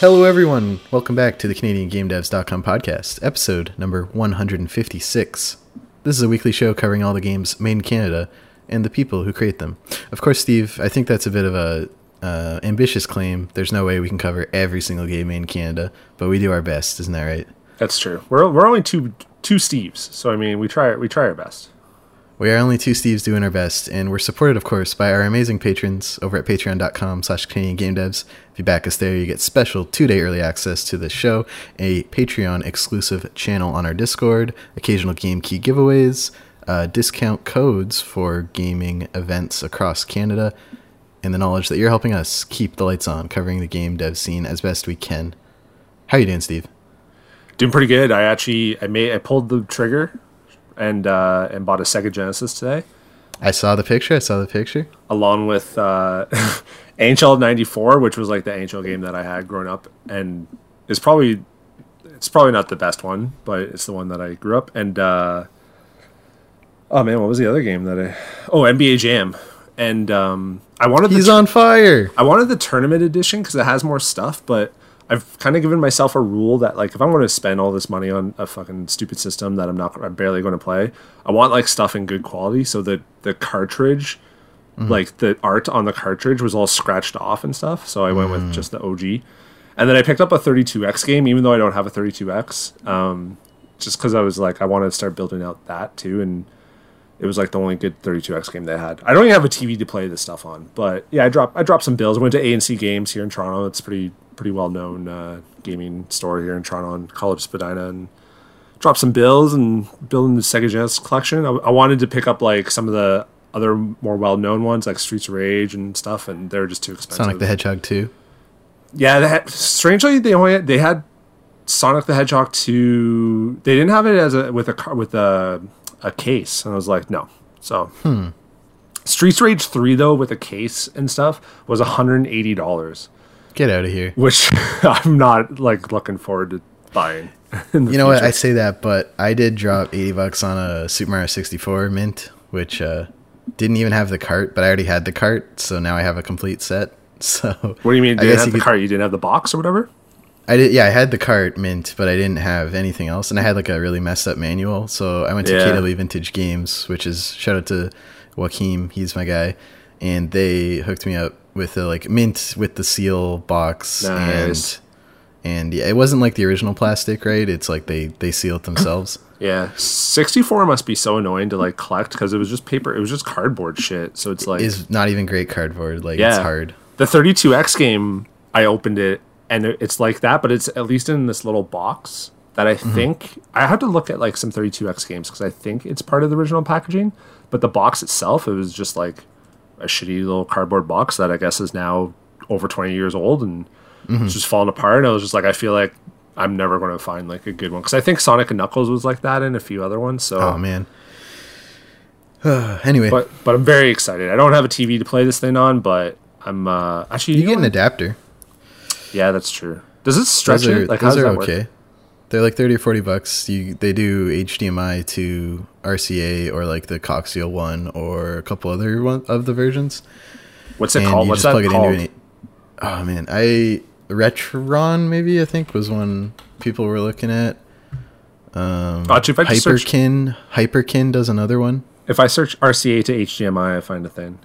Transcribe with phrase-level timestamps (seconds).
[0.00, 0.80] Hello, everyone.
[0.90, 5.56] Welcome back to the CanadianGameDevs.com podcast, episode number 156.
[6.04, 8.30] This is a weekly show covering all the games made in Canada
[8.66, 9.76] and the people who create them.
[10.10, 11.90] Of course, Steve, I think that's a bit of a
[12.22, 13.50] uh, ambitious claim.
[13.52, 16.50] There's no way we can cover every single game made in Canada, but we do
[16.50, 17.46] our best, isn't that right?
[17.76, 18.24] That's true.
[18.30, 19.12] We're we're only two
[19.42, 21.68] two Steves, so I mean we try we try our best.
[22.40, 25.20] We are only two Steves doing our best, and we're supported, of course, by our
[25.20, 28.24] amazing patrons over at patreon.com slash Canadian Game Devs.
[28.50, 31.44] If you back us there, you get special two-day early access to the show,
[31.78, 36.30] a Patreon exclusive channel on our Discord, occasional game key giveaways,
[36.66, 40.54] uh, discount codes for gaming events across Canada,
[41.22, 44.16] and the knowledge that you're helping us keep the lights on, covering the game dev
[44.16, 45.34] scene as best we can.
[46.06, 46.66] How you doing, Steve?
[47.58, 48.10] Doing pretty good.
[48.10, 50.18] I actually I made I pulled the trigger
[50.80, 52.82] and uh, and bought a Sega Genesis today,
[53.40, 54.16] I saw the picture.
[54.16, 54.88] I saw the picture.
[55.08, 56.26] along with uh,
[56.98, 60.48] NHL '94, which was like the NHL game that I had growing up, and
[60.88, 61.44] it's probably
[62.04, 64.74] it's probably not the best one, but it's the one that I grew up.
[64.74, 65.44] And uh,
[66.90, 68.16] oh man, what was the other game that I?
[68.48, 69.36] Oh, NBA Jam,
[69.76, 72.10] and um, I wanted the He's on fire.
[72.16, 74.72] I wanted the tournament edition because it has more stuff, but
[75.10, 77.72] I've kind of given myself a rule that like if I'm going to spend all
[77.72, 80.92] this money on a fucking stupid system that I'm not I'm barely going to play,
[81.26, 84.18] I want like stuff in good quality so that the cartridge
[84.88, 87.86] like the art on the cartridge was all scratched off and stuff.
[87.86, 89.02] So I went with just the OG.
[89.76, 92.86] And then I picked up a 32X game even though I don't have a 32X.
[92.86, 93.36] Um,
[93.78, 96.46] just cuz I was like I wanted to start building out that too and
[97.18, 99.02] it was like the only good 32x game they had.
[99.04, 101.56] I don't even have a TV to play this stuff on, but yeah, I dropped
[101.56, 102.16] I dropped some bills.
[102.16, 103.66] I went to A&C Games here in Toronto.
[103.66, 108.08] It's pretty pretty well known uh, gaming store here in Toronto on College Spadina, and
[108.78, 111.44] dropped some bills and building the Sega Genesis collection.
[111.44, 114.86] I, I wanted to pick up like some of the other more well known ones
[114.86, 117.26] like Streets of Rage and stuff, and they're just too expensive.
[117.26, 118.08] Sonic the Hedgehog 2.
[118.94, 121.04] Yeah, had, strangely they only they had
[121.66, 123.60] Sonic the Hedgehog two.
[123.64, 125.60] They didn't have it as a with a car with a
[126.02, 127.28] a case, and I was like, no.
[127.60, 127.92] So,
[129.04, 133.10] Streets Rage three though with a case and stuff was hundred and eighty dollars,
[133.54, 134.12] Get out of here.
[134.16, 134.48] which
[134.82, 136.62] I'm not like looking forward to
[136.92, 137.30] buying.
[137.72, 138.22] You know what?
[138.22, 142.30] I say that, but I did drop 80 bucks on a Super Mario 64 mint,
[142.50, 143.06] which uh,
[143.56, 146.16] didn't even have the cart, but I already had the cart, so now I have
[146.16, 146.92] a complete set.
[147.22, 147.52] So
[147.82, 148.18] What do you mean?
[148.18, 148.80] I You didn't guess have you the could- cart?
[148.80, 149.90] You didn't have the box or whatever?
[150.48, 153.38] I did, yeah, I had the cart mint, but I didn't have anything else, and
[153.38, 154.88] I had like a really messed up manual.
[154.88, 155.66] So I went to Yeah.
[155.72, 157.90] KW Vintage Games, which is shout out to
[158.36, 159.54] Joaquim, he's my guy,
[160.00, 164.76] and they hooked me up with the like mint with the seal box Nice.
[164.76, 164.86] and
[165.42, 167.48] and yeah, it wasn't like the original plastic, right?
[167.48, 169.18] It's like they they seal it themselves.
[169.40, 172.94] Yeah, sixty four must be so annoying to like collect because it was just paper.
[172.94, 174.18] It was just cardboard shit.
[174.18, 176.04] So it's like is not even great cardboard.
[176.04, 176.74] Like it's hard.
[176.98, 181.24] The 32X game, I opened it and it's like that, but it's at least in
[181.24, 182.94] this little box that I Mm-hmm.
[182.94, 186.22] think I have to look at like some 32X games because I think it's part
[186.22, 187.12] of the original packaging.
[187.48, 189.24] But the box itself, it was just like
[189.80, 192.12] a shitty little cardboard box that I guess is now
[192.48, 193.66] over 20 years old and
[194.08, 194.24] Mm-hmm.
[194.24, 194.98] it's just falling apart.
[194.98, 195.94] And I was just like, I feel like
[196.36, 198.90] I'm never going to find like a good one because I think Sonic and Knuckles
[198.90, 200.24] was like that and a few other ones.
[200.24, 200.86] So Oh man.
[202.44, 204.30] anyway, but but I'm very excited.
[204.30, 207.44] I don't have a TV to play this thing on, but I'm uh actually you
[207.44, 208.16] know get an adapter.
[209.12, 209.82] Yeah, that's true.
[210.02, 210.88] Does it stretch Those are, it?
[210.88, 211.46] Like, those are that work?
[212.30, 213.48] They're like thirty or forty bucks.
[213.48, 219.02] You they do HDMI to RCA or like the coaxial one or a couple other
[219.02, 220.02] one of the versions.
[220.78, 221.28] What's it and called?
[221.28, 221.92] What's that plug it called?
[221.94, 222.20] into an.
[222.80, 227.58] Oh man, I Retron maybe I think was one people were looking at.
[228.54, 233.04] Um, Actually, if I just search, Hyperkin Hyperkin does another one if I search RCA
[233.04, 234.40] to HDMI, I find a thing.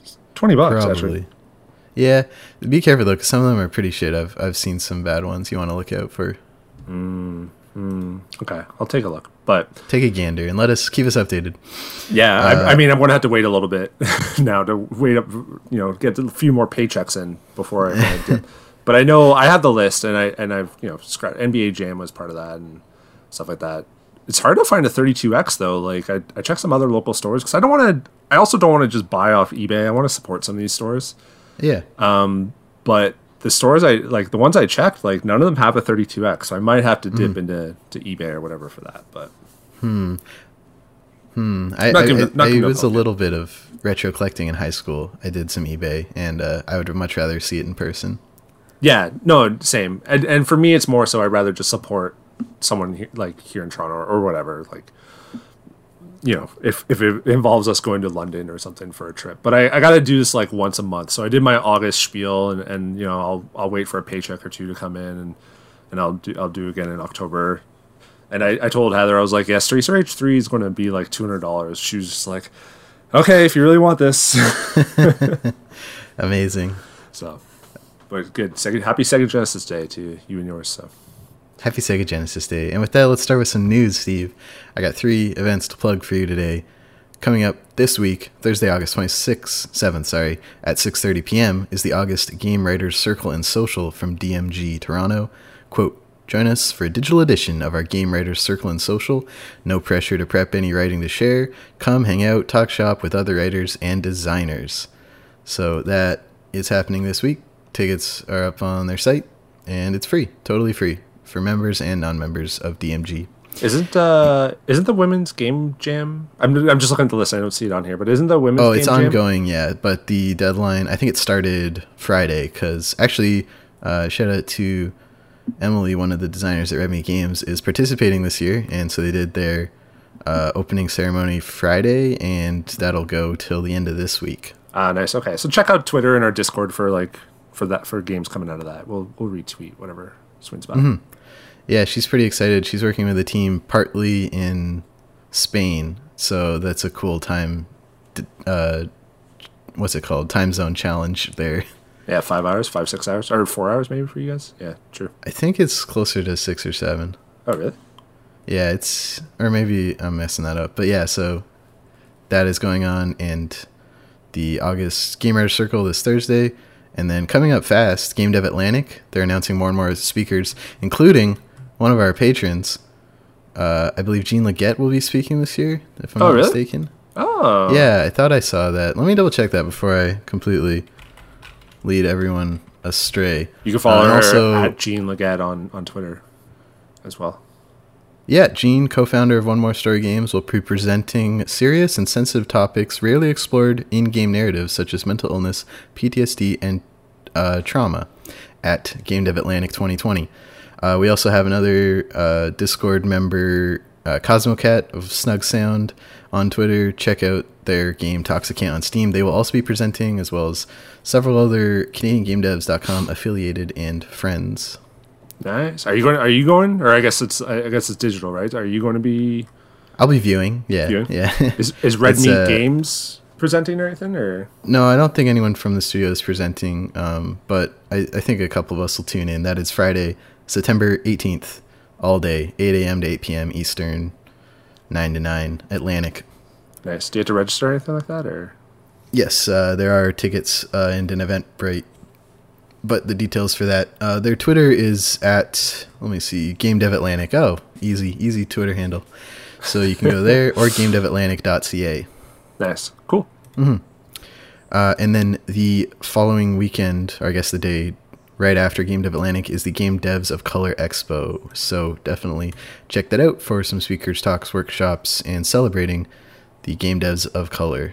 [0.00, 0.92] It's Twenty bucks, probably.
[0.92, 1.26] actually.
[1.94, 2.22] Yeah,
[2.66, 4.14] be careful though, because some of them are pretty shit.
[4.14, 5.52] I've I've seen some bad ones.
[5.52, 6.38] You want to look out for.
[6.88, 9.30] Okay, I'll take a look.
[9.46, 11.54] But Take a gander and let us keep us updated.
[12.10, 13.92] yeah, Uh, I, I mean, I'm gonna have to wait a little bit
[14.38, 17.98] now to wait up, you know, get a few more paychecks in before I.
[18.28, 18.40] I.
[18.86, 21.74] But I know I have the list, and I and I've you know, scra- NBA
[21.74, 22.80] Jam was part of that and
[23.28, 23.84] stuff like that.
[24.26, 25.78] It's hard to find a 32x though.
[25.78, 28.10] Like I, I checked some other local stores because I don't want to.
[28.32, 29.86] I also don't want to just buy off eBay.
[29.86, 31.14] I want to support some of these stores.
[31.60, 31.82] Yeah.
[31.98, 32.52] Um,
[32.82, 35.82] but the stores I like the ones I checked, like none of them have a
[35.82, 36.46] 32x.
[36.46, 39.04] So I might have to dip into to eBay or whatever for that.
[39.12, 39.30] But
[39.80, 40.16] hmm,
[41.34, 41.72] hmm.
[41.76, 42.04] I, I- not
[42.48, 45.12] I up was a little bit of retro collecting in high school.
[45.24, 48.18] I did some eBay, and uh, I would much rather see it in person.
[48.80, 50.02] yeah, no, same.
[50.06, 52.16] And and for me, it's more so I'd rather just support
[52.60, 54.66] someone he, like here in Toronto or, or whatever.
[54.72, 54.92] Like
[56.22, 59.38] you know, if if it involves us going to London or something for a trip.
[59.42, 61.10] But I, I got to do this like once a month.
[61.10, 64.02] So I did my August spiel, and, and you know, I'll I'll wait for a
[64.02, 65.34] paycheck or two to come in, and
[65.90, 67.62] and I'll do I'll do again in October.
[68.30, 70.70] And I, I told Heather I was like, yeah, Street H three is going to
[70.70, 71.78] be like two hundred dollars.
[71.78, 72.50] She was just like,
[73.14, 74.36] okay, if you really want this.
[76.18, 76.76] Amazing.
[77.12, 77.40] So,
[78.08, 78.58] but good.
[78.58, 80.68] Second, happy Sega Genesis Day to you and yours.
[80.68, 80.90] So.
[81.60, 82.72] Happy Sega Genesis Day.
[82.72, 84.34] And with that, let's start with some news, Steve.
[84.74, 86.64] I got three events to plug for you today.
[87.20, 91.68] Coming up this week, Thursday, August 26th, 7th, sorry, at 6.30 p.m.
[91.70, 95.28] is the August Game Writers Circle and Social from DMG Toronto.
[95.68, 99.28] Quote, Join us for a digital edition of our Game Writers Circle and Social.
[99.62, 101.52] No pressure to prep any writing to share.
[101.78, 104.88] Come hang out, talk shop with other writers and designers.
[105.44, 106.22] So that
[106.54, 107.42] is happening this week.
[107.74, 109.26] Tickets are up on their site,
[109.66, 113.28] and it's free, totally free for members and non-members of DMG.
[113.62, 116.28] Isn't uh isn't the women's game jam?
[116.38, 117.34] I'm I'm just looking at the list.
[117.34, 118.60] I don't see it on here, but isn't the women's?
[118.60, 119.72] Oh, it's ongoing, yeah.
[119.74, 122.44] But the deadline, I think it started Friday.
[122.44, 123.46] Because actually,
[123.82, 124.92] uh, shout out to
[125.60, 129.02] Emily, one of the designers at Red Meat Games, is participating this year, and so
[129.02, 129.72] they did their
[130.26, 134.54] uh, opening ceremony Friday, and that'll go till the end of this week.
[134.72, 135.14] Ah, nice.
[135.14, 137.18] Okay, so check out Twitter and our Discord for like
[137.52, 138.86] for that for games coming out of that.
[138.86, 140.74] We'll we'll retweet whatever swings by.
[140.74, 141.09] Mm-hmm.
[141.70, 142.66] Yeah, she's pretty excited.
[142.66, 144.82] She's working with a team partly in
[145.30, 147.68] Spain, so that's a cool time.
[148.44, 148.86] Uh,
[149.76, 150.28] what's it called?
[150.28, 151.64] Time zone challenge there.
[152.08, 154.52] Yeah, five hours, five six hours, or four hours maybe for you guys.
[154.58, 155.10] Yeah, true.
[155.24, 157.16] I think it's closer to six or seven.
[157.46, 157.74] Oh, really?
[158.48, 161.04] Yeah, it's or maybe I'm messing that up, but yeah.
[161.04, 161.44] So
[162.30, 163.56] that is going on, and
[164.32, 166.50] the August Game Writer Circle this Thursday,
[166.96, 169.02] and then coming up fast, Game Dev Atlantic.
[169.12, 171.38] They're announcing more and more speakers, including
[171.80, 172.78] one of our patrons,
[173.56, 176.46] uh, I believe Jean Leggett will be speaking this year, if I'm oh, not really?
[176.48, 176.90] mistaken.
[177.16, 177.74] Oh.
[177.74, 178.98] Yeah, I thought I saw that.
[178.98, 180.84] Let me double check that before I completely
[181.82, 183.48] lead everyone astray.
[183.64, 186.22] You can follow uh, her also, at Jean Leggett on, on Twitter
[187.02, 187.40] as well.
[188.26, 192.46] Yeah, Jean, co founder of One More Story Games, will be presenting serious and sensitive
[192.46, 196.82] topics rarely explored in game narratives, such as mental illness, PTSD, and
[197.34, 198.06] uh, trauma,
[198.62, 200.28] at Game Dev Atlantic 2020.
[200.82, 205.92] Uh, we also have another uh, Discord member, uh, Cosmocat of Snug Sound,
[206.32, 206.92] on Twitter.
[206.92, 209.10] Check out their game Toxicant on Steam.
[209.10, 210.66] They will also be presenting, as well as
[211.02, 214.78] several other CanadianGameDevs.com affiliated and friends.
[215.44, 215.86] Nice.
[215.86, 216.16] Are you going?
[216.16, 216.80] Are you going?
[216.82, 218.52] Or I guess it's I guess it's digital, right?
[218.52, 219.46] Are you going to be?
[219.98, 220.64] I'll be viewing.
[220.68, 221.06] Yeah, viewing?
[221.08, 221.32] yeah.
[221.58, 224.16] is is Red Meat uh, Games presenting or anything?
[224.16, 226.92] Or no, I don't think anyone from the studio is presenting.
[226.94, 229.42] Um, but I, I think a couple of us will tune in.
[229.42, 230.16] That is Friday,
[230.50, 231.60] September 18th,
[232.00, 233.00] all day, 8 a.m.
[233.02, 233.52] to 8 p.m.
[233.54, 234.12] Eastern,
[234.90, 236.24] 9 to 9 Atlantic.
[236.84, 237.08] Nice.
[237.08, 238.54] Do you have to register or anything like that, or?
[239.12, 241.84] Yes, uh, there are tickets uh, and an Eventbrite,
[242.82, 243.90] but the details for that.
[244.00, 247.32] Uh, their Twitter is at let me see, Game Dev Atlantic.
[247.32, 249.04] Oh, easy, easy Twitter handle.
[249.60, 252.06] So you can go there or GameDevAtlantic.ca.
[252.58, 253.28] Nice, cool.
[253.56, 253.76] Mm-hmm.
[254.72, 257.94] Uh, and then the following weekend, or I guess the day
[258.40, 261.54] right after Game Dev Atlantic is the Game Devs of Color Expo.
[261.54, 262.54] So definitely
[262.88, 266.06] check that out for some speakers, talks, workshops, and celebrating
[266.62, 267.92] the Game Devs of Color.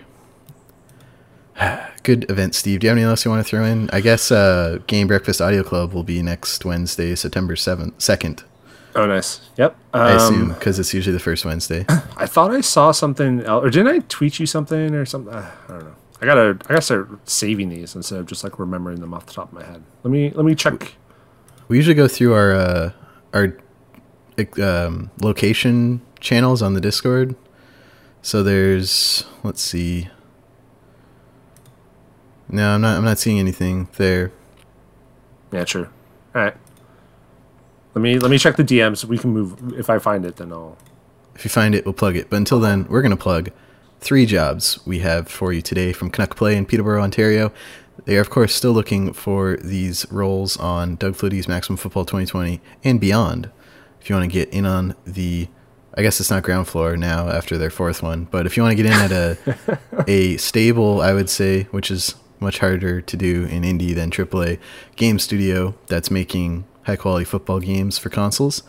[2.04, 2.80] Good event, Steve.
[2.80, 3.90] Do you have anything else you want to throw in?
[3.92, 8.44] I guess uh, Game Breakfast Audio Club will be next Wednesday, September 7th, 2nd.
[8.96, 9.42] Oh, nice.
[9.58, 9.76] Yep.
[9.94, 11.86] Um, I assume because it's usually the first Wednesday.
[12.16, 15.34] I thought I saw something, else, or didn't I tweet you something or something?
[15.34, 15.96] Uh, I don't know.
[16.22, 19.34] I gotta I gotta start saving these instead of just like remembering them off the
[19.34, 19.84] top of my head.
[20.04, 20.96] Let me let me check.
[21.68, 22.92] We usually go through our uh,
[23.34, 23.58] our
[24.62, 27.36] um, location channels on the Discord.
[28.22, 30.10] So there's let's see.
[32.50, 32.98] No, I'm not.
[32.98, 34.32] I'm not seeing anything there.
[35.52, 35.90] Yeah, sure.
[36.34, 36.56] All right.
[37.94, 39.06] Let me let me check the DMs.
[39.06, 39.74] We can move.
[39.78, 40.78] If I find it, then I'll.
[41.36, 42.30] If you find it, we'll plug it.
[42.30, 43.52] But until then, we're gonna plug
[44.00, 47.52] three jobs we have for you today from Canuck Play in Peterborough, Ontario.
[48.06, 52.62] They are, of course, still looking for these roles on Doug Flutie's Maximum Football 2020
[52.84, 53.50] and beyond.
[54.00, 55.48] If you want to get in on the,
[55.96, 58.78] I guess it's not ground floor now after their fourth one, but if you want
[58.78, 63.18] to get in at a a stable, I would say, which is much harder to
[63.18, 64.60] do in indie than AAA
[64.96, 68.64] game studio that's making high quality football games for consoles.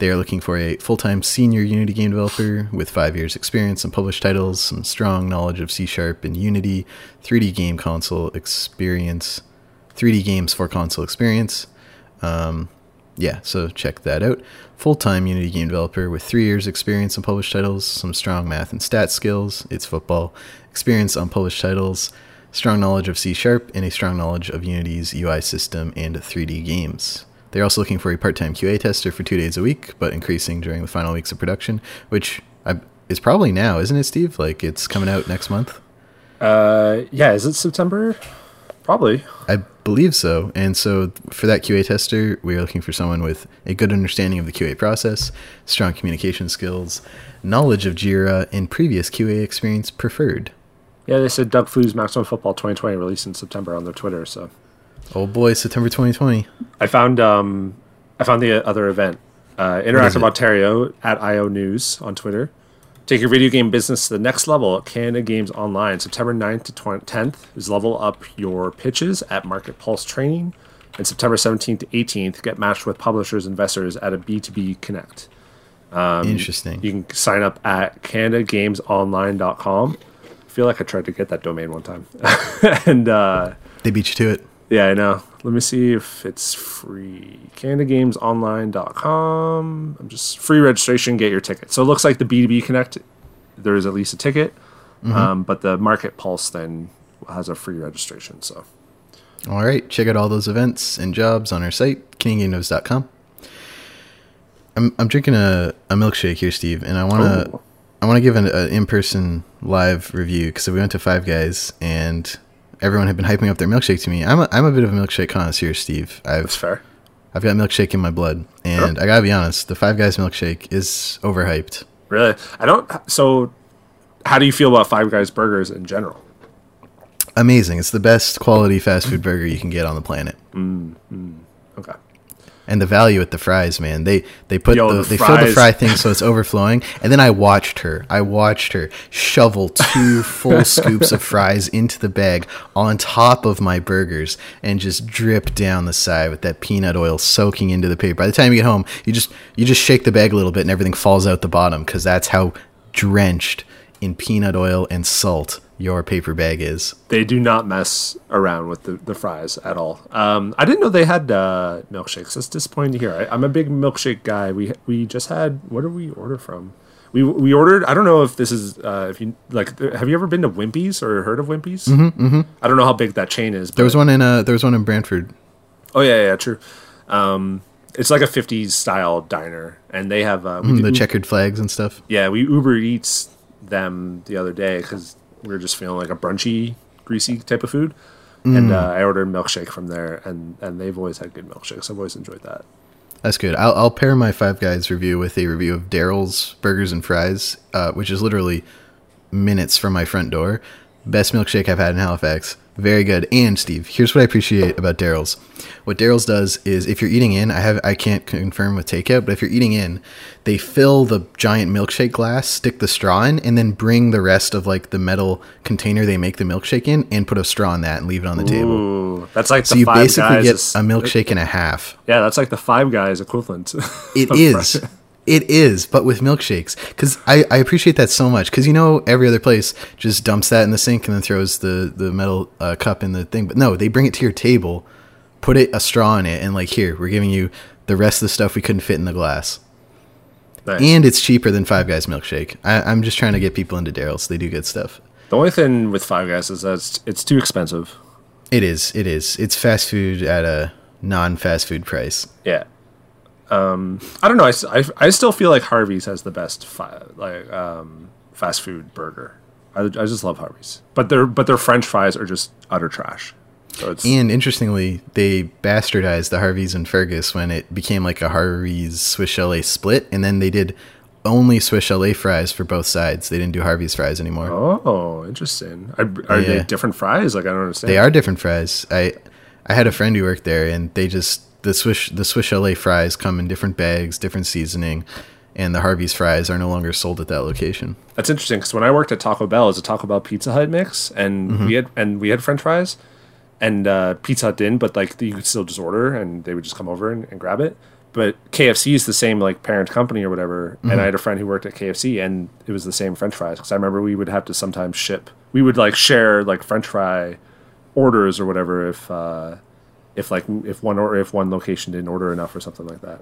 [0.00, 3.84] They are looking for a full time senior Unity game developer with five years' experience
[3.84, 6.86] in published titles, some strong knowledge of C Sharp and Unity,
[7.22, 9.42] 3D game console experience,
[9.96, 11.66] 3D games for console experience.
[12.22, 12.70] Um,
[13.18, 14.40] yeah, so check that out.
[14.78, 18.72] Full time Unity game developer with three years' experience in published titles, some strong math
[18.72, 19.66] and stat skills.
[19.68, 20.32] It's football.
[20.70, 22.10] Experience on published titles,
[22.52, 26.64] strong knowledge of C Sharp, and a strong knowledge of Unity's UI system and 3D
[26.64, 27.26] games.
[27.50, 30.12] They're also looking for a part time QA tester for two days a week, but
[30.12, 34.38] increasing during the final weeks of production, which I, is probably now, isn't it, Steve?
[34.38, 35.80] Like it's coming out next month?
[36.40, 38.16] Uh, yeah, is it September?
[38.82, 39.22] Probably.
[39.48, 40.52] I believe so.
[40.54, 44.38] And so for that QA tester, we are looking for someone with a good understanding
[44.38, 45.32] of the QA process,
[45.66, 47.02] strong communication skills,
[47.42, 50.52] knowledge of Jira, and previous QA experience preferred.
[51.06, 54.24] Yeah, they said Doug Flutie's Maximum Football 2020 released in September on their Twitter.
[54.24, 54.50] So,
[55.14, 56.46] oh boy, September 2020.
[56.80, 57.74] I found um,
[58.18, 59.18] I found the other event,
[59.58, 62.50] uh, Interactive Ontario at IO News on Twitter.
[63.06, 65.98] Take your video game business to the next level at Canada Games Online.
[65.98, 70.54] September 9th to 20, 10th is level up your pitches at Market Pulse Training.
[70.96, 75.28] And September 17th to 18th, get matched with publishers and investors at a B2B Connect.
[75.90, 76.80] Um, Interesting.
[76.84, 79.98] You can sign up at CanadaGamesOnline.com.
[80.00, 82.06] I feel like I tried to get that domain one time.
[82.86, 84.46] and uh, they beat you to it.
[84.70, 85.22] Yeah, I know.
[85.42, 87.40] Let me see if it's free.
[87.56, 89.96] CanadaGamesOnline.com.
[89.98, 91.72] I'm just free registration, get your ticket.
[91.72, 92.98] So it looks like the B2B Connect,
[93.58, 94.54] there is at least a ticket,
[95.02, 95.12] mm-hmm.
[95.12, 96.88] um, but the Market Pulse then
[97.28, 98.42] has a free registration.
[98.42, 98.64] So,
[99.48, 103.08] all right, check out all those events and jobs on our site, CanadianGameDevs.com.
[104.76, 107.58] I'm I'm drinking a, a milkshake here, Steve, and I want to
[108.00, 111.26] I want to give an, an in person live review because we went to Five
[111.26, 112.38] Guys and
[112.80, 114.24] everyone had been hyping up their milkshake to me.
[114.24, 116.20] I'm a, I'm a bit of a milkshake connoisseur, Steve.
[116.24, 116.82] I've, That's fair.
[117.34, 119.02] I've got milkshake in my blood, and sure.
[119.02, 121.84] I gotta be honest, the Five Guys milkshake is overhyped.
[122.08, 122.90] Really, I don't.
[123.08, 123.52] So,
[124.26, 126.22] how do you feel about Five Guys burgers in general?
[127.36, 127.78] Amazing.
[127.78, 130.36] It's the best quality fast food burger you can get on the planet.
[130.52, 131.38] Mm, mm,
[131.78, 131.92] okay
[132.70, 134.04] and the value at the fries, man.
[134.04, 137.12] They they put Yo, the, the they fill the fry thing so it's overflowing, and
[137.12, 138.06] then I watched her.
[138.08, 142.46] I watched her shovel two full scoops of fries into the bag
[142.76, 147.18] on top of my burgers and just drip down the side with that peanut oil
[147.18, 148.14] soaking into the paper.
[148.14, 150.52] By the time you get home, you just you just shake the bag a little
[150.52, 152.52] bit and everything falls out the bottom because that's how
[152.92, 153.64] drenched
[154.00, 156.94] in peanut oil and salt your paper bag is.
[157.08, 160.00] They do not mess around with the, the fries at all.
[160.10, 162.34] Um, I didn't know they had uh, milkshakes.
[162.34, 163.28] That's disappointing to hear.
[163.30, 164.52] I, am a big milkshake guy.
[164.52, 166.74] We we just had what did we order from?
[167.12, 167.84] We we ordered.
[167.84, 169.78] I don't know if this is uh, if you like.
[169.78, 171.86] Have you ever been to Wimpy's or heard of Wimpy's?
[171.86, 172.40] Mm-hmm, mm-hmm.
[172.62, 173.70] I don't know how big that chain is.
[173.70, 175.32] There was one in uh, there was one in Brantford.
[175.94, 176.58] Oh yeah, yeah, true.
[177.08, 177.62] Um,
[177.96, 181.68] it's like a 50s style diner, and they have uh, mm, the checkered flags and
[181.68, 182.02] stuff.
[182.08, 186.16] Yeah, we Uber Eats them the other day because we were just feeling like a
[186.16, 187.94] brunchy, greasy type of food.
[188.44, 188.56] Mm.
[188.56, 191.90] And uh, I ordered milkshake from there, and, and they've always had good milkshakes.
[191.90, 192.64] I've always enjoyed that.
[193.22, 193.54] That's good.
[193.54, 197.58] I'll, I'll pair my Five Guys review with a review of Daryl's Burgers and Fries,
[197.74, 198.64] uh, which is literally
[199.30, 200.62] minutes from my front door.
[201.04, 202.56] Best milkshake I've had in Halifax.
[202.76, 203.26] Very good.
[203.30, 205.34] And Steve, here's what I appreciate about Daryl's.
[205.84, 209.26] What Daryl's does is if you're eating in, I have I can't confirm with takeout,
[209.26, 210.00] but if you're eating in,
[210.44, 214.54] they fill the giant milkshake glass, stick the straw in, and then bring the rest
[214.54, 217.80] of like the metal container they make the milkshake in and put a straw in
[217.82, 219.28] that and leave it on the Ooh, table.
[219.34, 221.98] That's like so you basically get a milkshake and a half.
[222.06, 223.74] Yeah, that's like the five guys equivalent.
[224.16, 224.82] It is.
[225.26, 226.76] It is, but with milkshakes.
[226.88, 228.50] Because I, I appreciate that so much.
[228.50, 231.58] Because you know, every other place just dumps that in the sink and then throws
[231.58, 233.46] the, the metal uh, cup in the thing.
[233.46, 234.86] But no, they bring it to your table,
[235.40, 237.50] put it a straw in it, and like, here, we're giving you
[237.86, 239.60] the rest of the stuff we couldn't fit in the glass.
[240.66, 240.82] Nice.
[240.82, 242.56] And it's cheaper than Five Guys milkshake.
[242.64, 244.28] I, I'm just trying to get people into Daryl's.
[244.28, 245.00] They do good stuff.
[245.28, 247.96] The only thing with Five Guys is that it's, it's too expensive.
[248.50, 248.94] It is.
[248.94, 249.36] It is.
[249.36, 250.72] It's fast food at a
[251.02, 252.26] non fast food price.
[252.44, 252.64] Yeah.
[253.50, 254.44] Um, I don't know.
[254.44, 258.94] I, I, I, still feel like Harvey's has the best fi- like um, fast food
[258.94, 259.36] burger.
[259.74, 263.34] I, I just love Harvey's, but their but their French fries are just utter trash.
[263.74, 269.00] So and interestingly, they bastardized the Harvey's and Fergus when it became like a Harvey's
[269.00, 270.76] Swiss chalet split, and then they did
[271.24, 273.28] only Swiss chalet fries for both sides.
[273.28, 274.50] They didn't do Harvey's fries anymore.
[274.50, 275.92] Oh, interesting.
[275.98, 276.46] Are, are yeah.
[276.46, 277.34] they different fries?
[277.34, 277.90] Like I don't understand.
[277.90, 278.86] They are different fries.
[278.90, 279.14] I
[279.66, 282.74] I had a friend who worked there, and they just the Swiss the Swiss chalet
[282.74, 285.04] fries come in different bags, different seasoning,
[285.54, 287.96] and the Harvey's fries are no longer sold at that location.
[288.14, 290.52] That's interesting because when I worked at Taco Bell, it was a Taco Bell Pizza
[290.52, 291.66] Hut mix, and mm-hmm.
[291.66, 292.96] we had and we had French fries,
[293.60, 296.64] and uh, Pizza Hut didn't, but like you could still just order, and they would
[296.64, 297.76] just come over and, and grab it.
[298.12, 300.90] But KFC is the same like parent company or whatever, mm-hmm.
[300.90, 303.34] and I had a friend who worked at KFC, and it was the same French
[303.34, 305.30] fries because I remember we would have to sometimes ship.
[305.52, 307.38] We would like share like French fry
[307.94, 309.10] orders or whatever if.
[309.10, 309.56] Uh,
[310.16, 313.20] if like if one or if one location didn't order enough or something like that.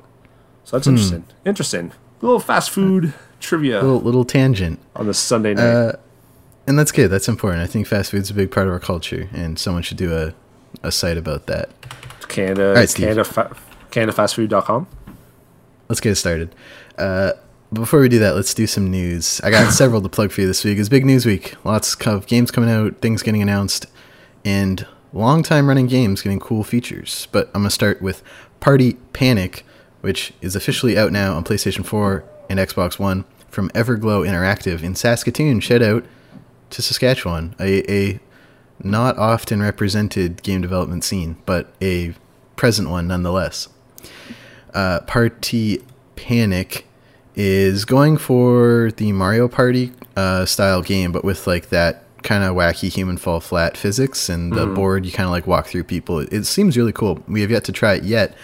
[0.64, 1.24] So that's interesting.
[1.46, 1.92] Interesting.
[2.20, 4.78] A little fast food trivia Little little tangent.
[4.96, 5.62] on this Sunday night.
[5.64, 5.92] Uh,
[6.66, 7.08] and that's good.
[7.08, 7.62] That's important.
[7.62, 10.34] I think fast food's a big part of our culture, and someone should do a,
[10.82, 11.70] a site about that.
[12.28, 13.04] Canada, right, Steve.
[13.06, 13.56] Canada, fa-
[13.90, 14.86] CanadaFastFood.com.
[15.88, 16.54] Let's get it started.
[16.98, 17.32] Uh,
[17.72, 19.40] before we do that, let's do some news.
[19.42, 20.78] I got several to plug for you this week.
[20.78, 21.54] It's big news week.
[21.64, 23.86] Lots of games coming out, things getting announced,
[24.44, 27.28] and long time running games getting cool features.
[27.32, 28.22] But I'm going to start with
[28.60, 29.64] Party Panic,
[30.00, 34.94] which is officially out now on PlayStation 4 and Xbox One from Everglow Interactive in
[34.94, 35.60] Saskatoon.
[35.60, 36.04] Shout out
[36.70, 38.20] to Saskatchewan, a, a
[38.82, 42.14] not often represented game development scene, but a
[42.56, 43.68] present one nonetheless.
[44.74, 45.82] Uh, Party
[46.16, 46.86] Panic
[47.34, 52.54] is going for the Mario Party uh, style game, but with like that kind of
[52.54, 56.18] wacky human fall flat physics and the board you kind of like walk through people.
[56.18, 57.22] It, it seems really cool.
[57.28, 58.34] We have yet to try it yet,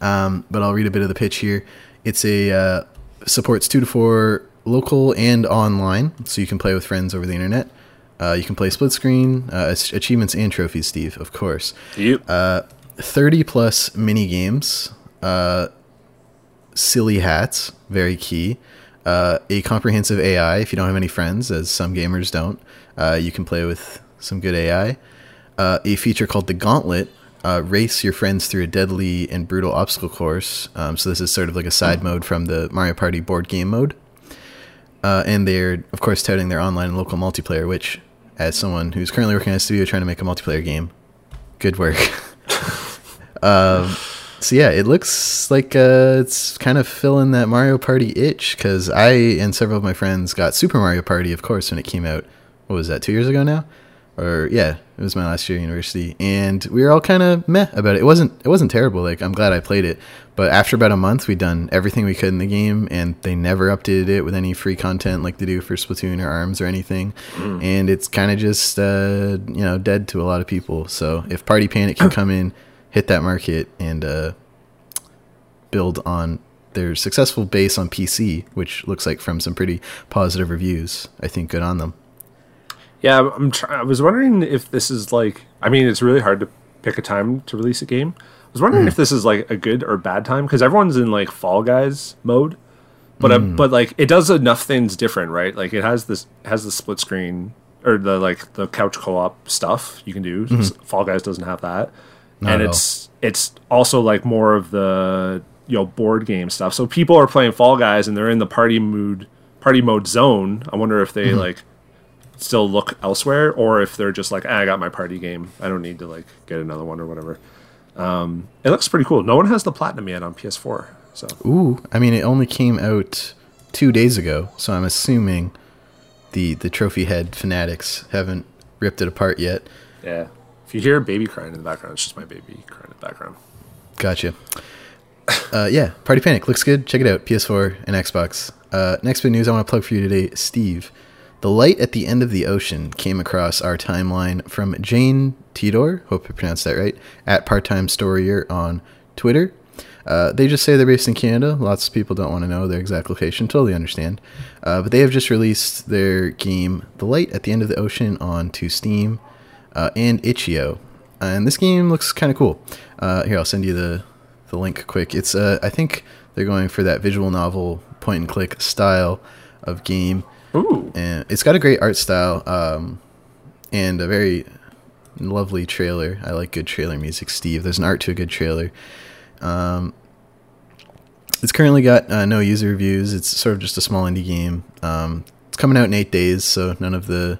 [0.00, 1.64] um, but I'll read a bit of the pitch here.
[2.04, 2.84] It's a uh,
[3.26, 7.34] supports two to four local and online, so you can play with friends over the
[7.34, 7.68] internet.
[8.20, 11.72] Uh, you can play split screen, uh, achievements and trophies, Steve, of course.
[11.96, 12.22] Yep.
[12.28, 12.62] Uh,
[12.96, 15.68] 30 plus mini games, uh,
[16.74, 18.58] silly hats, very key.
[19.06, 20.58] Uh, a comprehensive AI.
[20.58, 22.60] If you don't have any friends, as some gamers don't,
[23.00, 24.98] uh, you can play with some good AI.
[25.58, 27.08] Uh, a feature called the Gauntlet.
[27.42, 30.68] Uh, race your friends through a deadly and brutal obstacle course.
[30.74, 33.48] Um, so this is sort of like a side mode from the Mario Party board
[33.48, 33.96] game mode.
[35.02, 37.98] Uh, and they're of course touting their online and local multiplayer, which,
[38.38, 40.90] as someone who's currently working at a studio trying to make a multiplayer game,
[41.58, 41.96] good work.
[43.42, 43.96] um,
[44.40, 48.90] so yeah, it looks like uh, it's kind of filling that Mario Party itch because
[48.90, 52.04] I and several of my friends got Super Mario Party, of course, when it came
[52.04, 52.26] out.
[52.70, 53.02] What was that?
[53.02, 53.64] Two years ago now,
[54.16, 57.48] or yeah, it was my last year at university, and we were all kind of
[57.48, 58.02] meh about it.
[58.02, 59.02] It wasn't it wasn't terrible.
[59.02, 59.98] Like I'm glad I played it,
[60.36, 63.34] but after about a month, we'd done everything we could in the game, and they
[63.34, 66.66] never updated it with any free content like they do for Splatoon or Arms or
[66.66, 67.12] anything,
[67.60, 70.86] and it's kind of just uh, you know dead to a lot of people.
[70.86, 72.52] So if Party Panic can come in,
[72.90, 74.32] hit that market, and uh,
[75.72, 76.38] build on
[76.74, 81.50] their successful base on PC, which looks like from some pretty positive reviews, I think
[81.50, 81.94] good on them.
[83.02, 85.42] Yeah, I'm- try- I was wondering if this is like.
[85.62, 86.48] I mean, it's really hard to
[86.82, 88.14] pick a time to release a game.
[88.18, 91.10] I was wondering if this is like a good or bad time because everyone's in
[91.10, 92.56] like Fall Guys mode,
[93.18, 95.54] but uh, but like it does enough things different, right?
[95.54, 100.02] Like it has this has the split screen or the like the couch co-op stuff
[100.04, 100.46] you can do.
[100.84, 101.90] Fall Guys doesn't have that,
[102.40, 106.74] Not and it's it's also like more of the you know board game stuff.
[106.74, 109.28] So people are playing Fall Guys and they're in the party mood
[109.60, 110.64] party mode zone.
[110.72, 111.38] I wonder if they Mm-hmm.
[111.38, 111.62] like
[112.40, 115.52] still look elsewhere or if they're just like ah, I got my party game.
[115.60, 117.38] I don't need to like get another one or whatever.
[117.96, 119.22] Um, it looks pretty cool.
[119.22, 120.86] No one has the platinum yet on PS4.
[121.12, 123.34] So Ooh, I mean, it only came out
[123.72, 125.52] two days ago, so I'm assuming
[126.32, 128.46] the the trophy head fanatics haven't
[128.78, 129.62] ripped it apart yet.
[130.02, 130.28] yeah.
[130.66, 132.94] If you hear a baby crying in the background, it's just my baby crying in
[133.00, 133.34] the background.
[133.96, 134.34] Gotcha.
[135.52, 136.86] Uh, yeah, Party Panic looks good.
[136.86, 138.52] Check it out, PS4 and Xbox.
[138.72, 140.92] Uh, next bit of news I want to plug for you today, Steve.
[141.40, 146.02] The light at the end of the ocean came across our timeline from Jane Tidor,
[146.08, 148.82] hope I pronounced that right, at Part Time Storier on
[149.16, 149.54] Twitter.
[150.06, 151.54] Uh, they just say they're based in Canada.
[151.54, 153.48] Lots of people don't want to know their exact location.
[153.48, 154.20] Totally understand.
[154.62, 157.78] Uh, but they have just released their game, The Light at the End of the
[157.78, 159.20] Ocean, onto Steam
[159.74, 160.78] uh, and itch.io.
[161.20, 162.62] And this game looks kind of cool.
[162.98, 164.04] Uh, here, I'll send you the,
[164.48, 165.14] the link quick.
[165.14, 169.20] It's uh, I think they're going for that visual novel point and click style
[169.62, 170.24] of game.
[170.54, 170.92] Ooh.
[170.94, 173.00] And it's got a great art style um,
[173.72, 174.44] and a very
[175.18, 176.18] lovely trailer.
[176.24, 177.62] I like good trailer music, Steve.
[177.62, 178.72] There's an art to a good trailer.
[179.40, 179.94] Um,
[181.42, 183.14] it's currently got uh, no user reviews.
[183.14, 184.64] It's sort of just a small indie game.
[184.82, 187.38] Um, it's coming out in eight days, so none of the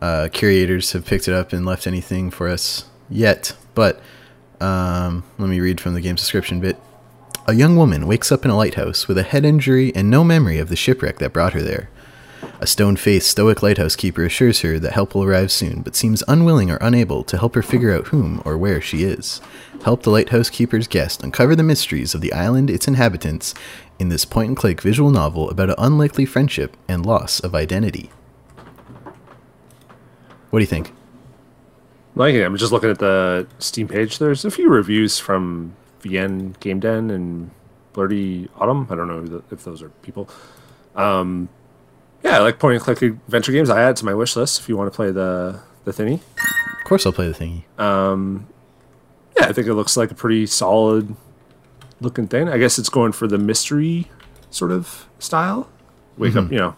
[0.00, 3.56] uh, curators have picked it up and left anything for us yet.
[3.74, 4.00] But
[4.60, 6.78] um, let me read from the game's description bit.
[7.46, 10.58] A young woman wakes up in a lighthouse with a head injury and no memory
[10.58, 11.90] of the shipwreck that brought her there.
[12.60, 16.22] A stone faced, stoic lighthouse keeper assures her that help will arrive soon, but seems
[16.26, 19.40] unwilling or unable to help her figure out whom or where she is.
[19.84, 23.54] Help the lighthouse keeper's guest uncover the mysteries of the island, its inhabitants,
[23.98, 28.10] in this point and click visual novel about an unlikely friendship and loss of identity.
[30.50, 30.92] What do you think?
[32.14, 32.44] Like it.
[32.44, 34.18] I'm just looking at the Steam page.
[34.18, 37.50] There's a few reviews from VN Game Den and
[37.92, 38.86] Blurty Autumn.
[38.88, 40.28] I don't know if those are people.
[40.94, 41.48] Um,
[42.24, 43.70] yeah, I like point and click adventure games.
[43.70, 46.14] I add it to my wish list if you want to play the the thingy.
[46.14, 47.62] Of course, I'll play the thingy.
[47.80, 48.46] Um,
[49.38, 51.14] Yeah, I think it looks like a pretty solid
[52.00, 52.48] looking thing.
[52.48, 54.10] I guess it's going for the mystery
[54.50, 55.68] sort of style.
[56.18, 56.76] Wake up, you know.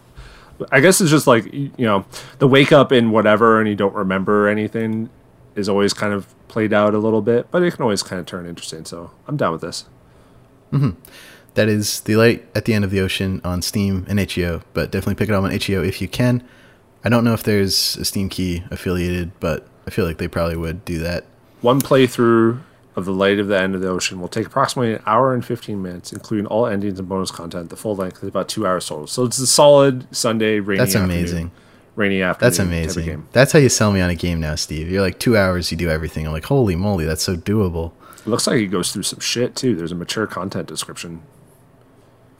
[0.71, 2.05] I guess it's just like you know,
[2.39, 5.09] the wake up in whatever and you don't remember anything
[5.55, 8.25] is always kind of played out a little bit, but it can always kind of
[8.25, 8.85] turn interesting.
[8.85, 9.85] So I'm down with this.
[11.57, 14.91] That is the light at the end of the ocean on Steam and itch.io, but
[14.91, 16.43] definitely pick it up on itch.io if you can.
[17.03, 20.55] I don't know if there's a Steam key affiliated, but I feel like they probably
[20.55, 21.25] would do that.
[21.61, 22.61] One playthrough
[22.95, 25.43] of the light of the end of the ocean will take approximately an hour and
[25.43, 27.71] 15 minutes, including all endings and bonus content.
[27.71, 29.07] The full length is about two hours total.
[29.07, 30.77] So it's a solid Sunday rainy.
[30.77, 31.51] That's afternoon- amazing.
[31.95, 32.47] Rainy afternoon.
[32.51, 33.27] That's amazing.
[33.31, 34.91] That's how you sell me on a game now, Steve.
[34.91, 36.27] You're like two hours, you do everything.
[36.27, 37.93] I'm like, holy moly, that's so doable.
[38.19, 39.75] It looks like it goes through some shit too.
[39.75, 41.23] There's a mature content description.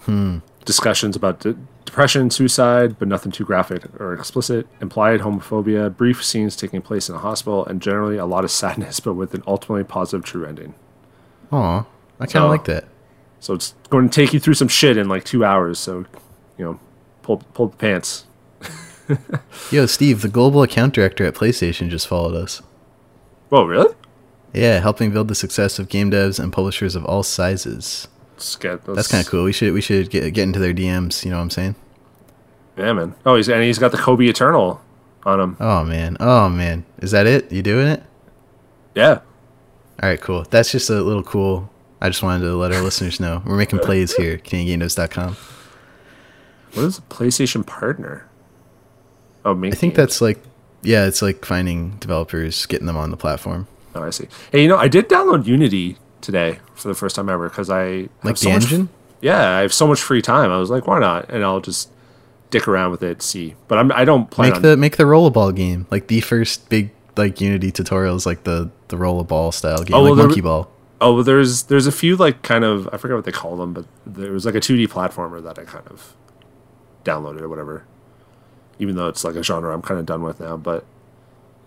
[0.07, 0.39] Hmm.
[0.65, 4.67] Discussions about de- depression, suicide, but nothing too graphic or explicit.
[4.81, 8.99] Implied homophobia, brief scenes taking place in a hospital, and generally a lot of sadness,
[8.99, 10.73] but with an ultimately positive true ending.
[11.51, 11.79] Aw,
[12.19, 12.85] I kind So- of like that.
[13.39, 15.77] So it's going to take you through some shit in like two hours.
[15.77, 16.05] So,
[16.57, 16.79] you know,
[17.21, 18.25] pull pull the pants.
[19.71, 22.61] Yo, Steve, the global account director at PlayStation just followed us.
[23.51, 23.93] Oh, really?
[24.53, 28.07] Yeah, helping build the success of game devs and publishers of all sizes.
[28.38, 29.43] That's kind of cool.
[29.43, 31.23] We should we should get get into their DMs.
[31.26, 31.76] You know what I'm saying?
[32.78, 33.15] Yeah, man.
[33.26, 34.82] Oh, he's and he's got the Kobe Eternal
[35.23, 35.58] on him.
[35.60, 37.52] Oh man, oh man, is that it?
[37.52, 38.04] You doing it?
[38.95, 39.19] Yeah.
[40.02, 40.45] All right, cool.
[40.50, 41.69] That's just a little cool.
[42.02, 44.38] I just wanted to let our listeners know we're making plays here.
[44.43, 45.36] CanadianGameDevs.com.
[46.73, 48.30] What is a PlayStation partner?
[49.43, 49.69] Oh, me.
[49.69, 50.39] I think that's like,
[50.84, 53.67] yeah, it's like finding developers, getting them on the platform.
[53.95, 54.28] Oh, I see.
[54.52, 58.10] Hey, you know, I did download Unity today for the first time ever because I
[58.23, 58.89] Like so the much- engine?
[59.21, 60.51] yeah, I have so much free time.
[60.51, 61.30] I was like, why not?
[61.30, 61.89] And I'll just
[62.49, 63.56] dick around with it, see.
[63.67, 64.62] But I'm I don't plan Make on.
[64.62, 68.95] the make the rollerball game like the first big like Unity tutorials, like the the
[68.97, 70.69] rollerball style game, Oh, well, like there- Monkey Ball.
[71.01, 73.73] oh, well, there's there's a few like kind of I forget what they call them,
[73.73, 76.13] but there was like a 2D platformer that I kind of
[77.03, 77.84] downloaded or whatever.
[78.80, 80.86] Even though it's like a genre I'm kind of done with now, but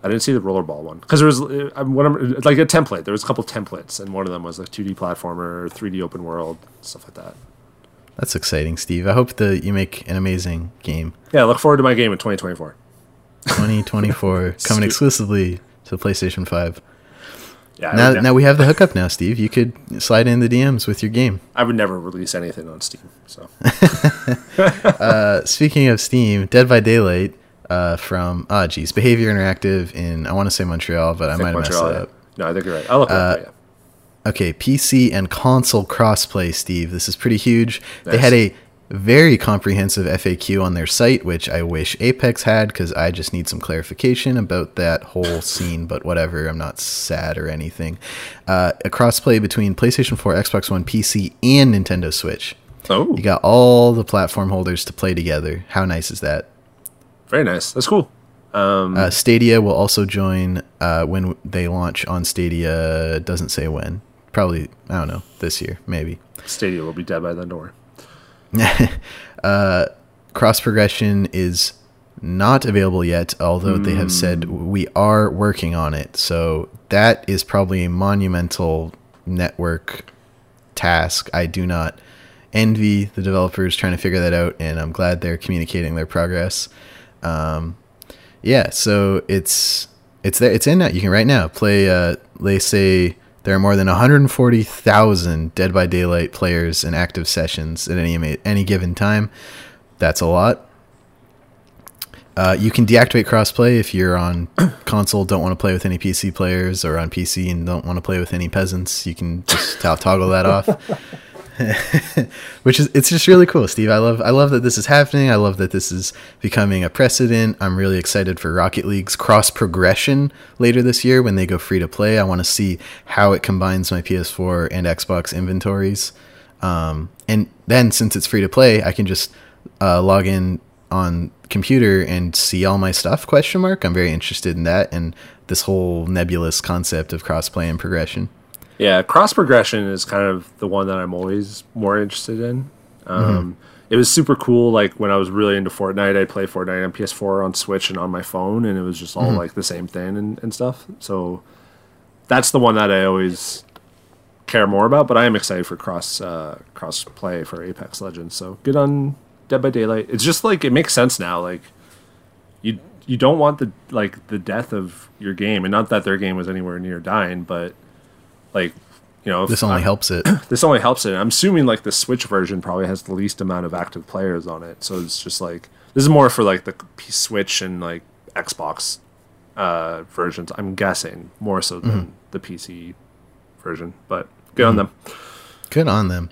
[0.03, 3.05] I didn't see the rollerball one because there was uh, what I'm like a template.
[3.05, 6.23] There was a couple templates, and one of them was like 2D platformer, 3D open
[6.23, 7.35] world, stuff like that.
[8.17, 9.07] That's exciting, Steve.
[9.07, 11.13] I hope that you make an amazing game.
[11.33, 12.75] Yeah, look forward to my game in 2024.
[13.47, 16.81] 2024 coming exclusively to PlayStation 5.
[17.77, 19.39] Yeah, Now, now we have the hookup now, Steve.
[19.39, 21.39] You could slide in the DMs with your game.
[21.55, 23.09] I would never release anything on Steam.
[23.25, 23.49] So
[24.57, 27.33] Uh, speaking of Steam, Dead by Daylight
[27.71, 31.53] uh, from ah geez, Behaviour Interactive in I want to say Montreal, but I, might
[31.53, 32.01] have messed it yeah.
[32.01, 32.09] up.
[32.37, 32.89] No, I think you're right.
[32.89, 33.39] I'll look it up.
[33.39, 33.49] Uh, Yeah.
[34.23, 36.91] Okay, PC and console crossplay, Steve.
[36.91, 37.81] This is pretty huge.
[38.03, 38.53] They had a
[38.91, 43.47] very comprehensive FAQ on their site, which I wish Apex had because I just need
[43.47, 45.87] some clarification about that whole scene.
[45.87, 47.97] But whatever, I'm not sad or anything.
[48.47, 52.55] Uh, a crossplay between PlayStation 4, Xbox One, PC, and Nintendo Switch.
[52.91, 55.65] Oh, You got all the platform holders to play together.
[55.69, 56.47] How nice is that?
[57.31, 57.71] Very nice.
[57.71, 58.11] That's cool.
[58.53, 63.19] Um, Uh, Stadia will also join uh, when they launch on Stadia.
[63.21, 64.01] Doesn't say when.
[64.33, 66.19] Probably I don't know this year, maybe.
[66.45, 67.49] Stadia will be dead by then.
[67.49, 67.71] Don't worry.
[69.43, 69.85] uh,
[70.33, 71.73] cross progression is
[72.21, 76.15] not available yet, although they have said we are working on it.
[76.17, 78.93] So that is probably a monumental
[79.25, 80.11] network
[80.75, 81.29] task.
[81.33, 81.97] I do not
[82.53, 86.69] envy the developers trying to figure that out, and I'm glad they're communicating their progress.
[87.23, 87.77] Um,
[88.41, 89.87] yeah, so it's
[90.23, 90.51] it's there.
[90.51, 91.89] It's in that you can right now play.
[91.89, 97.87] Uh, they say there are more than 140,000 Dead by Daylight players in active sessions
[97.87, 99.29] at any any given time.
[99.97, 100.67] That's a lot.
[102.37, 104.47] Uh, you can deactivate crossplay if you're on
[104.85, 107.97] console, don't want to play with any PC players, or on PC and don't want
[107.97, 109.05] to play with any peasants.
[109.05, 110.67] You can just to- toggle that off.
[112.63, 113.89] Which is it's just really cool, Steve.
[113.89, 115.29] I love I love that this is happening.
[115.29, 117.57] I love that this is becoming a precedent.
[117.59, 121.79] I'm really excited for Rocket League's cross progression later this year when they go free
[121.79, 122.19] to play.
[122.19, 126.13] I want to see how it combines my PS4 and Xbox inventories.
[126.61, 129.31] Um, and then since it's free to play, I can just
[129.79, 130.59] uh, log in
[130.91, 135.15] on computer and see all my stuff question mark i'm very interested in that and
[135.47, 138.29] this whole nebulous concept of crossplay and progression
[138.81, 142.71] Yeah, cross progression is kind of the one that I'm always more interested in.
[143.05, 143.57] Um,
[143.91, 144.71] It was super cool.
[144.71, 147.99] Like when I was really into Fortnite, I'd play Fortnite on PS4, on Switch, and
[147.99, 150.85] on my phone, and it was just all like the same thing and, and stuff.
[150.99, 151.43] So
[152.27, 153.63] that's the one that I always
[154.47, 155.07] care more about.
[155.07, 158.33] But I am excited for cross uh, cross play for Apex Legends.
[158.33, 159.15] So good on
[159.47, 160.07] Dead by Daylight.
[160.09, 161.39] It's just like it makes sense now.
[161.39, 161.61] Like
[162.63, 166.17] you you don't want the like the death of your game, and not that their
[166.17, 167.75] game was anywhere near dying, but
[168.53, 168.73] Like,
[169.23, 170.25] you know, This only I- helps it.
[170.49, 171.13] this only helps it.
[171.13, 174.63] I'm assuming like the Switch version probably has the least amount of active players on
[174.63, 178.01] it, so it's just like this is more for like the P- Switch and like
[178.35, 178.99] Xbox
[179.57, 180.51] uh, versions.
[180.57, 182.93] I'm guessing more so than the PC
[183.63, 184.91] version, but good on them.
[185.69, 186.29] Good on them.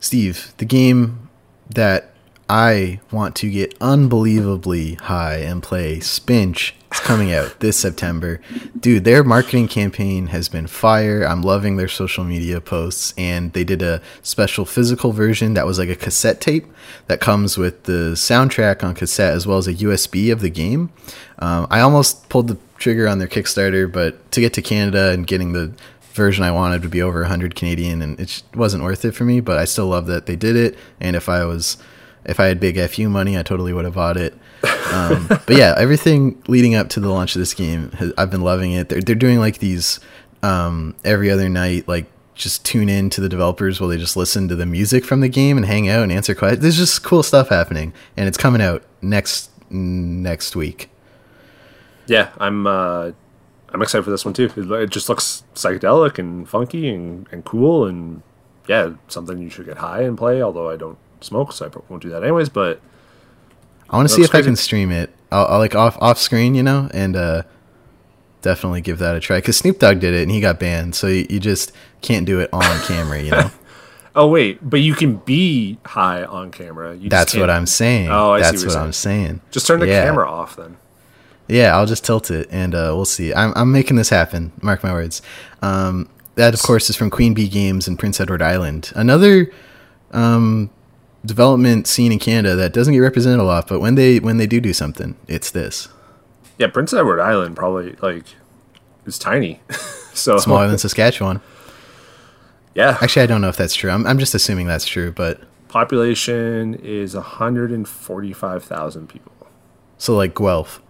[0.00, 1.28] Steve, the game
[1.70, 2.12] that
[2.48, 8.40] I want to get unbelievably high and play, Spinch, is coming out this September.
[8.78, 11.24] Dude, their marketing campaign has been fire.
[11.24, 15.78] I'm loving their social media posts, and they did a special physical version that was
[15.78, 16.66] like a cassette tape
[17.06, 20.90] that comes with the soundtrack on cassette as well as a USB of the game.
[21.38, 25.26] Um, I almost pulled the trigger on their Kickstarter, but to get to Canada and
[25.26, 25.72] getting the
[26.12, 29.40] version I wanted would be over 100 Canadian, and it wasn't worth it for me.
[29.40, 30.78] But I still love that they did it.
[31.00, 31.76] And if I was,
[32.24, 34.34] if I had big FU money, I totally would have bought it.
[34.92, 38.42] Um, but yeah, everything leading up to the launch of this game, has, I've been
[38.42, 38.88] loving it.
[38.88, 40.00] They're they're doing like these
[40.42, 44.48] um, every other night, like just tune in to the developers while they just listen
[44.48, 46.62] to the music from the game and hang out and answer questions.
[46.62, 50.90] There's just cool stuff happening, and it's coming out next next week.
[52.06, 53.12] Yeah, I'm uh,
[53.70, 54.50] I'm excited for this one too.
[54.56, 58.22] It, just looks psychedelic and funky and, and cool, and
[58.68, 60.42] yeah, something you should get high and play.
[60.42, 62.48] Although I don't smoke, so I probably won't do that anyways.
[62.48, 62.80] But
[63.90, 65.10] I want to see if I can stream it.
[65.30, 67.42] I'll, I'll like off off screen, you know, and uh,
[68.42, 69.38] definitely give that a try.
[69.38, 72.40] Because Snoop Dogg did it and he got banned, so you, you just can't do
[72.40, 73.50] it on camera, you know.
[74.16, 76.94] oh wait, but you can be high on camera.
[76.94, 78.10] You That's what I'm saying.
[78.10, 79.40] Oh, I see That's what you're what I'm saying.
[79.50, 80.04] Just turn the Yeah.
[80.04, 80.76] camera off then.
[81.48, 83.34] Yeah, I'll just tilt it and uh, we'll see.
[83.34, 84.52] I'm I'm making this happen.
[84.62, 85.20] Mark my words.
[85.60, 88.92] Um, that of course is from Queen Bee Games in Prince Edward Island.
[88.96, 89.50] Another
[90.12, 90.70] um,
[91.24, 94.46] development scene in Canada that doesn't get represented a lot, but when they when they
[94.46, 95.88] do do something, it's this.
[96.58, 98.24] Yeah, Prince Edward Island probably like
[99.06, 99.60] is tiny.
[100.14, 101.40] so Smaller than Saskatchewan.
[102.74, 103.90] yeah, Actually, I don't know if that's true.
[103.90, 109.32] I'm, I'm just assuming that's true, but population is 145,000 people.
[109.98, 110.80] so like Guelph.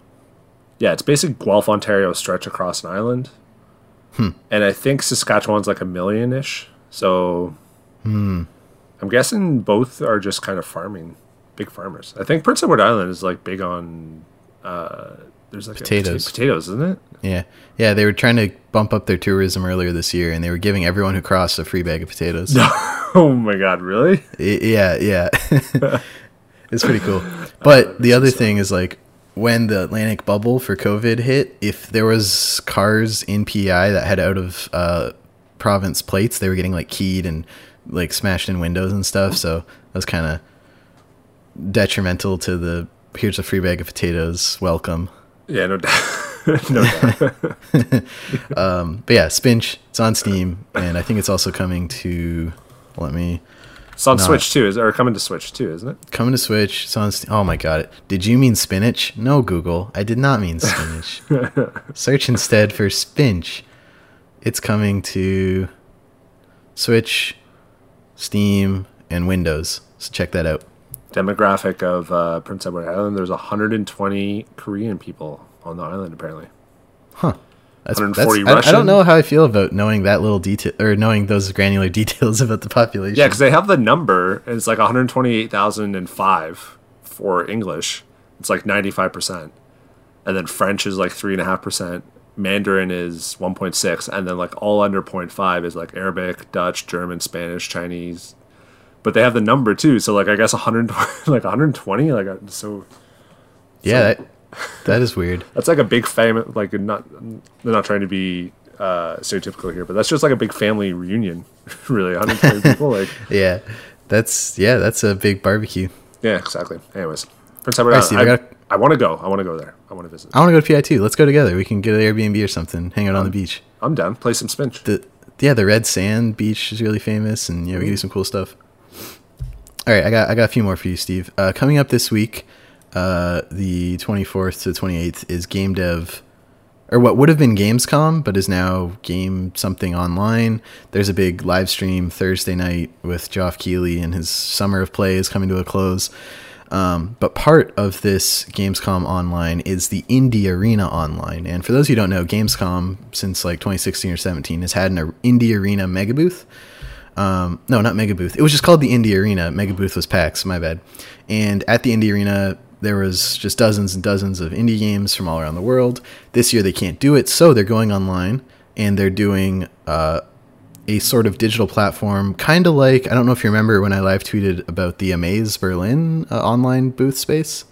[0.78, 3.30] Yeah, it's basically Guelph, Ontario, stretch across an island.
[4.14, 4.30] Hmm.
[4.50, 6.68] And I think Saskatchewan's like a million ish.
[6.90, 7.54] So
[8.02, 8.42] Hmm.
[9.00, 11.16] I'm guessing both are just kind of farming,
[11.56, 12.14] big farmers.
[12.18, 14.24] I think Prince Edward Island is like big on.
[14.62, 15.16] Uh,
[15.50, 16.24] there's like a pota- Potatoes.
[16.30, 16.98] potatoes, isn't it?
[17.22, 17.42] Yeah,
[17.78, 17.94] yeah.
[17.94, 20.84] They were trying to bump up their tourism earlier this year, and they were giving
[20.84, 22.56] everyone who crossed a free bag of potatoes.
[23.16, 24.24] Oh my god, really?
[24.40, 25.28] Yeah, yeah.
[26.72, 27.22] it's pretty cool.
[27.60, 28.98] But the other thing is like
[29.34, 34.18] when the Atlantic bubble for COVID hit, if there was cars in PEI that had
[34.18, 35.12] out of uh,
[35.58, 37.46] province plates, they were getting like keyed and
[37.86, 39.36] like smashed in windows and stuff.
[39.36, 40.40] So that was kind of
[41.72, 45.08] detrimental to the here's a free bag of potatoes, welcome.
[45.46, 46.30] Yeah, no doubt.
[46.70, 47.34] no doubt.
[48.56, 52.52] Um, but yeah, Spinch, it's on Steam, and I think it's also coming to.
[52.96, 53.40] Let me
[53.92, 56.10] It's on Not- Switch too, is or coming to Switch too, isn't it?
[56.12, 56.84] coming to Switch.
[56.84, 57.10] It's on.
[57.12, 57.32] Steam.
[57.32, 57.88] Oh my god!
[58.08, 59.16] Did you mean spinach?
[59.16, 59.90] No, Google.
[59.94, 61.22] I did not mean spinach.
[61.94, 63.62] Search instead for Spinch.
[64.42, 65.68] It's coming to
[66.74, 67.36] Switch,
[68.16, 69.80] Steam, and Windows.
[69.98, 70.64] So check that out.
[71.12, 73.16] Demographic of uh, Prince Edward Island.
[73.16, 76.48] There's 120 Korean people on the island apparently.
[77.84, 80.72] That's, 140 that's I, I don't know how I feel about knowing that little detail
[80.80, 83.16] or knowing those granular details about the population.
[83.16, 84.36] Yeah, because they have the number.
[84.46, 88.02] And it's like 128,005 for English.
[88.40, 89.50] It's like 95%.
[90.26, 92.02] And then French is like 3.5%.
[92.36, 94.08] Mandarin is 1.6.
[94.08, 98.34] And then like all under 0.5 is like Arabic, Dutch, German, Spanish, Chinese.
[99.02, 100.00] But they have the number too.
[100.00, 100.88] So like I guess 100,
[101.26, 102.12] like 120.
[102.12, 102.84] Like uh, so
[103.82, 104.26] yeah, that,
[104.84, 105.44] that is weird.
[105.54, 106.44] that's like a big family.
[106.54, 107.04] Like not
[107.62, 110.92] they're not trying to be uh, stereotypical here, but that's just like a big family
[110.92, 111.44] reunion.
[111.88, 112.90] really, 120 people.
[112.90, 113.60] Like Yeah,
[114.08, 115.88] that's yeah, that's a big barbecue.
[116.22, 116.80] Yeah, exactly.
[116.94, 117.26] Anyways,
[117.62, 118.02] Prince All right.
[118.02, 119.16] Steve, I I, gotta- I want to go.
[119.16, 119.74] I want to go there.
[119.90, 120.30] I want to visit.
[120.34, 121.02] I want to go to PI too.
[121.02, 121.56] Let's go together.
[121.56, 122.90] We can get an Airbnb or something.
[122.92, 123.62] Hang out on the beach.
[123.82, 124.16] I'm down.
[124.16, 124.82] Play some spinch.
[124.84, 125.04] The
[125.40, 128.24] yeah, the red sand beach is really famous, and yeah, we can do some cool
[128.24, 128.56] stuff.
[129.86, 131.30] All right, I got I got a few more for you, Steve.
[131.36, 132.46] Uh, coming up this week,
[132.94, 136.22] uh, the 24th to 28th is Game Dev,
[136.88, 140.62] or what would have been Gamescom, but is now Game Something Online.
[140.92, 145.16] There's a big live stream Thursday night with Geoff Keighley and his Summer of Play
[145.16, 146.08] is coming to a close.
[146.70, 151.46] Um, but part of this Gamescom Online is the Indie Arena Online.
[151.46, 155.12] And for those who don't know, Gamescom, since like 2016 or 17, has had an
[155.22, 156.46] Indie Arena mega booth.
[157.16, 158.36] Um, no, not mega booth.
[158.36, 159.50] It was just called the Indie Arena.
[159.50, 160.80] Mega booth was PAX, my bad.
[161.28, 165.28] And at the Indie Arena, there was just dozens and dozens of indie games from
[165.28, 166.00] all around the world.
[166.32, 168.42] This year they can't do it, so they're going online
[168.76, 170.20] and they're doing uh,
[170.88, 173.92] a sort of digital platform, kind of like I don't know if you remember when
[173.92, 177.64] I live tweeted about the Amaze Berlin uh, online booth space.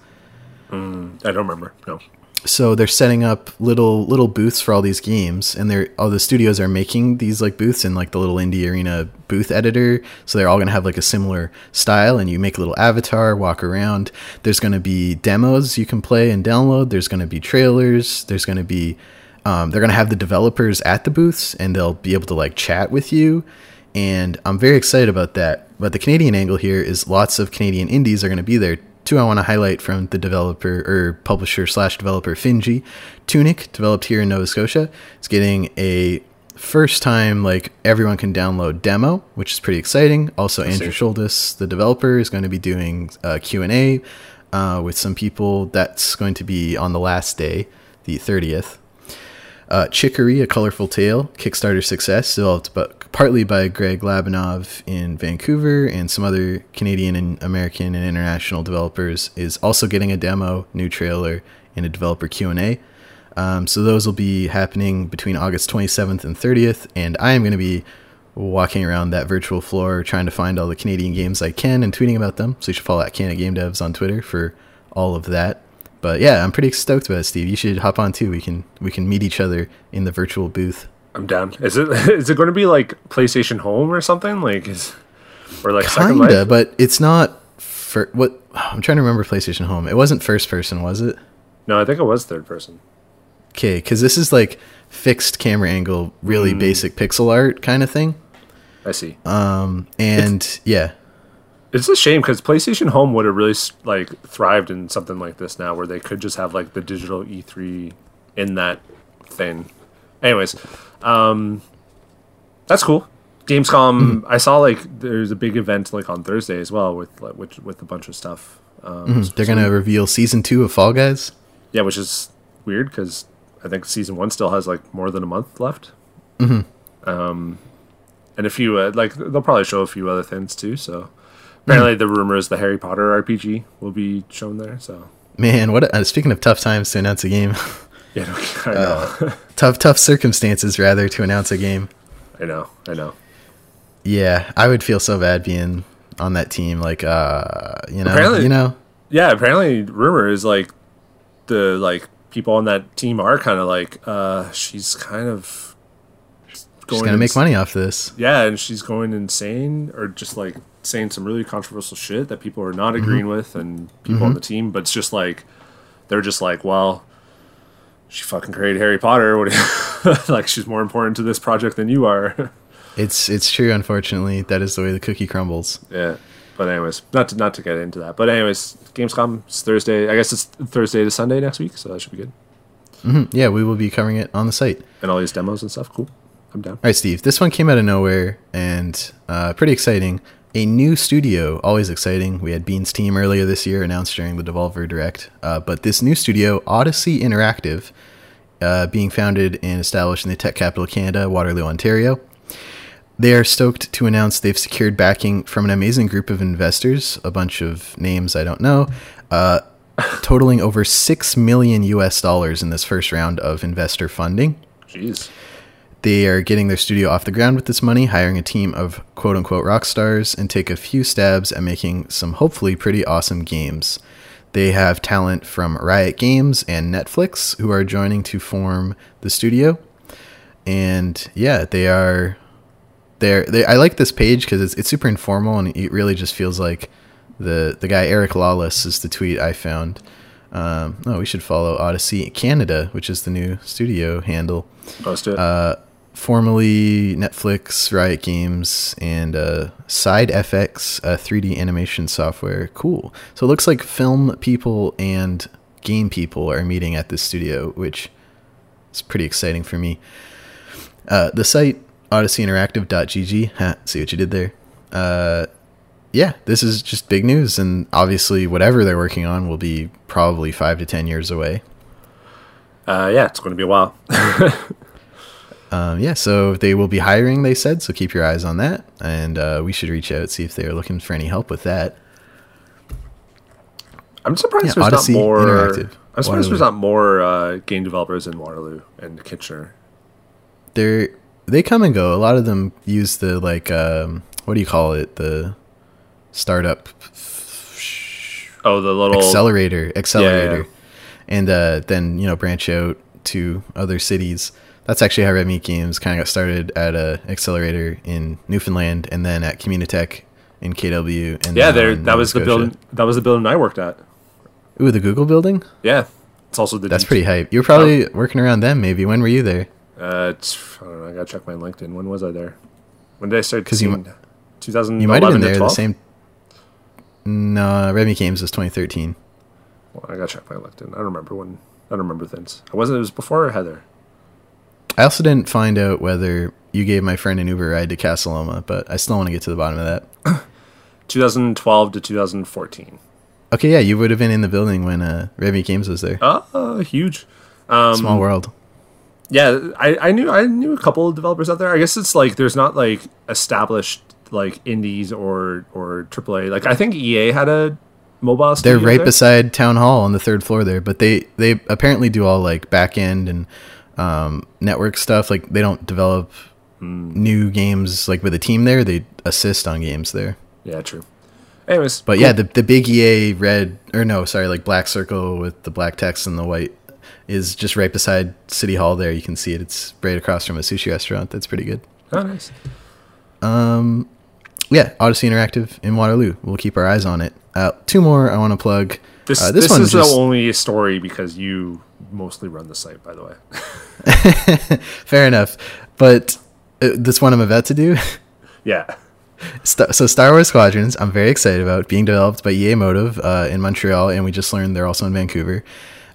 [1.25, 1.75] I don't remember.
[1.87, 2.01] No.
[2.45, 6.19] so they're setting up little little booths for all these games and they're all the
[6.19, 10.39] studios are making these like booths in like the little indie arena booth editor so
[10.39, 13.37] they're all going to have like a similar style and you make a little avatar
[13.37, 14.11] walk around
[14.43, 18.25] there's going to be demos you can play and download there's going to be trailers
[18.25, 18.97] there's going to be
[19.45, 22.35] um, they're going to have the developers at the booths and they'll be able to
[22.35, 23.45] like chat with you
[23.95, 27.89] and i'm very excited about that but the canadian angle here is lots of canadian
[27.89, 31.19] indies are going to be there Two I want to highlight from the developer or
[31.25, 32.85] publisher slash developer Finji.
[33.27, 36.23] Tunic, developed here in Nova Scotia, is getting a
[36.55, 40.31] first time like everyone can download demo, which is pretty exciting.
[40.39, 44.01] Also, Andrew Shouldice, the developer, is going to be doing a Q&A
[44.53, 45.67] uh, with some people.
[45.67, 47.67] That's going to be on the last day,
[48.05, 48.79] the 30th.
[49.69, 55.87] Uh, Chicory, A Colorful Tale, Kickstarter success, developed but partly by Greg Lobanov in Vancouver
[55.87, 60.89] and some other Canadian and American and international developers, is also getting a demo, new
[60.89, 61.43] trailer,
[61.77, 62.81] and a developer Q&A.
[63.37, 67.53] Um, so those will be happening between August 27th and 30th, and I am going
[67.53, 67.85] to be
[68.35, 71.93] walking around that virtual floor trying to find all the Canadian games I can and
[71.93, 72.57] tweeting about them.
[72.61, 74.55] So you should follow at Canada Game Devs on Twitter for
[74.93, 75.63] all of that.
[76.03, 77.49] But yeah, I'm pretty stoked about it, Steve.
[77.49, 78.31] You should hop on too.
[78.31, 80.89] We can we can meet each other in the virtual booth.
[81.15, 81.55] I'm down.
[81.61, 84.43] Is it is it going to be like PlayStation Home or something?
[84.43, 84.95] Like is
[85.65, 86.49] or like Kinda, Life?
[86.49, 89.87] but it's not for what I'm trying to remember PlayStation Home.
[89.87, 91.17] It wasn't first person, was it?
[91.67, 92.81] No, I think it was third person.
[93.51, 98.15] Okay, because this is like fixed camera angle, really basic pixel art kind of thing.
[98.85, 99.19] I see.
[99.25, 100.93] Um, and yeah,
[101.73, 103.55] It's a shame because PlayStation Home would have really
[103.85, 107.25] like thrived in something like this now, where they could just have like the digital
[107.25, 107.93] E3
[108.37, 108.81] in that
[109.27, 109.71] thing.
[110.23, 110.55] Anyways,
[111.03, 111.63] um,
[112.67, 113.09] that's cool.
[113.47, 114.25] Gamescom.
[114.29, 117.59] I saw like there's a big event like on Thursday as well with like with
[117.61, 118.61] with a bunch of stuff.
[118.83, 121.33] Um, they're gonna reveal season two of Fall Guys.
[121.73, 122.31] Yeah, which is
[122.65, 123.27] weird because
[123.65, 125.93] I think season one still has like more than a month left.
[126.39, 127.09] Mm-hmm.
[127.09, 127.59] Um,
[128.37, 130.77] and a few uh, like they'll probably show a few other things too.
[130.77, 131.11] So
[131.65, 134.79] apparently, the rumor is the Harry Potter RPG will be shown there.
[134.79, 135.85] So Man, what?
[135.85, 137.55] A, uh, speaking of tough times to announce a game,
[138.15, 138.35] yeah,
[138.67, 141.89] I know, tough tough circumstances rather to announce a game.
[142.41, 143.15] I know, I know.
[144.05, 145.85] Yeah, I would feel so bad being
[146.19, 146.81] on that team.
[146.81, 148.77] Like, uh, you know, Apparently- you know,
[149.11, 150.71] Yeah, apparently, rumor is like
[151.47, 155.77] the like people on that team are kind of like uh she's kind of
[156.49, 158.13] she's gonna make money off this.
[158.17, 162.63] yeah, and she's going insane or just like saying some really controversial shit that people
[162.63, 163.37] are not agreeing mm-hmm.
[163.37, 164.47] with and people on the mm-hmm.
[164.47, 165.45] team, but it's just like
[166.09, 167.05] they're just like, well,
[168.09, 169.39] she fucking created Harry Potter.
[169.39, 169.53] What?
[169.53, 172.53] you- like she's more important to this project than you are.
[172.95, 173.73] It's it's true.
[173.73, 175.81] Unfortunately, that is the way the cookie crumbles.
[175.91, 176.17] yeah.
[176.59, 178.19] But anyways, not to not to get into that.
[178.19, 180.11] But anyways, Gamescom is Thursday.
[180.11, 182.33] I guess it's Thursday to Sunday next week, so that should be good.
[183.03, 183.35] Mm-hmm.
[183.35, 184.83] Yeah, we will be covering it on the site.
[185.01, 185.89] And all these demos and stuff.
[185.89, 186.09] Cool.
[186.55, 186.75] I'm down.
[186.75, 187.23] All right, Steve.
[187.23, 190.21] This one came out of nowhere and uh, pretty exciting.
[190.55, 192.39] A new studio, always exciting.
[192.39, 196.03] We had Bean's team earlier this year announced during the Devolver Direct, uh, but this
[196.03, 197.91] new studio, Odyssey Interactive,
[198.61, 202.21] uh, being founded and established in the tech capital of Canada, Waterloo, Ontario.
[203.19, 207.31] They are stoked to announce they've secured backing from an amazing group of investors, a
[207.31, 208.89] bunch of names I don't know,
[209.31, 209.61] uh,
[210.21, 214.61] totaling over six million US dollars in this first round of investor funding.
[214.87, 215.31] Jeez.
[216.03, 219.03] They are getting their studio off the ground with this money, hiring a team of
[219.15, 223.45] quote unquote rock stars, and take a few stabs at making some hopefully pretty awesome
[223.45, 224.01] games.
[224.53, 229.79] They have talent from Riot Games and Netflix who are joining to form the studio.
[230.67, 232.37] And yeah, they are.
[233.21, 236.35] They're, they, I like this page because it's, it's super informal and it really just
[236.35, 236.91] feels like
[237.39, 240.03] the the guy Eric Lawless is the tweet I found.
[240.51, 244.67] Um, oh, we should follow Odyssey Canada, which is the new studio handle
[245.03, 245.39] Post it.
[245.39, 245.77] uh,
[246.13, 252.69] formerly Netflix, Riot Games, and uh, Side FX uh, 3D animation software.
[252.69, 253.13] Cool.
[253.35, 255.47] So it looks like film people and
[255.81, 258.11] game people are meeting at this studio, which
[258.93, 259.99] is pretty exciting for me.
[261.09, 263.53] Uh, the site odysseyinteractive.gg.
[263.53, 264.53] Ha, see what you did there.
[264.93, 265.47] Uh,
[266.13, 270.53] yeah, this is just big news, and obviously, whatever they're working on will be probably
[270.53, 271.63] five to ten years away.
[272.87, 273.97] uh, yeah, it's going to be a while.
[275.73, 278.85] Um, yeah, so they will be hiring, they said, so keep your eyes on that.
[279.01, 281.97] And uh, we should reach out, see if they're looking for any help with that.
[284.25, 285.39] I'm surprised Yeah, there's Odyssey not more.
[285.39, 285.91] Interactive.
[286.15, 286.49] I'm surprised Waterloo.
[286.51, 289.75] there's not more uh, game developers in Waterloo and Kitchener.
[290.75, 291.09] they're
[291.47, 292.15] they come and go.
[292.15, 295.17] A lot of them use the like um, what do you call it?
[295.17, 295.57] The
[296.31, 296.89] startup
[298.65, 300.69] Oh, the little accelerator accelerator, yeah.
[301.27, 304.53] and uh, then you know branch out to other cities.
[304.85, 309.09] That's actually how Red Meat Games kind of got started at a accelerator in Newfoundland,
[309.13, 310.23] and then at Communitech
[310.61, 311.47] in KW.
[311.47, 311.95] And Yeah, there.
[311.95, 312.77] That was the building.
[312.93, 313.99] That was the building I worked at.
[314.81, 315.63] Ooh, the Google building.
[315.83, 316.07] Yeah,
[316.49, 316.89] it's also the.
[316.89, 317.53] That's DT pretty hype.
[317.53, 318.81] You're probably working around them.
[318.81, 319.69] Maybe when were you there?
[320.01, 321.09] Uh, I don't know.
[321.09, 321.93] I gotta check my LinkedIn.
[321.95, 322.57] When was I there?
[323.19, 323.65] When did I start?
[323.67, 324.05] 'Cause you seeing-
[324.61, 325.95] 2011 You might have been there the same.
[327.25, 329.15] No, Red Meat Games was 2013.
[329.95, 330.89] Well, I gotta check my LinkedIn.
[330.93, 331.59] I don't remember when.
[331.89, 332.63] I don't remember things.
[332.73, 332.97] I wasn't.
[332.97, 333.83] It was before Heather.
[334.97, 338.31] I also didn't find out whether you gave my friend an Uber ride to Casa
[338.31, 339.87] Loma, but I still want to get to the bottom of
[340.25, 340.45] that.
[341.09, 342.99] 2012 to 2014.
[343.53, 346.19] Okay, yeah, you would have been in the building when uh, Meat Games was there.
[346.23, 347.27] Oh, huge.
[347.69, 348.51] Um, Small world.
[349.29, 351.75] Yeah, I, I knew I knew a couple of developers out there.
[351.75, 356.51] I guess it's like there's not like established like indies or or AAA.
[356.51, 357.79] Like I think EA had a
[358.21, 358.55] mobile.
[358.57, 359.07] They're right there.
[359.07, 362.69] beside Town Hall on the third floor there, but they they apparently do all like
[362.69, 363.47] back end and
[364.03, 365.31] um, network stuff.
[365.31, 366.31] Like they don't develop
[366.79, 367.13] Hmm.
[367.15, 368.83] new games like with a team there.
[368.85, 370.37] They assist on games there.
[370.65, 371.05] Yeah, true.
[371.69, 375.63] Anyways, But yeah, the the big EA red or no, sorry, like black circle with
[375.63, 376.73] the black text and the white
[377.29, 378.97] is just right beside City Hall.
[378.97, 379.61] There, you can see it.
[379.61, 381.31] It's right across from a sushi restaurant.
[381.31, 381.81] That's pretty good.
[382.13, 382.51] oh, nice.
[384.71, 386.37] Yeah, Odyssey Interactive in Waterloo.
[386.43, 387.35] We'll keep our eyes on it.
[387.55, 388.99] Uh, two more I want to plug.
[389.27, 393.03] This uh, this, one is just- the only story because you mostly run the site.
[393.03, 394.79] By the way.
[395.05, 395.57] fair enough,
[395.97, 396.39] but
[396.81, 397.97] uh, this one I'm about to do.
[398.65, 398.95] yeah.
[399.65, 403.61] So Star Wars Squadrons, I'm very excited about being developed by EA Motive uh, in
[403.61, 405.65] Montreal, and we just learned they're also in Vancouver.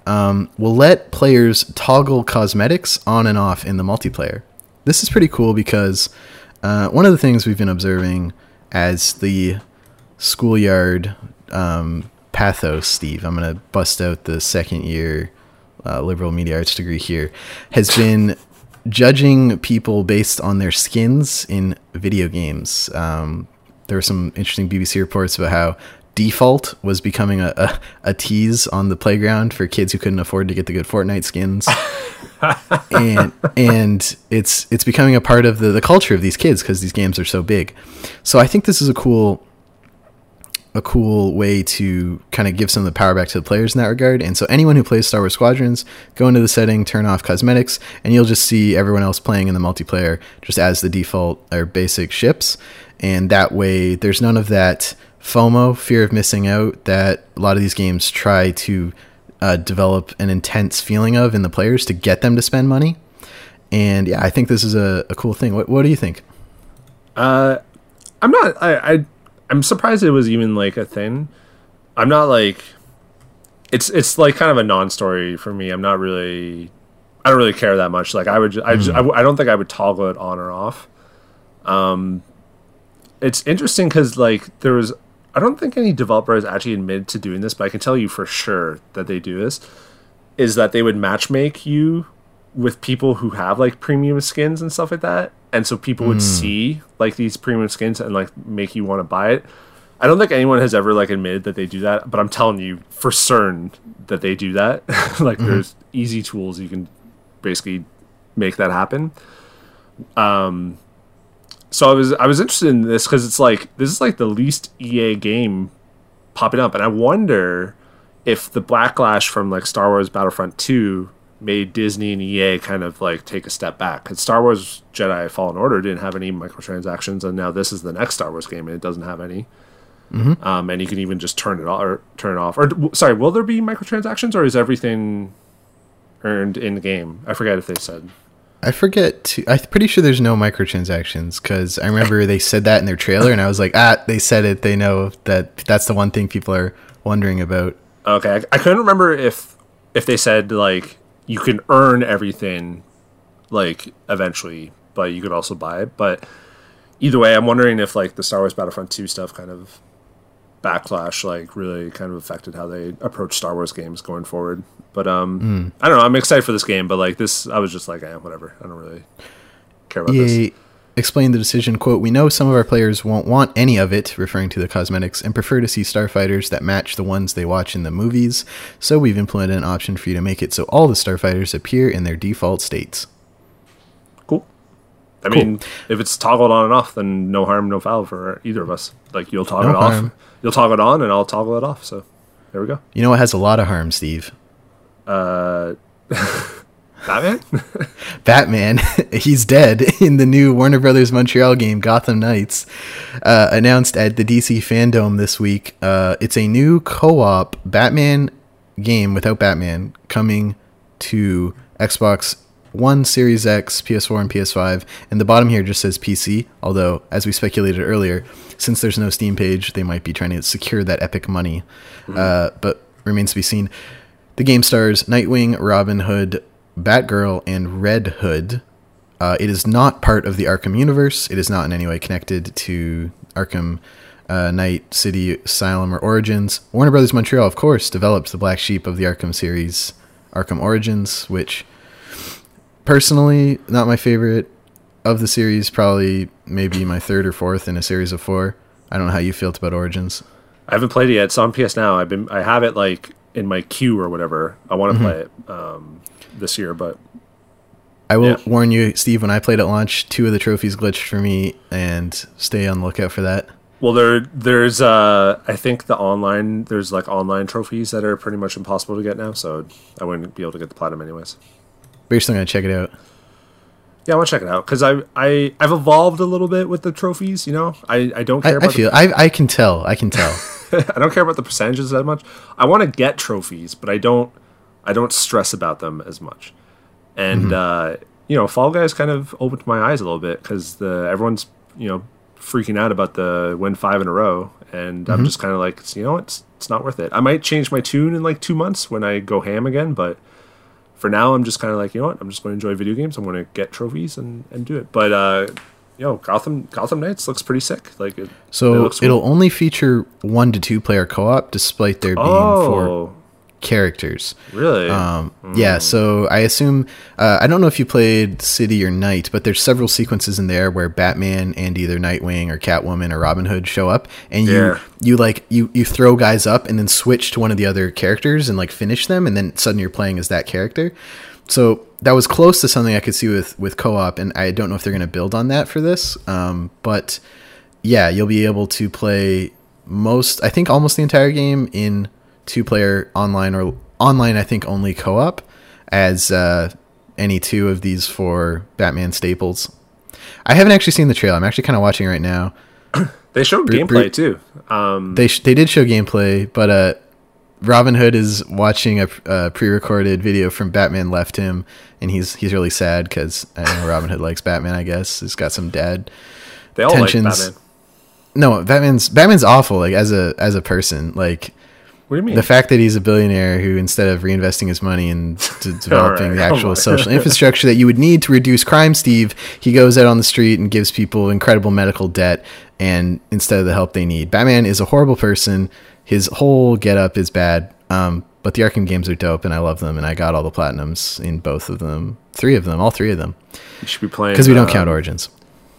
[0.06, 4.44] Um, will let players toggle cosmetics on and off in the multiplayer.
[4.86, 6.10] This is pretty cool because
[6.64, 8.32] uh, one of the things we've been observing
[8.72, 9.58] as the
[10.18, 11.16] schoolyard
[11.52, 15.32] um, pathos, Steve, I'm going to bust out the second year
[15.88, 17.32] uh, liberal media arts degree here,
[17.72, 18.36] has been
[18.90, 22.90] judging people based on their skins in video games.
[22.94, 23.48] Um,
[23.88, 25.78] there were some interesting BBC reports about how
[26.16, 30.48] default was becoming a, a, a tease on the playground for kids who couldn't afford
[30.48, 31.68] to get the good Fortnite skins.
[32.92, 36.82] and and it's it's becoming a part of the, the culture of these kids because
[36.82, 37.74] these games are so big.
[38.24, 39.46] So I think this is a cool
[40.78, 43.74] a cool way to kind of give some of the power back to the players
[43.74, 44.22] in that regard.
[44.22, 47.80] And so anyone who plays Star Wars Squadrons, go into the setting, turn off cosmetics,
[48.04, 51.66] and you'll just see everyone else playing in the multiplayer just as the default or
[51.66, 52.58] basic ships.
[53.00, 57.58] And that way there's none of that FOMO, fear of missing out, that a lot
[57.58, 58.94] of these games try to
[59.42, 62.98] uh, develop an intense feeling of in the players to get them to spend money.
[63.72, 65.56] And yeah, I think this is a, a cool thing.
[65.56, 66.24] What, what do you think?
[67.16, 67.58] Uh,
[68.22, 68.62] I'm not.
[68.62, 69.06] I, I
[69.50, 71.30] I'm surprised it was even like a thing.
[71.96, 72.64] I'm not like.
[73.72, 75.70] It's it's like kind of a non-story for me.
[75.70, 76.72] I'm not really.
[77.26, 78.14] I don't really care that much.
[78.14, 78.54] Like I would.
[78.54, 80.88] ju- I just, I, w- I don't think I would toggle it on or off.
[81.66, 82.24] Um,
[83.22, 84.94] it's interesting because like there was.
[85.36, 87.98] I don't think any developer has actually admitted to doing this, but I can tell
[87.98, 89.60] you for sure that they do this.
[90.38, 92.06] Is that they would matchmake you
[92.56, 96.22] with people who have like premium skins and stuff like that, and so people would
[96.22, 99.46] see like these premium skins and like make you want to buy it.
[100.00, 102.60] I don't think anyone has ever like admitted that they do that, but I'm telling
[102.60, 103.72] you for certain
[104.08, 104.84] that they do that.
[105.20, 106.88] like there's easy tools you can
[107.42, 107.86] basically
[108.36, 109.12] make that happen.
[110.16, 110.78] Um
[111.72, 114.28] so I was I was interested in this cuz it's like this is like the
[114.28, 115.72] least EA game
[116.34, 117.76] popping up and I wonder
[118.26, 121.10] if the backlash from like Star Wars Battlefront 2
[121.40, 124.06] made Disney and EA kind of like take a step back.
[124.06, 127.94] Cuz Star Wars Jedi Fallen Order didn't have any microtransactions and now this is the
[127.94, 129.46] next Star Wars game and it doesn't have any.
[130.42, 132.58] Um, and you can even just turn it off or turn it off.
[132.58, 135.34] Or sorry, will there be microtransactions or is everything
[136.24, 137.20] earned in the game?
[137.28, 138.10] I forget if they said.
[138.64, 139.44] I forget to.
[139.48, 143.32] I'm pretty sure there's no microtransactions because I remember they said that in their trailer,
[143.32, 144.64] and I was like, ah, they said it.
[144.64, 146.74] They know that that's the one thing people are
[147.04, 147.76] wondering about.
[148.06, 149.56] Okay, I, I couldn't remember if
[149.94, 150.98] if they said like
[151.28, 152.84] you can earn everything
[153.50, 155.96] like eventually, but you could also buy it.
[155.98, 156.26] But
[157.00, 159.80] either way, I'm wondering if like the Star Wars Battlefront 2 stuff kind of
[160.64, 164.64] backlash like really kind of affected how they approach Star Wars games going forward.
[164.94, 167.72] But um I don't know, I'm excited for this game, but like this I was
[167.72, 168.56] just like, eh, whatever.
[168.60, 169.04] I don't really
[169.90, 170.52] care about this.
[170.98, 171.78] Explained the decision.
[171.78, 174.68] "Quote: We know some of our players won't want any of it, referring to the
[174.68, 178.44] cosmetics, and prefer to see starfighters that match the ones they watch in the movies.
[178.80, 181.88] So we've implemented an option for you to make it so all the starfighters appear
[181.88, 183.06] in their default states."
[184.26, 184.44] Cool.
[185.24, 185.36] I Cool.
[185.38, 188.72] mean, if it's toggled on and off, then no harm, no foul for either of
[188.72, 188.92] us.
[189.14, 191.86] Like you'll toggle No it off, you'll toggle it on, and I'll toggle it off.
[191.86, 192.04] So
[192.52, 192.80] there we go.
[192.94, 194.32] You know what has a lot of harm, Steve?
[195.06, 195.76] Uh,
[197.06, 197.40] Batman.
[198.24, 198.80] Batman,
[199.14, 202.66] he's dead in the new Warner Brothers Montreal game, Gotham Knights,
[203.24, 205.76] uh, announced at the DC Fandom this week.
[205.82, 208.30] Uh, it's a new co op Batman
[208.82, 210.56] game without Batman coming
[211.00, 212.38] to Xbox
[212.72, 214.84] One, Series X, PS4, and PS5.
[215.12, 218.26] And the bottom here just says PC, although, as we speculated earlier,
[218.58, 221.64] since there's no Steam page, they might be trying to secure that epic money.
[222.08, 223.70] Uh, but remains to be seen.
[224.36, 226.44] The game stars Nightwing, Robin Hood,
[226.78, 228.62] Batgirl, and Red Hood.
[229.20, 231.30] Uh, it is not part of the Arkham universe.
[231.32, 233.80] It is not in any way connected to Arkham
[234.30, 236.62] uh, Knight City Asylum or Origins.
[236.72, 239.94] Warner Brothers Montreal, of course, developed the black sheep of the Arkham series,
[240.34, 241.66] Arkham Origins, which
[242.86, 244.50] personally not my favorite
[245.04, 245.70] of the series.
[245.70, 248.56] Probably maybe my third or fourth in a series of four.
[248.92, 250.24] I don't know how you felt about Origins.
[250.68, 251.26] I haven't played it yet.
[251.26, 251.98] It's on PS Now.
[251.98, 254.58] I've been I have it like in my queue or whatever.
[254.70, 256.02] I want to play it um,
[256.40, 256.98] this year, but
[258.10, 258.38] I will Yeah.
[258.46, 259.22] warn you, Steve.
[259.22, 262.80] When I played at launch, two of the trophies glitched for me, and stay on
[262.80, 263.50] the lookout for that.
[263.80, 268.38] well, there there's uh I think the online there's like online trophies that are pretty
[268.38, 269.66] much impossible to get now, so
[270.02, 271.36] I wouldn't be able to get the platinum anyways.
[272.08, 272.90] But you're still gonna check it out.
[274.06, 276.70] Yeah, I want to check it out because I I I've evolved a little bit
[276.70, 277.46] with the trophies.
[277.46, 278.90] You know, I I don't care I about feel.
[278.94, 279.86] I, I can tell.
[279.86, 280.32] I can tell.
[280.72, 282.24] I don't care about the percentages that much.
[282.58, 284.32] I want to get trophies, but I don't
[284.88, 286.54] I don't stress about them as much.
[287.16, 290.76] And uh, you know, Fall Guys kind of opened my eyes a little bit because
[290.76, 292.04] the everyone's you know
[292.40, 295.96] freaking out about the win five in a row, and I'm just kind of like,
[295.96, 296.24] you know, what?
[296.24, 297.12] it's it's not worth it.
[297.14, 300.18] I might change my tune in like two months when I go ham again, but
[300.96, 302.18] for now, I'm just kind of like, you know what?
[302.20, 303.18] I'm just going to enjoy video games.
[303.18, 304.92] I'm going to get trophies and, and do it.
[304.92, 305.48] But uh,
[305.98, 308.00] you know, Gotham Gotham Knights looks pretty sick.
[308.00, 312.02] Like, it, it So looks it'll only feature one to two player co op, despite
[312.02, 313.17] there being four oh
[313.62, 314.36] characters.
[314.54, 314.90] really?
[314.90, 316.86] Um, Yeah, so I assume
[317.18, 320.48] uh, I don't know if you played City or Knight, but there's several sequences in
[320.48, 324.54] there where Batman and either Nightwing or Catwoman or Robin Hood show up, and you
[324.54, 324.80] Yeah.
[325.02, 327.90] you like you you throw guys up and then switch to one of the other
[327.92, 330.94] characters and like finish them, and then suddenly you're playing as that character.
[331.50, 334.70] So that was close to something I could see with with co-op, and I don't
[334.70, 336.18] know if they're going to build on that for this.
[336.28, 337.20] Um, but
[337.82, 339.52] yeah, you'll be able to play
[339.86, 342.10] most, I think, almost the entire game in
[342.48, 344.36] two-player online or online.
[344.38, 345.42] I think only co-op
[345.90, 346.72] as uh,
[347.18, 349.72] any two of these four Batman staples.
[350.46, 351.36] I haven't actually seen the trailer.
[351.38, 352.54] I'm actually kind of watching right now.
[353.34, 354.40] they showed Bru- gameplay Bru- too.
[354.70, 356.94] Um, They sh- they did show gameplay, but uh,
[357.62, 361.66] Robin Hood is watching a, a pre-recorded video from Batman left him,
[362.02, 364.74] and he's he's really sad because I know Robin Hood likes Batman.
[364.74, 366.10] I guess he's got some dad
[366.76, 367.26] they all tensions.
[367.26, 367.62] like Batman.
[368.36, 369.78] No, Batman's Batman's awful.
[369.80, 371.54] Like as a as a person, like
[372.08, 372.36] What do you mean?
[372.36, 376.42] the fact that he's a billionaire who instead of reinvesting his money into developing the
[376.42, 380.18] actual social infrastructure that you would need to reduce crime, Steve, he goes out on
[380.18, 382.46] the street and gives people incredible medical debt
[382.80, 384.32] and instead of the help they need.
[384.32, 385.70] Batman is a horrible person.
[386.06, 387.74] His whole getup is bad.
[387.90, 390.44] Um, but the Arkham games are dope and I love them and I got all
[390.44, 392.18] the platinums in both of them.
[392.32, 393.36] Three of them, all three of them.
[393.82, 395.28] you should be playing Because we don't uh, count Origins.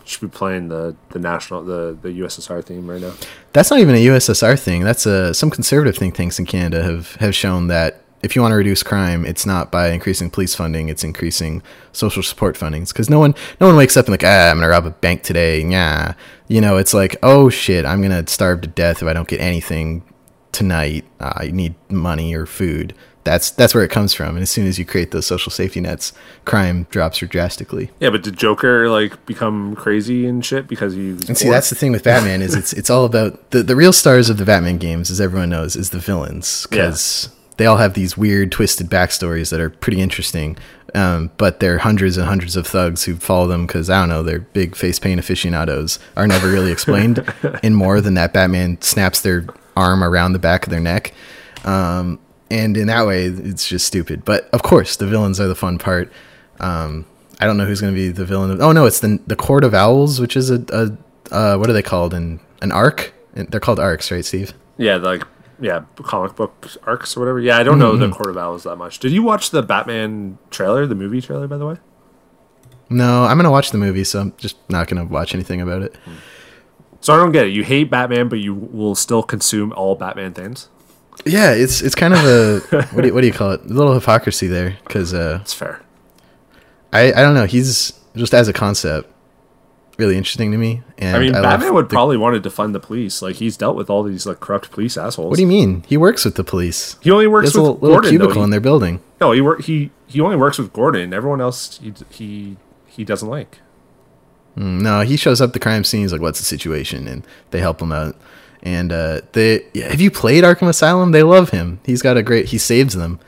[0.08, 3.12] Should be playing the the national the the USSR theme right now.
[3.52, 4.82] That's not even a USSR thing.
[4.82, 8.52] That's a some conservative think tanks in Canada have have shown that if you want
[8.52, 12.88] to reduce crime, it's not by increasing police funding; it's increasing social support fundings.
[12.88, 15.22] Because no one no one wakes up and like, ah, I'm gonna rob a bank
[15.22, 15.62] today.
[15.62, 16.14] Yeah,
[16.48, 19.40] you know, it's like, oh shit, I'm gonna starve to death if I don't get
[19.40, 20.02] anything
[20.52, 21.04] tonight.
[21.20, 22.94] I need money or food.
[23.28, 24.36] That's that's where it comes from.
[24.36, 26.14] And as soon as you create those social safety nets,
[26.46, 27.90] crime drops drastically.
[28.00, 31.12] Yeah, but did Joker like become crazy and shit because he?
[31.12, 33.76] Was And see, that's the thing with Batman is it's it's all about the the
[33.76, 37.76] real stars of the Batman games, as everyone knows, is the villains because they all
[37.76, 40.56] have these weird, twisted backstories that are pretty interesting.
[40.94, 44.22] Um, but they're hundreds and hundreds of thugs who follow them because I don't know,
[44.22, 47.30] they're big face paint aficionados are never really explained
[47.62, 49.44] in more than that Batman snaps their
[49.76, 51.12] arm around the back of their neck.
[51.66, 52.18] Um,
[52.50, 54.24] and in that way, it's just stupid.
[54.24, 56.10] But of course, the villains are the fun part.
[56.60, 57.04] Um,
[57.40, 58.50] I don't know who's going to be the villain.
[58.50, 61.68] Of, oh no, it's the the Court of Owls, which is a, a uh, what
[61.70, 62.14] are they called?
[62.14, 63.12] An an arc.
[63.34, 64.52] They're called arcs, right, Steve?
[64.78, 65.22] yeah, like
[65.60, 67.38] yeah, comic book arcs or whatever.
[67.40, 68.10] Yeah, I don't know Mm-hmm.
[68.10, 68.98] the Court of Owls that much.
[68.98, 71.76] Did you watch the Batman trailer, the movie trailer, by the way?
[72.90, 75.94] No, I'm gonna watch the movie, so I'm just not gonna watch anything about it.
[77.00, 77.50] So I don't get it.
[77.50, 80.68] You hate Batman, but you will still consume all Batman things.
[81.26, 82.60] Yeah, it's it's kind of a
[82.92, 83.62] what do you, what do you call it?
[83.62, 85.80] A little hypocrisy there, because uh, It's fair.
[86.92, 87.44] I I don't know.
[87.46, 89.10] He's just as a concept.
[89.98, 90.80] really interesting to me.
[90.96, 93.20] And I mean, love Batman would the- probably want to defund the police.
[93.20, 95.30] Like he's dealt with all these like corrupt police assholes.
[95.30, 95.84] What do you mean?
[95.88, 96.96] He works with the police.
[97.02, 98.10] He only works There's a with little, little Gordon.
[98.10, 98.42] cubicle though.
[98.44, 99.00] in He, their building.
[99.20, 101.12] no, he work he he only works with Gordon.
[101.12, 102.56] Everyone else he he
[102.86, 103.58] he doesn't like.
[104.56, 106.00] Mm, No, he shows up at the crime scene.
[106.02, 108.16] He's like, "What's the situation?" And they help him out.
[108.62, 111.12] And uh, they yeah, have you played Arkham Asylum?
[111.12, 111.80] They love him.
[111.84, 112.46] He's got a great.
[112.46, 113.20] He saves them.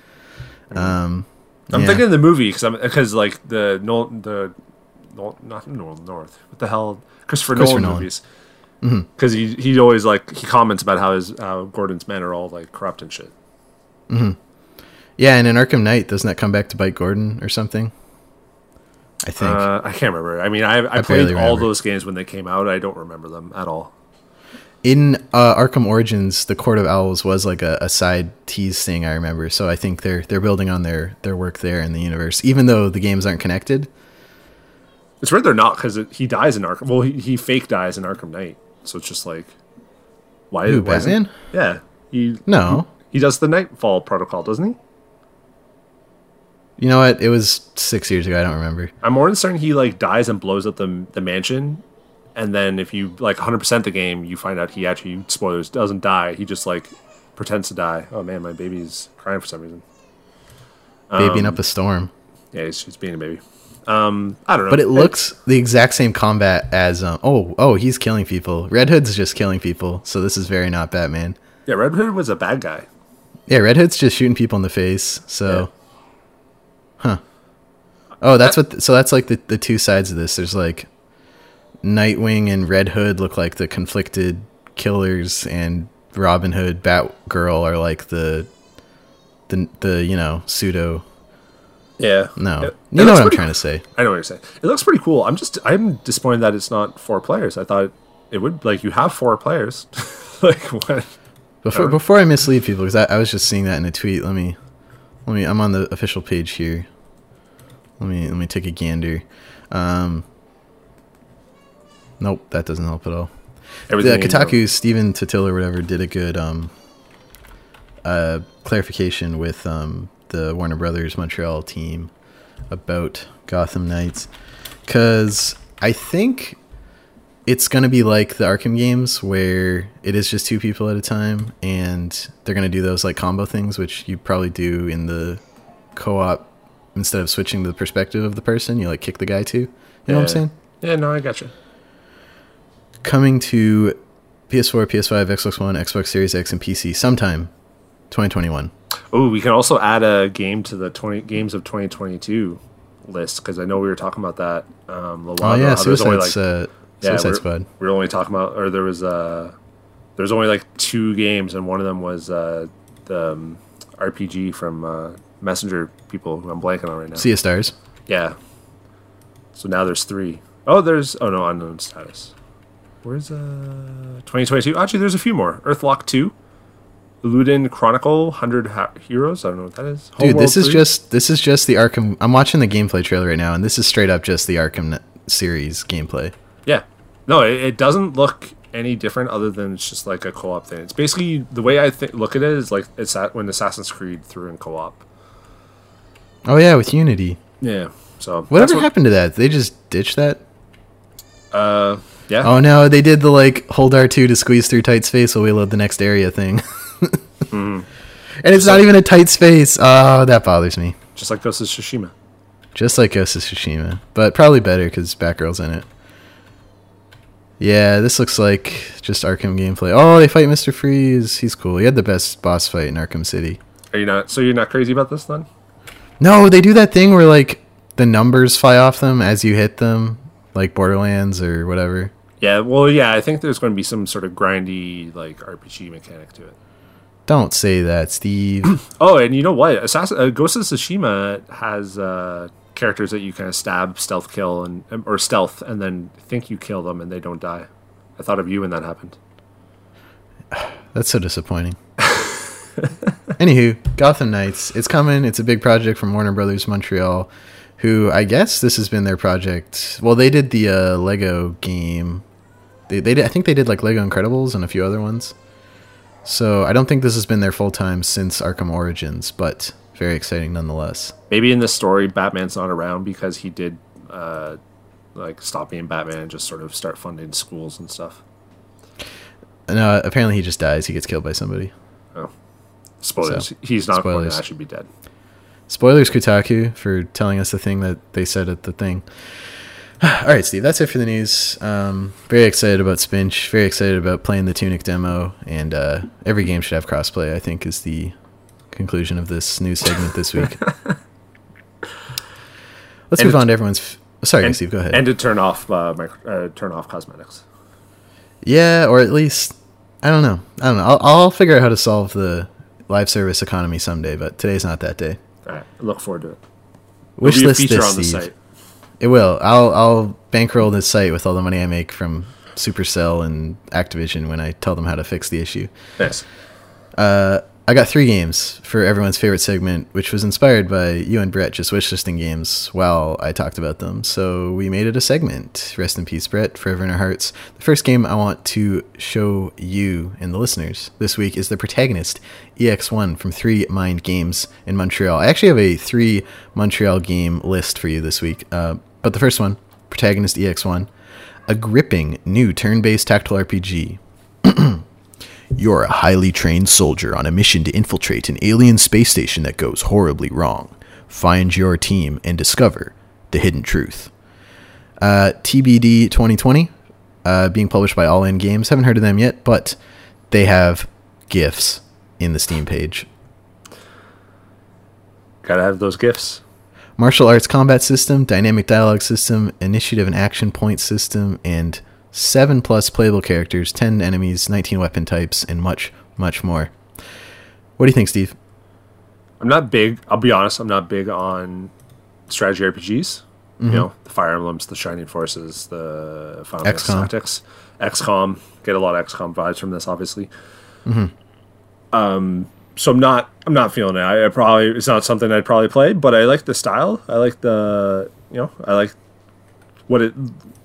[0.72, 1.26] Um,
[1.72, 1.86] I'm yeah.
[1.86, 4.54] thinking of the movie because I'm because like the no the
[5.14, 6.38] no, not Nolan North.
[6.48, 8.10] What the hell, Christopher, Christopher Nolan, Nolan.
[8.82, 8.94] Mm-hmm.
[8.94, 9.06] movies.
[9.14, 12.72] Because he he always like he comments about how his Gordon's men are all like
[12.72, 13.30] corrupt and shit.
[15.16, 17.92] yeah, and in Arkham Knight, doesn't that come back to bite Gordon or something?
[19.26, 19.50] I think.
[19.50, 20.40] Uh, I can't remember.
[20.40, 21.60] I mean, I I, I played all remember.
[21.60, 22.68] those games when they came out.
[22.68, 23.92] I don't remember them at all.
[24.82, 29.04] In uh, Arkham Origins, the Court of Owls was like a, a side tease thing.
[29.04, 32.00] I remember, so I think they're they're building on their their work there in the
[32.00, 33.88] universe, even though the games aren't connected.
[35.20, 36.88] It's weird they're not because he dies in Arkham.
[36.88, 39.44] Well, he, he fake dies in Arkham Knight, so it's just like
[40.48, 40.68] why?
[40.70, 44.76] Who, why isn't- Yeah, he No, he does the Knightfall protocol, doesn't he?
[46.78, 47.20] you know what?
[47.20, 48.40] It was six years ago.
[48.40, 48.90] I don't remember.
[49.02, 51.82] I'm more concerned he like dies and blows up the the mansion,
[52.36, 55.68] and then if you like 100 percent the game, you find out he actually spoilers
[55.70, 56.34] doesn't die.
[56.34, 56.88] He just like
[57.36, 58.06] pretends to die.
[58.12, 59.82] Oh man, my baby's crying for some reason.
[61.10, 62.10] Babying Um, up a storm,
[62.52, 63.40] Yeah, he's, he's being a baby.
[63.88, 67.18] Um, I don't know, but it looks the exact same combat as um.
[67.24, 68.68] Oh, oh, he's killing people.
[68.68, 70.02] Red Hood's just killing people.
[70.04, 71.36] So this is very not Batman.
[71.66, 72.86] yeah, Red Hood was a bad guy.
[73.46, 75.20] Yeah, Red Hood's just shooting people in the face.
[75.26, 75.72] So,
[76.98, 77.18] huh?
[78.22, 78.80] Oh, that's what.
[78.82, 80.36] So that's like the the two sides of this.
[80.36, 80.86] There's like
[81.82, 84.40] Nightwing and Red Hood look like the conflicted
[84.76, 88.46] killers, and Robin Hood, Batgirl are like the
[89.48, 91.04] the the you know pseudo.
[91.98, 93.82] Yeah, No, It- it you know looks what I'm trying to say.
[93.98, 94.40] I know what you're saying.
[94.62, 95.22] It looks pretty cool.
[95.24, 97.58] I'm just I'm disappointed that it's not four players.
[97.58, 97.92] I thought
[98.30, 99.86] it would like you have four players.
[100.42, 101.06] like what?
[101.62, 104.24] Before before I mislead people, because I, I was just seeing that in a tweet.
[104.24, 104.56] Let me
[105.26, 105.44] let me.
[105.44, 106.86] I'm on the official page here.
[107.98, 109.22] Let me let me take a gander.
[109.70, 110.24] Um,
[112.20, 113.30] nope, that doesn't help at all.
[113.88, 116.70] The Everything in- Kotaku Stephen Totilo or whatever did a good um
[118.04, 122.10] uh clarification with um the Warner Brothers Montreal team
[122.70, 124.28] about Gotham Knights
[124.86, 126.56] cuz I think
[127.46, 130.96] it's going to be like the Arkham games where it is just two people at
[130.96, 134.86] a time and they're going to do those like combo things which you probably do
[134.86, 135.38] in the
[135.94, 136.46] co-op
[136.94, 139.60] instead of switching the perspective of the person you like kick the guy too.
[139.60, 139.68] You
[140.08, 140.50] know what I'm saying?
[140.82, 141.48] Yeah, no, I got you.
[143.02, 143.98] Coming to
[144.48, 147.48] PS4, PS5, Xbox One, Xbox Series X, and PC sometime
[148.10, 148.70] 2021.
[149.12, 152.58] Oh, we can also add a game to the 20 games of 2022
[153.06, 156.18] list because I know we were talking about that um, a Oh yeah, there's only,
[156.18, 156.66] uh,
[157.00, 157.66] yeah, Suicide we're, Squad.
[157.78, 159.52] We were only talking about, or there was uh,
[160.16, 162.66] there's only like two games, and one of them was uh,
[163.06, 163.58] the um,
[163.96, 167.16] RPG from uh, Messenger people who I'm blanking on right now.
[167.16, 167.72] Sea of Stars.
[168.06, 168.34] Yeah.
[169.52, 170.40] So now there's three.
[170.66, 172.34] Oh, there's oh no, unknown status.
[173.02, 174.76] Where's uh 2022?
[174.76, 175.60] Actually, there's a few more.
[175.64, 176.32] Earthlock 2,
[177.22, 179.44] Ludin Chronicle, 100 ha- Heroes.
[179.44, 180.10] I don't know what that is.
[180.18, 180.72] Dude, this Homeworld is 3?
[180.72, 182.16] just this is just the Arkham.
[182.20, 185.00] I'm watching the gameplay trailer right now, and this is straight up just the Arkham
[185.26, 186.32] series gameplay.
[186.66, 186.82] yeah.
[187.26, 190.80] No, it, it doesn't look any different other than it's just like a co-op thing.
[190.80, 193.92] It's basically the way I th- look at it is like it's at when Assassin's
[193.92, 195.04] Creed threw in co-op.
[196.46, 197.36] Oh yeah, with Unity.
[197.60, 197.90] Yeah.
[198.18, 199.36] So Whatever what- happened to that?
[199.36, 200.40] They just ditched that.
[201.52, 201.98] Uh,
[202.30, 202.46] yeah.
[202.46, 205.52] Oh no, they did the like hold R2 to squeeze through tight space while we
[205.52, 206.62] load the next area thing.
[207.50, 207.80] Mm-hmm.
[208.44, 209.76] And it's not even a tight space.
[209.80, 210.94] Oh, that bothers me.
[211.14, 212.10] Just like Ghost of Tsushima.
[212.74, 215.84] Just like Ghost of Tsushima, but probably better because Batgirl's in it.
[217.58, 219.92] Yeah, this looks like just Arkham gameplay.
[219.92, 221.38] Oh, they fight Mister Freeze.
[221.38, 221.76] He's cool.
[221.76, 223.60] He had the best boss fight in Arkham City.
[223.92, 224.30] Are you not?
[224.30, 225.46] So you're not crazy about this then?
[226.20, 227.60] No, they do that thing where like
[227.96, 230.18] the numbers fly off them as you hit them,
[230.54, 232.12] like Borderlands or whatever.
[232.40, 235.90] Yeah, well, yeah, I think there's going to be some sort of grindy like RPG
[235.90, 236.54] mechanic to it.
[237.26, 238.64] Don't say that, Steve.
[239.00, 239.82] Oh, and you know what?
[239.82, 244.64] Assassin, uh, Ghost of Tsushima has uh, characters that you kind of stab, stealth kill,
[244.64, 247.66] and um, or stealth, and then think you kill them and they don't die.
[248.18, 249.16] I thought of you when that happened.
[250.92, 251.76] That's so disappointing.
[253.38, 254.74] Anywho, Gotham Knights.
[254.76, 255.24] It's coming.
[255.24, 257.30] It's a big project from Warner Brothers Montreal,
[257.78, 260.00] who I guess this has been their project.
[260.02, 262.22] Well, they did the uh, Lego game.
[262.90, 265.34] They, they did, I think they did like Lego Incredibles and a few other ones.
[266.24, 270.14] So I don't think this has been their full time since Arkham Origins, but very
[270.16, 271.12] exciting nonetheless.
[271.30, 273.78] Maybe in this story, Batman's not around because he did
[274.10, 274.56] uh,
[275.14, 278.22] like stop being Batman and just sort of start funding schools and stuff.
[279.68, 280.86] No, apparently he just dies.
[280.86, 281.72] He gets killed by somebody.
[282.16, 282.30] Oh,
[283.00, 283.48] spoilers.
[283.50, 284.34] So, He's not going spoilers.
[284.34, 284.86] to actually be dead.
[285.68, 289.04] Spoilers, Kotaku, for telling us the thing that they said at the thing.
[290.02, 291.60] All right, Steve, that's it for the news.
[291.60, 293.50] Um, very excited about Spinch.
[293.50, 297.34] Very excited about playing the Tunic demo, and uh, every game should have crossplay.
[297.34, 298.12] I think is the
[298.70, 300.56] conclusion of this news segment this week.
[303.10, 303.78] Let's And move on to everyone's.
[303.80, 304.94] F- Sorry, and, Steve, go ahead.
[304.94, 307.44] And to turn off uh, micro, uh, turn off cosmetics.
[308.44, 309.54] yeah, or at least
[310.02, 310.40] I don't know.
[310.60, 310.84] I don't know.
[310.84, 312.48] I'll, I'll figure out how to solve the
[312.88, 315.18] live service economy someday, but today's not that day.
[315.46, 316.38] All right, I look forward to it.
[317.16, 318.34] Wish It'll be a list this, on the Steve.
[319.00, 319.38] It will.
[319.40, 324.28] I'll I'll bankroll this site with all the money I make from Supercell and Activision
[324.28, 325.68] when I tell them how to fix the issue.
[325.98, 326.24] Yes.
[326.96, 327.40] Uh,
[327.70, 331.52] I got three games for everyone's favorite segment, which was inspired by you and Brett
[331.52, 334.02] just wishlisting games while I talked about them.
[334.02, 335.76] So we made it a segment.
[335.78, 337.32] Rest in peace, Brett, forever in our hearts.
[337.58, 341.56] The first game I want to show you and the listeners this week is the
[341.56, 342.18] protagonist
[342.58, 345.20] EX1 from Three Mind Games in Montreal.
[345.20, 346.24] I actually have a three
[346.54, 348.46] Montreal game list for you this week.
[348.50, 349.56] Uh, but the first one,
[349.88, 350.88] Protagonist EX1,
[351.48, 353.98] a gripping new turn-based tactical RPG.
[355.56, 359.56] You're a highly trained soldier on a mission to infiltrate an alien space station that
[359.56, 360.74] goes horribly wrong.
[361.08, 362.94] Find your team and discover
[363.32, 364.10] the hidden truth.
[365.02, 366.70] Uh, TBD 2020,
[367.24, 368.68] uh, being published by All In Games.
[368.68, 369.76] Haven't heard of them yet, but
[370.30, 370.88] they have
[371.28, 371.80] GIFs
[372.18, 373.06] in the Steam page.
[375.42, 376.42] Gotta have those gifts.
[377.00, 381.80] Martial arts combat system, dynamic dialogue system, initiative and action point system, and
[382.12, 386.68] seven plus playable characters, 10 enemies, 19 weapon types, and much, much more.
[387.78, 388.36] What do you think, Steve?
[389.40, 389.98] I'm not big.
[390.08, 390.60] I'll be honest.
[390.60, 391.70] I'm not big on
[392.28, 393.22] strategy RPGs.
[393.22, 393.66] Mm-hmm.
[393.68, 397.00] You know, the Fire Emblems, the Shining Forces, the Final XCOM.
[397.00, 397.42] Tactics,
[397.80, 398.38] XCOM.
[398.62, 400.28] Get a lot of XCOM vibes from this, obviously.
[400.84, 401.06] Mm-hmm.
[401.96, 402.46] Um,
[402.80, 403.28] so I'm not.
[403.46, 404.00] I'm not feeling it.
[404.00, 407.02] I, I probably it's not something I'd probably play, but I like the style.
[407.08, 408.10] I like the.
[408.30, 408.94] You know, I like
[409.86, 410.14] what it.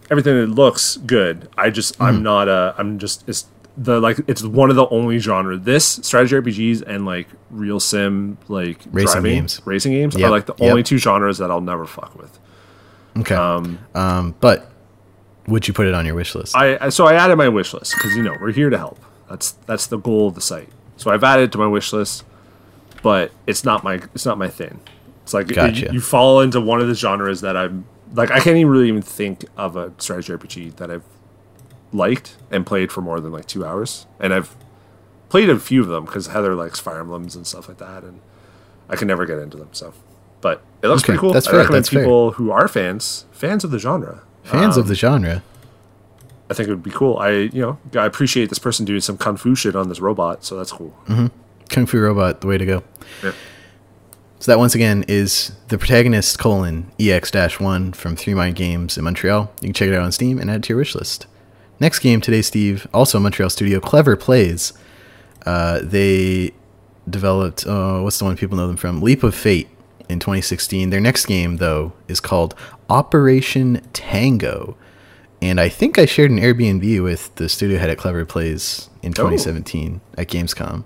[0.09, 1.49] Everything that looks good.
[1.57, 1.95] I just.
[1.95, 2.03] Mm-hmm.
[2.03, 2.73] I'm not a.
[2.77, 3.27] I'm just.
[3.27, 4.19] It's the like.
[4.27, 5.57] It's one of the only genre.
[5.57, 9.61] This strategy RPGs and like real sim like Racing driving games.
[9.65, 10.69] Racing games Yep, are like the yep.
[10.71, 12.39] only two genres that I'll never fuck with.
[13.17, 13.35] Okay.
[13.35, 14.71] Um, Um, but
[15.47, 16.55] would you put it on your wish list?
[16.55, 18.99] I I- so I added my wish list because you know we're here to help.
[19.29, 20.69] That's that's the goal of the site.
[20.97, 22.23] So I've added it to my wish list,
[23.03, 24.79] but it's not my it's not my thing.
[25.23, 28.57] It's like it- you fall into one of the genres that I'm like I can't
[28.57, 31.03] even really even think of a strategy RPG that I've
[31.91, 34.55] liked and played for more than like two hours, and I've
[35.29, 38.19] played a few of them because Heather likes Fire Emblems and stuff like that, and
[38.89, 39.69] I can never get into them.
[39.71, 39.93] So,
[40.41, 41.33] but it looks Okay, pretty cool.
[41.33, 42.03] that's I fair, recommend that's fair.
[42.03, 44.21] people who are fans fans of the genre.
[44.43, 45.43] Fans um, of the genre.
[46.49, 47.17] I think it would be cool.
[47.17, 50.43] I you know I appreciate this person doing some kung fu shit on this robot,
[50.43, 50.93] so that's cool.
[51.69, 52.83] Kung Fu Robot, the way to go.
[53.23, 53.31] Yeah.
[54.39, 59.51] So that once again is the protagonist colon EX-1 from Three Mind Games in Montreal.
[59.61, 61.25] You can check it out on Steam and add it to your wish list.
[61.79, 64.73] Next game today, Steve, also Montreal studio, Clever Plays.
[65.45, 66.51] Uh, they
[67.09, 69.01] developed, uh, what's the one people know them from?
[69.01, 69.67] Leap of Fate
[70.07, 70.89] in 2016.
[70.91, 72.55] Their next game, though, is called
[72.89, 74.77] Operation Tango.
[75.49, 79.13] And I think I shared an Airbnb with the studio head at Clever Plays in
[79.13, 80.83] 2017 at Gamescom.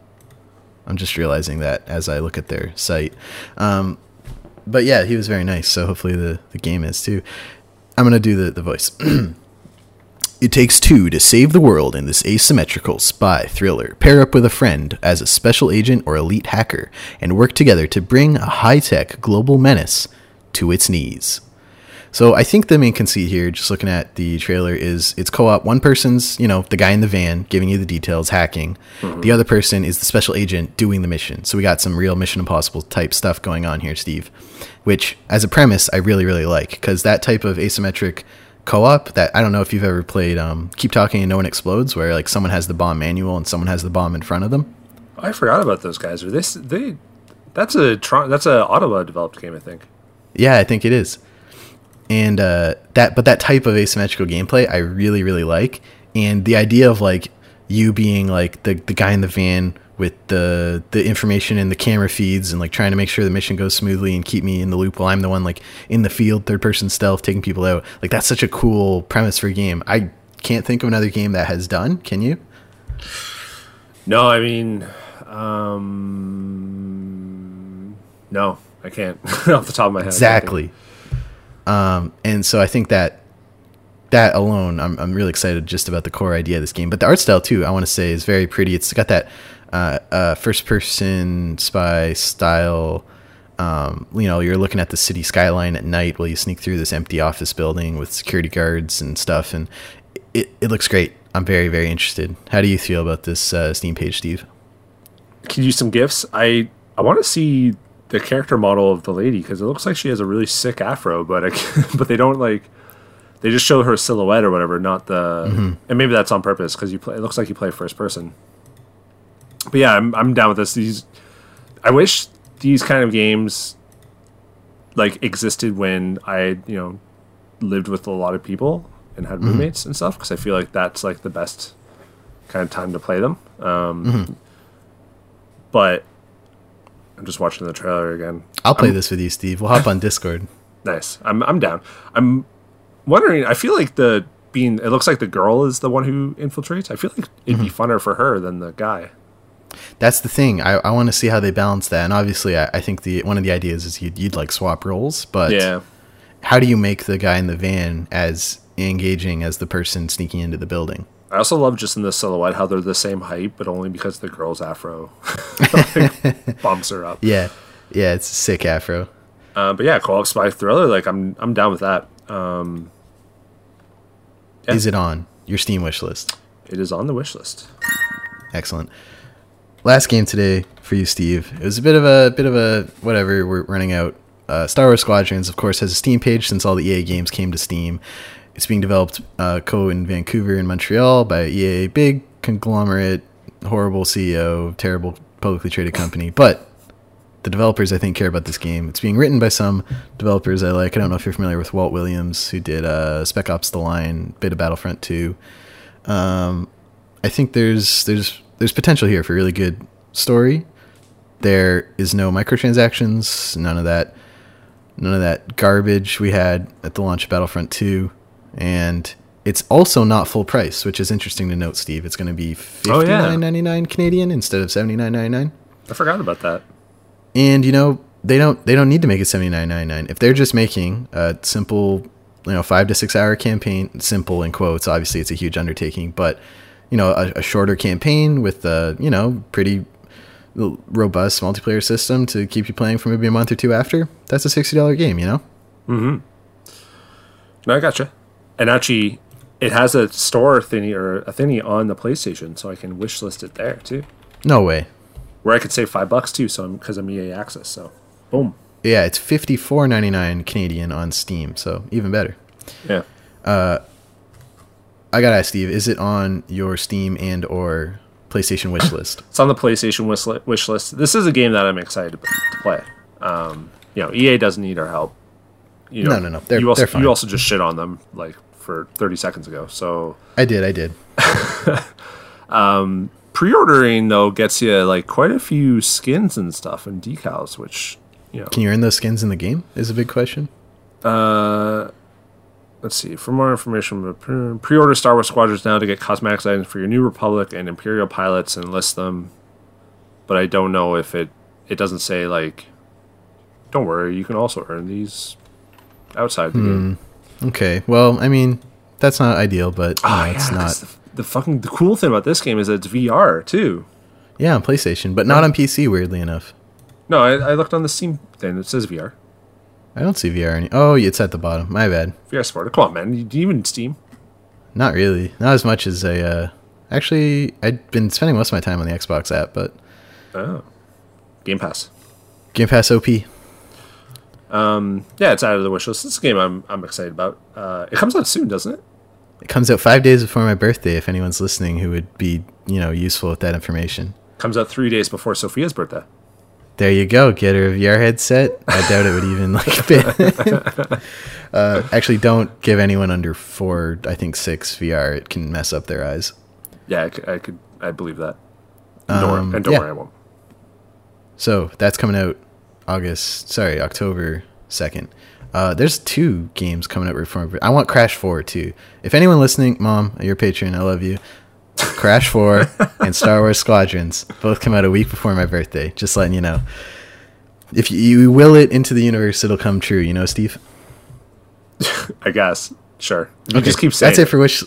[0.86, 3.14] I'm just realizing that as I look at their site.
[3.55, 3.97] Um,
[4.68, 5.70] but yeah, he was very nice.
[5.70, 7.22] So hopefully the, the game is too.
[7.97, 8.91] I'm going to do the, the voice.
[10.41, 13.95] it takes two to save the world in this asymmetrical spy thriller.
[14.01, 16.91] Pair up with a friend as a special agent or elite hacker
[17.22, 20.10] and work together to bring a high tech global menace
[20.51, 21.39] to its knees.
[22.12, 25.64] So I think the main conceit here, just looking at the trailer, is it's co-op.
[25.66, 28.78] One person's, you know, the guy in the van giving you the details, hacking.
[29.22, 31.43] The other person is the special agent doing the mission.
[31.43, 34.32] So we got some real Mission Impossible type stuff going on here, Steve.
[34.84, 38.24] Which, as a premise, I really, really like because that type of asymmetric
[38.66, 39.14] co-op.
[39.14, 40.38] That I don't know if you've ever played.
[40.38, 43.47] Um, Keep talking and no one explodes, where like someone has the bomb manual and
[43.47, 44.74] someone has the bomb in front of them.
[45.18, 46.24] I forgot about those guys.
[46.24, 46.97] Are this they?
[47.53, 47.97] That's a
[48.28, 49.84] that's a Ottawa developed game, I think.
[50.34, 51.20] Yeah, I think it is.
[52.10, 55.82] And uh, that, but that type of asymmetrical gameplay, I really, really like.
[56.16, 57.32] And the idea of like
[57.68, 61.76] you being like the the guy in the van with the the information and the
[61.76, 64.60] camera feeds and like trying to make sure the mission goes smoothly and keep me
[64.62, 67.41] in the loop while I'm the one like in the field, third person stealth, taking
[67.43, 67.86] people out.
[68.01, 69.84] Like that's such a cool premise for a game.
[69.86, 70.10] I
[70.41, 71.97] can't think of another game that has done.
[71.97, 72.38] Can you?
[74.07, 74.88] No, I mean,
[75.28, 76.76] um,
[78.32, 80.07] no, I can't off the top of my head.
[80.07, 80.72] Exactly.
[81.70, 83.22] Um, and so I think that
[84.09, 86.89] that alone, I'm I'm really excited just about the core idea of this game.
[86.89, 88.74] But the art style too, I want to say, is very pretty.
[88.74, 89.30] It's got that
[89.72, 93.05] uh, uh, first person spy style.
[93.59, 96.78] Um, you know, you're looking at the city skyline at night while you sneak through
[96.78, 99.70] this empty office building with security guards and stuff, and
[100.34, 101.13] it, it looks great.
[101.36, 102.36] I'm very very interested.
[102.49, 104.43] How do you feel about this uh, Steam page, Steve?
[105.47, 106.26] Can you use some gifts.
[106.34, 107.76] I I want to see
[108.10, 110.82] the character model of the lady because it looks like she has a really sick
[110.82, 111.49] afro, but I,
[111.97, 112.64] but they don't like
[113.41, 115.74] they just show her silhouette or whatever, not the Mm-hmm.
[115.89, 117.16] and maybe that's on purpose because you play.
[117.16, 118.34] It looks like you play first person.
[119.66, 120.74] But yeah, I'm I'm down with this.
[120.74, 121.05] These
[121.84, 122.28] I wish
[122.60, 123.76] these kind of games
[124.95, 126.99] like existed when I you know
[127.62, 130.72] lived with a lot of people and had roommates and stuff because I feel like
[130.72, 131.74] that's like the best
[132.47, 133.38] kind of time to play them.
[133.60, 134.38] Um,
[135.72, 136.03] But
[137.20, 138.43] I'm just watching the trailer again.
[138.63, 139.61] I'll play this with you, Steve.
[139.61, 140.47] We'll hop on Discord.
[140.86, 141.20] Nice.
[141.24, 141.82] I'm I'm down.
[142.13, 142.45] I'm
[143.05, 143.45] wondering.
[143.45, 144.80] I feel like the being.
[144.80, 146.89] It looks like the girl is the one who infiltrates.
[146.89, 147.82] I feel like it'd be mm-hmm.
[147.82, 149.11] funner for her than the guy.
[149.99, 150.61] That's the thing.
[150.61, 152.05] I, I want to see how they balance that.
[152.05, 154.86] And obviously, I, I think the one of the ideas is you'd, you'd like swap
[154.86, 155.82] roles, but Yeah.
[156.41, 160.39] how do you make the guy in the van as engaging as the person sneaking
[160.39, 161.05] into the building?
[161.32, 164.19] I also love just in the silhouette how they're the same height, but only because
[164.19, 165.11] the girl's afro
[165.73, 167.19] like, bumps her up.
[167.21, 167.49] Yeah,
[167.91, 169.07] yeah, it's a sick afro.
[169.55, 170.88] Uh, but yeah, co-op spy thriller.
[170.88, 172.07] Like I'm I'm down with that.
[172.30, 172.89] Um,
[174.67, 174.73] Yeah.
[174.75, 176.36] Is it on your Steam wish list?
[176.67, 177.67] it is on the wish list.
[178.53, 178.89] Excellent.
[179.84, 181.51] Last game today for you, Steve.
[181.59, 183.45] It was a bit of a bit of a whatever.
[183.45, 184.15] We're running out.
[184.47, 187.30] Uh, Star Wars Squadrons, of course, has a Steam page since all the EA games
[187.30, 187.99] came to Steam.
[188.60, 193.24] It's being developed uh, co in Vancouver and Montreal by EA, big conglomerate,
[193.66, 196.30] horrible CEO, terrible publicly traded company.
[196.30, 196.70] But
[197.43, 198.89] the developers, I think, care about this game.
[198.89, 199.86] It's being written by some
[200.18, 200.97] developers I like.
[200.97, 203.78] I don't know if you're familiar with Walt Williams, who did uh, Spec Ops: The
[203.78, 205.38] Line, bit of Battlefront 2.
[206.03, 206.68] Um,
[207.24, 210.66] I think there's there's there's potential here for a really good story.
[211.39, 214.18] There is no microtransactions, none of that,
[214.97, 218.12] none of that garbage we had at the launch of Battlefront 2,
[218.56, 219.14] and
[219.45, 221.78] it's also not full price, which is interesting to note.
[221.78, 222.52] Steve, it's going to be
[222.88, 225.52] Oh, fifty nine ninety nine Canadian instead of seventy nine ninety nine.
[225.89, 226.62] I forgot about that.
[227.36, 230.08] And you know they don't they don't need to make it seventy nine ninety nine
[230.10, 232.06] if they're just making a simple
[232.45, 236.12] you know five to six hour campaign simple in quotes obviously it's a huge undertaking
[236.12, 236.39] but
[236.89, 239.86] you know a, a shorter campaign with a you know pretty
[240.56, 244.43] robust multiplayer system to keep you playing for maybe a month or two after that's
[244.45, 245.41] a sixty dollar game you know
[245.86, 246.18] Hmm.
[247.66, 248.12] No, I gotcha.
[248.60, 249.20] And actually,
[249.60, 253.22] it has a store thingy or a thingy on the PlayStation, so I can wish
[253.22, 254.03] list it there too,
[254.45, 254.86] no way
[255.43, 256.47] where I could save five bucks too.
[256.49, 257.91] So because I'm EA Access, so
[258.30, 258.53] boom.
[258.84, 262.36] yeah it's fifty four ninety nine Canadian on Steam so even better
[262.88, 263.03] Yeah.
[263.45, 263.80] Uh,
[265.12, 267.99] I gotta ask Steve is it on your Steam and or
[268.30, 270.97] PlayStation wish list It's on the PlayStation wish, li- wish list.
[270.97, 272.84] This is a game that I'm excited to, to play.
[273.22, 275.16] Um, you know, EA doesn't need our help.
[275.89, 276.39] You know, No, no, no.
[276.41, 277.01] They're- you also they're fine.
[277.01, 278.36] you also just shit on them like
[278.70, 279.65] for 30 seconds ago.
[279.65, 280.93] So I did I did
[282.49, 287.97] um, pre-ordering though gets you like quite a few skins and stuff and decals, which
[288.32, 288.45] you know.
[288.47, 289.63] Can you earn those skins in the game?
[289.76, 290.49] Is a big question.
[291.03, 291.89] Uh,
[292.84, 293.15] let's see.
[293.15, 296.88] For more information, pre- pre-order Star Wars Squadrons now to get cosmetics items for your
[296.88, 299.32] New Republic and Imperial pilots and list them.
[300.28, 301.30] But I don't know if it
[301.67, 302.67] it doesn't say like.
[303.72, 305.38] Don't worry, you can also earn these
[306.15, 306.97] outside the game.
[307.43, 307.83] Okay.
[307.87, 308.59] Well, I mean,
[308.99, 310.71] that's not ideal, but you know, Oh, it's not.
[310.71, 313.85] The, the fucking the cool thing about this game is that it's VR too.
[314.37, 315.89] Yeah, on PlayStation, but not on PC.
[315.89, 316.53] Weirdly enough,
[317.09, 318.57] No, I, I looked on the Steam thing.
[318.57, 319.13] It says VR.
[319.95, 320.69] I don't see VR any.
[320.71, 321.71] Oh, it's at the bottom.
[321.71, 322.13] My bad.
[322.31, 322.71] VR Sport.
[322.71, 323.13] Come on, man.
[323.13, 323.95] You, do you even Steam?
[324.75, 325.33] Not really.
[325.39, 326.19] Not as much as I.
[326.19, 326.49] Uh,
[326.91, 329.73] actually, I've been spending most of my time on the Xbox app, but
[330.33, 330.63] Oh,
[331.43, 331.89] Game Pass.
[332.53, 333.05] Game Pass OP.
[334.52, 336.04] Yeah, it's out of the wish list.
[336.04, 337.39] This is a game I'm I'm excited about.
[337.56, 338.84] Uh, it comes out soon, doesn't it?
[339.41, 340.95] It comes out five days before my birthday.
[340.97, 344.14] If anyone's listening, who would be you know useful with that information.
[344.38, 346.04] Comes out three days before Sophia's birthday.
[346.78, 347.34] There you go.
[347.34, 348.52] Get her a VR headset.
[348.68, 350.06] I doubt it would even like fit.
[351.54, 354.00] uh, actually, don't give anyone under four.
[354.06, 355.16] I think six VR.
[355.16, 356.32] It can mess up their eyes.
[356.88, 358.38] Yeah, I could, I, could, I believe that.
[359.10, 359.80] And don't, Um, worry, and don't yeah.
[359.80, 360.12] worry, I won't.
[361.36, 362.38] So that's coming out
[362.89, 363.49] August.
[363.49, 365.09] Sorry, October second.
[365.53, 368.73] Uh, there's two games coming up before I want Crash Four too.
[369.03, 370.75] If anyone listening, Mom, you're a patron.
[370.75, 371.17] I love you.
[371.77, 372.67] Crash Four
[372.99, 375.91] and Star Wars Squadrons both come out a week before my birthday.
[375.95, 376.61] Just letting you know.
[377.73, 379.99] If you, you will it into the universe, it'll come true.
[379.99, 380.57] You know, Steve.
[382.21, 382.73] I guess.
[382.97, 383.29] Sure.
[383.53, 384.63] You just keep saying that's it for wish.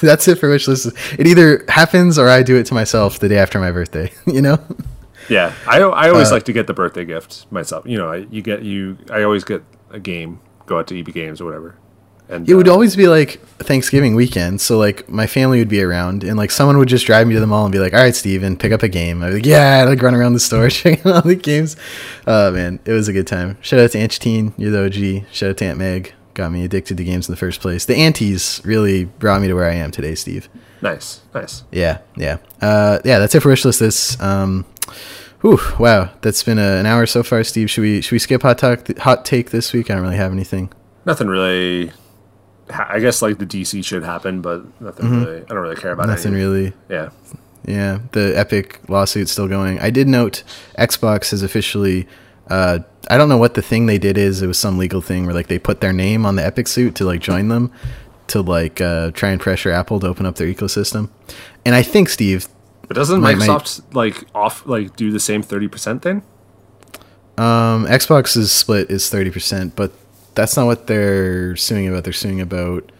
[0.00, 0.92] that's it for wish list.
[1.18, 4.12] It either happens or I do it to myself the day after my birthday.
[4.26, 4.58] You know.
[5.30, 7.86] Yeah, I, I always Uh, like to get the birthday gift myself.
[7.86, 8.98] You know, I, you get you.
[9.10, 10.40] I always get a game.
[10.66, 11.76] Go out to EB Games or whatever.
[12.28, 15.82] And It would uh, always be like Thanksgiving weekend, so like my family would be
[15.82, 17.98] around, and like someone would just drive me to the mall and be like, "All
[18.00, 20.40] right, Steven, pick up a game." I'd be like, "Yeah," I'd like run around the
[20.40, 21.76] store checking out all the games.
[22.28, 23.58] Oh man, it was a good time.
[23.62, 25.32] Shout out to Antine, you're the OG.
[25.32, 27.84] Shout out to Aunt Meg, got me addicted to games in the first place.
[27.84, 30.48] The aunties really brought me to where I am today, Steve.
[30.82, 31.64] nice, nice.
[31.72, 33.18] Yeah, yeah, uh, yeah.
[33.18, 33.80] That's it for wishlist.
[33.80, 34.66] This, um,
[35.40, 37.70] whew, wow, that's been a, an hour so far, Steve.
[37.70, 39.90] Should we should we skip hot talk, hot take this week?
[39.90, 40.72] I don't really have anything.
[41.06, 41.92] Nothing really.
[42.70, 45.42] ha- I guess like the DC should happen, but nothing really.
[45.42, 46.10] I don't really care about Mm-hmm.
[46.16, 46.72] Nothing any- really.
[46.88, 47.10] Yeah.
[47.66, 49.78] Yeah, the Epic lawsuit's still going.
[49.80, 50.42] I did note
[50.78, 52.08] Xbox has officially.
[52.48, 52.78] Uh,
[53.10, 54.40] I don't know what the thing they did is.
[54.42, 56.94] It was some legal thing where like they put their name on the Epic suit
[56.96, 57.70] to like join them,
[58.28, 61.10] to like uh, try and pressure Apple to open up their ecosystem.
[61.66, 62.48] And I think Steve,
[62.90, 66.22] But doesn't My- my- Microsoft like off like do the same thirty percent thing?
[67.38, 69.92] um, Xbox's split is thirty percent, but
[70.34, 72.02] that's not what they're suing about.
[72.02, 72.90] They're suing about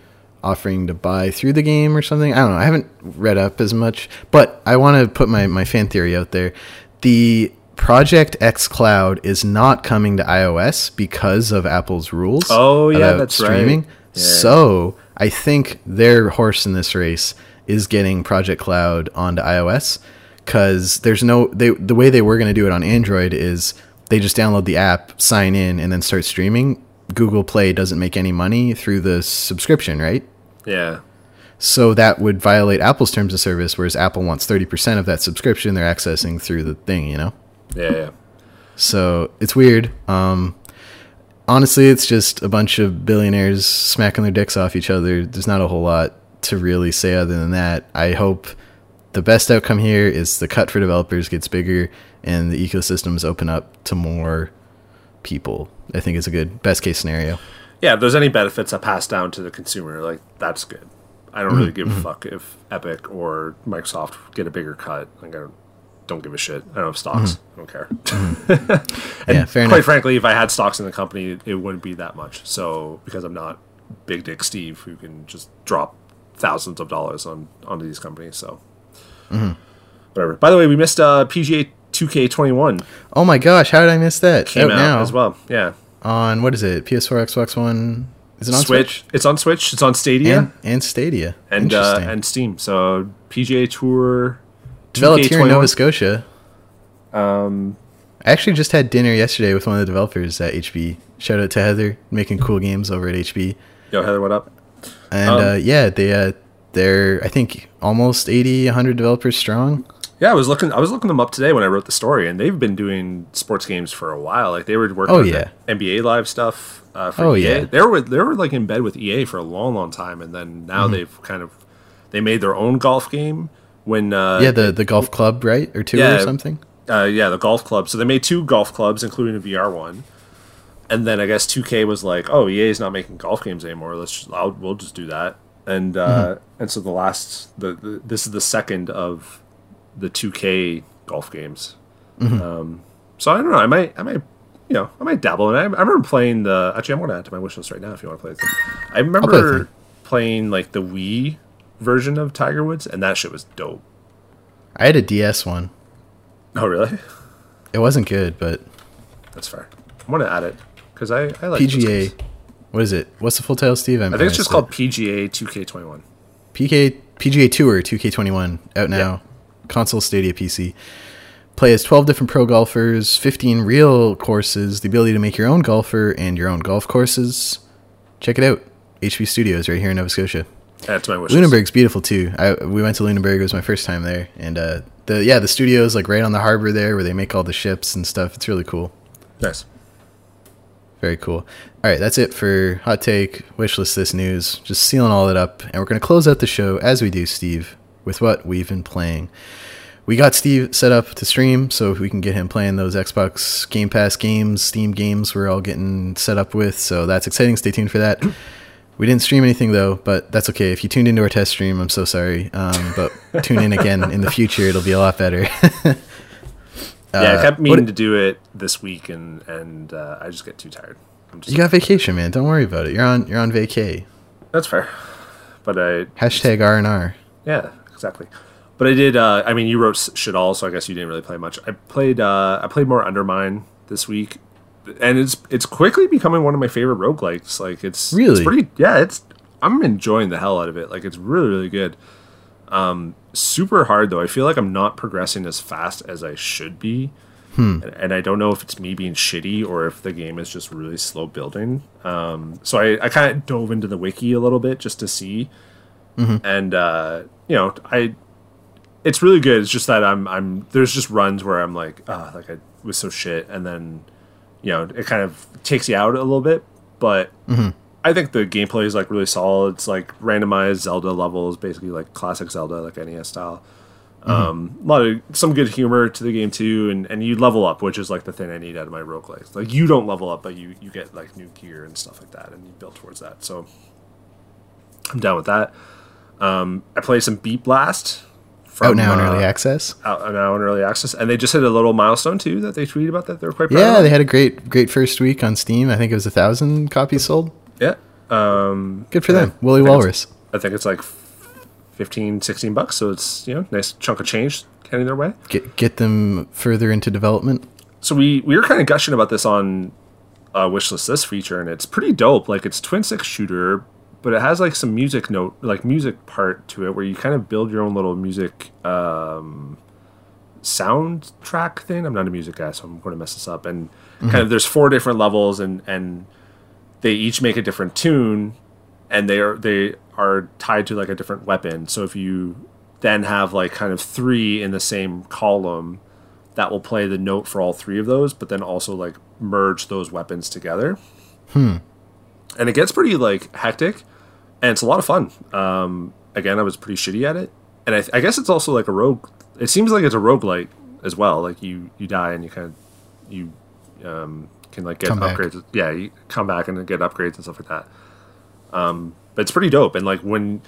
[0.45, 2.32] offering to buy through the game or something.
[2.32, 2.57] I don't know.
[2.57, 6.16] I haven't read up as much, but I want to put my, my fan theory
[6.16, 6.53] out there.
[7.01, 12.45] The Project xCloud is not coming to iOS because of Apple's rules.
[12.49, 13.66] Oh, yeah, about that's right.
[13.66, 13.84] Yeah.
[14.12, 17.34] So I think their horse in this race
[17.71, 19.99] is getting Project Cloud onto iOS
[20.45, 23.75] because there's no they the way they were going to do it on Android is
[24.11, 26.85] they just download the app, sign in, and then start streaming.
[27.14, 30.29] Google Play doesn't make any money through the subscription, right?
[30.66, 31.01] Yeah.
[31.59, 35.75] So that would violate Apple's terms of service, whereas Apple wants 30% of that subscription
[35.75, 37.33] they're accessing through the thing, you know?
[37.75, 37.93] Yeah.
[37.93, 38.11] Yeah.
[38.77, 39.93] So it's weird.
[40.09, 40.57] Um,
[41.47, 45.27] honestly, it's just a bunch of billionaires smacking their dicks off each other.
[45.27, 47.88] There's not a whole lot to really say other than that.
[47.95, 48.47] I hope
[49.12, 51.91] the best outcome here is the cut for developers gets bigger
[52.22, 54.51] and the ecosystems open up to more
[55.22, 55.68] people.
[55.95, 57.38] I think is a good best case scenario.
[57.82, 60.86] Yeah, if there's any benefits that pass down to the consumer, like that's good.
[61.32, 61.99] I don't really give Mm-hmm.
[62.01, 65.09] a fuck if Epic or Microsoft get a bigger cut.
[65.22, 65.55] Like I don't,
[66.07, 66.62] don't give a shit.
[66.72, 67.38] I don't have stocks.
[67.55, 67.86] I don't care.
[67.91, 69.30] Mm-hmm.
[69.30, 69.84] yeah, fair Quite enough.
[69.84, 72.45] frankly, if I had stocks in the company, it wouldn't be that much.
[72.47, 73.59] So because I'm not
[74.07, 75.95] Big Dick Steve, who can just drop
[76.41, 78.36] thousands of dollars on onto these companies.
[78.36, 78.61] So
[79.30, 79.53] Mm-hmm.
[80.14, 80.34] whatever.
[80.34, 84.18] By the way, we missed uh, PGA 2K21 Oh my gosh, how did I miss
[84.20, 84.47] that?
[84.47, 85.36] came out out now as well.
[85.49, 86.84] Yeah, on what is it?
[86.84, 88.09] PS4, Xbox One.
[88.41, 89.01] Is it on Switch?
[89.03, 89.14] Switch.
[89.14, 89.72] It's on Switch.
[89.72, 90.38] It's on Stadia.
[90.38, 92.59] and, and Stadia and uh, and Steam.
[92.59, 94.41] So PGA Tour
[94.95, 95.49] developed here in 2K21.
[95.51, 96.24] Nova Scotia.
[97.12, 97.76] Um,
[98.24, 100.97] I actually just had dinner yesterday with one of the developers at HB.
[101.18, 103.55] Shout out to Heather making cool games over at HB.
[103.93, 104.51] Yo, Heather, what up?
[105.11, 106.33] And Um, uh, yeah, they uh,
[106.72, 109.85] they're I think almost 80, 100 developers strong.
[110.20, 110.70] Yeah, I was looking.
[110.72, 113.26] I was looking them up today when I wrote the story, and they've been doing
[113.33, 114.51] sports games for a while.
[114.51, 115.49] Like they were working Oh, on yeah.
[115.66, 116.83] NBA Live stuff.
[116.95, 117.43] Uh, for Oh, EA.
[117.43, 117.64] yeah.
[117.64, 120.35] they were they were like in bed with EA for a long, long time, and
[120.35, 120.93] then now Mm-hmm.
[120.93, 121.51] they've kind of
[122.11, 123.49] they made their own golf game.
[123.85, 126.16] When uh, yeah, the the golf club, right, or two Yeah.
[126.16, 126.59] or something.
[126.91, 127.89] uh, yeah, the golf club.
[127.89, 130.05] So they made two golf clubs, including a VR one.
[130.91, 133.95] And then I guess 2K was like, "Oh, EA is not making golf games anymore.
[133.97, 135.36] Let's just, I'll, we'll just do that."
[135.66, 136.62] And uh, Mm-hmm.
[136.62, 139.41] and so the last the, the this is the second of
[139.97, 141.76] the 2K golf games.
[142.18, 142.43] Mm-hmm.
[142.43, 142.82] Um,
[143.18, 143.59] so I don't know.
[143.59, 144.14] I might I might
[144.68, 145.49] you know I might dabble.
[145.51, 147.70] And I, I remember playing the actually I'm going to add to my wish list
[147.70, 148.38] right now if you want to play it.
[148.93, 149.68] I remember thing.
[150.03, 151.36] playing like the Wii
[151.78, 153.82] version of Tiger Woods, and that shit was dope.
[154.76, 155.70] I had a DS one.
[156.57, 156.99] Oh really?
[157.72, 158.61] It wasn't good, but
[159.34, 159.68] That's fair.
[160.01, 160.57] I'm gonna add it
[161.01, 162.13] because I, I like PGA.
[162.73, 163.09] What is it?
[163.21, 164.03] What's the full title, Steve?
[164.03, 166.03] I'm I think it's just called PGA 2K21.
[166.53, 169.23] PK PGA Tour 2K21 out now.
[169.69, 170.75] Console Stadia PC.
[171.57, 175.61] Play as 12 different pro golfers, 15 real courses, the ability to make your own
[175.61, 177.61] golfer and your own golf courses.
[178.21, 178.63] Check it out.
[179.01, 180.45] HB Studios right here in Nova Scotia.
[180.83, 181.33] To my wish.
[181.33, 182.33] Lunenburg's beautiful too.
[182.39, 183.41] I we went to Lunenburg.
[183.41, 186.33] It was my first time there, and uh, the yeah the studio's like right on
[186.33, 188.35] the harbor there where they make all the ships and stuff.
[188.35, 188.93] It's really cool.
[189.41, 189.65] Nice.
[191.01, 191.47] Very cool.
[191.83, 193.95] All right, that's it for hot take wishlist.
[193.95, 197.01] This news, just sealing all that up, and we're gonna close out the show as
[197.01, 199.31] we do, Steve, with what we've been playing.
[200.05, 203.69] We got Steve set up to stream, so we can get him playing those Xbox
[203.71, 205.35] Game Pass games, Steam games.
[205.35, 207.57] We're all getting set up with, so that's exciting.
[207.57, 208.23] Stay tuned for that.
[208.99, 210.73] We didn't stream anything though, but that's okay.
[210.73, 212.51] If you tuned into our test stream, I'm so sorry.
[212.53, 213.11] Um, but
[213.43, 215.49] tune in again in the future; it'll be a lot better.
[217.15, 220.45] yeah, I kept what- meaning to do it this week, and and uh, I just
[220.45, 220.97] get too tired.
[221.33, 222.31] I'm just you got vacation, man.
[222.31, 222.95] Don't worry about it.
[222.95, 224.05] You're on you're on vacay.
[224.53, 224.89] That's fair.
[225.63, 227.15] But I Hashtag R and R.
[227.45, 228.27] Yeah, exactly.
[228.79, 229.17] But I did.
[229.17, 231.59] Uh, I mean, you wrote shit all, so I guess you didn't really play much.
[231.67, 232.19] I played.
[232.19, 234.39] Uh, I played more Undermine this week,
[235.01, 237.61] and it's it's quickly becoming one of my favorite roguelikes.
[237.61, 238.33] Like it's Really?
[238.33, 238.69] it's pretty.
[238.77, 239.23] Yeah, it's.
[239.63, 240.91] I'm enjoying the hell out of it.
[240.91, 241.97] Like it's really really good.
[242.71, 244.21] Um, super hard though.
[244.21, 247.11] I feel like I'm not progressing as fast as I should be.
[247.83, 250.51] And, and I don't know if it's me being shitty or if the game is
[250.51, 251.83] just really slow building.
[252.05, 255.09] Um, so I, I kind of dove into the wiki a little bit just to
[255.09, 255.51] see
[256.45, 258.14] and uh, you know, I
[259.05, 259.62] it's really good.
[259.62, 262.99] It's just that I'm I'm there's just runs where I'm like, ah, like I was
[262.99, 264.05] so shit, and then
[264.62, 266.62] you know, it kind of takes you out a little bit.
[266.99, 267.31] But
[268.03, 269.75] I think the gameplay is like really solid.
[269.75, 273.63] It's like randomized Zelda levels, basically like classic Zelda, like NES style.
[274.23, 277.65] Um, a lot of some good humor to the game too, and, and you level
[277.65, 279.55] up, which is like the thing I need out of my roguelikes.
[279.55, 282.31] Like you don't level up, but you you get like new gear and stuff like
[282.33, 283.43] that, and you build towards that.
[283.45, 283.67] So
[285.11, 285.73] I'm down with that.
[286.39, 288.25] Um, I play some Beat Blast.
[288.65, 289.95] From, Out now in uh, early access.
[290.05, 292.87] Out now in early access, and they just hit a little milestone too that they
[292.87, 295.57] tweeted about that they're quite proud Yeah, they had a great great first week on
[295.57, 295.91] Steam.
[295.91, 297.51] I think it was a thousand copies sold.
[297.81, 297.95] Yeah.
[298.31, 299.49] Um, Good for them.
[299.49, 299.66] Yeah.
[299.66, 300.26] Willy I Walrus.
[300.53, 301.03] I think it's like
[301.93, 305.35] 15, 16 bucks, so it's you know nice chunk of change heading their way.
[305.49, 307.66] Get get them further into development.
[308.01, 309.93] So we we were kind of gushing about this on
[310.55, 312.49] uh, wishlist this feature, and it's pretty dope.
[312.49, 313.85] Like it's twin six shooter,
[314.22, 317.35] but it has like some music note, like music part to it, where you kind
[317.35, 319.78] of build your own little music um,
[320.62, 322.07] soundtrack thing.
[322.07, 323.66] I'm not a music guy, so I'm going to mess this up.
[323.66, 323.89] And
[324.20, 326.26] kind of there's four different levels, and and
[327.01, 328.55] they each make a different tune,
[329.09, 331.87] and they are they are tied to like a different weapon.
[331.89, 332.69] So if you
[333.01, 336.01] then have like kind of three in the same column,
[336.55, 339.89] that will play the note for all three of those, but then also like merge
[339.89, 340.99] those weapons together.
[341.49, 341.77] Hmm.
[342.59, 344.03] And it gets pretty like hectic,
[344.61, 345.31] and it's a lot of fun.
[345.53, 347.51] Um, again, I was pretty shitty at it,
[347.87, 349.29] and I, I guess it's also like a rogue.
[349.59, 350.69] It seems like it's a roguelike
[351.03, 351.41] as well.
[351.41, 353.53] Like you you die and you kind of you
[354.05, 355.37] um, can like get Come back.
[355.37, 355.62] upgrades.
[355.73, 357.89] Yeah, you come back and get upgrades and stuff like that.
[358.77, 359.95] Um, but it's pretty dope.
[359.95, 360.62] And like when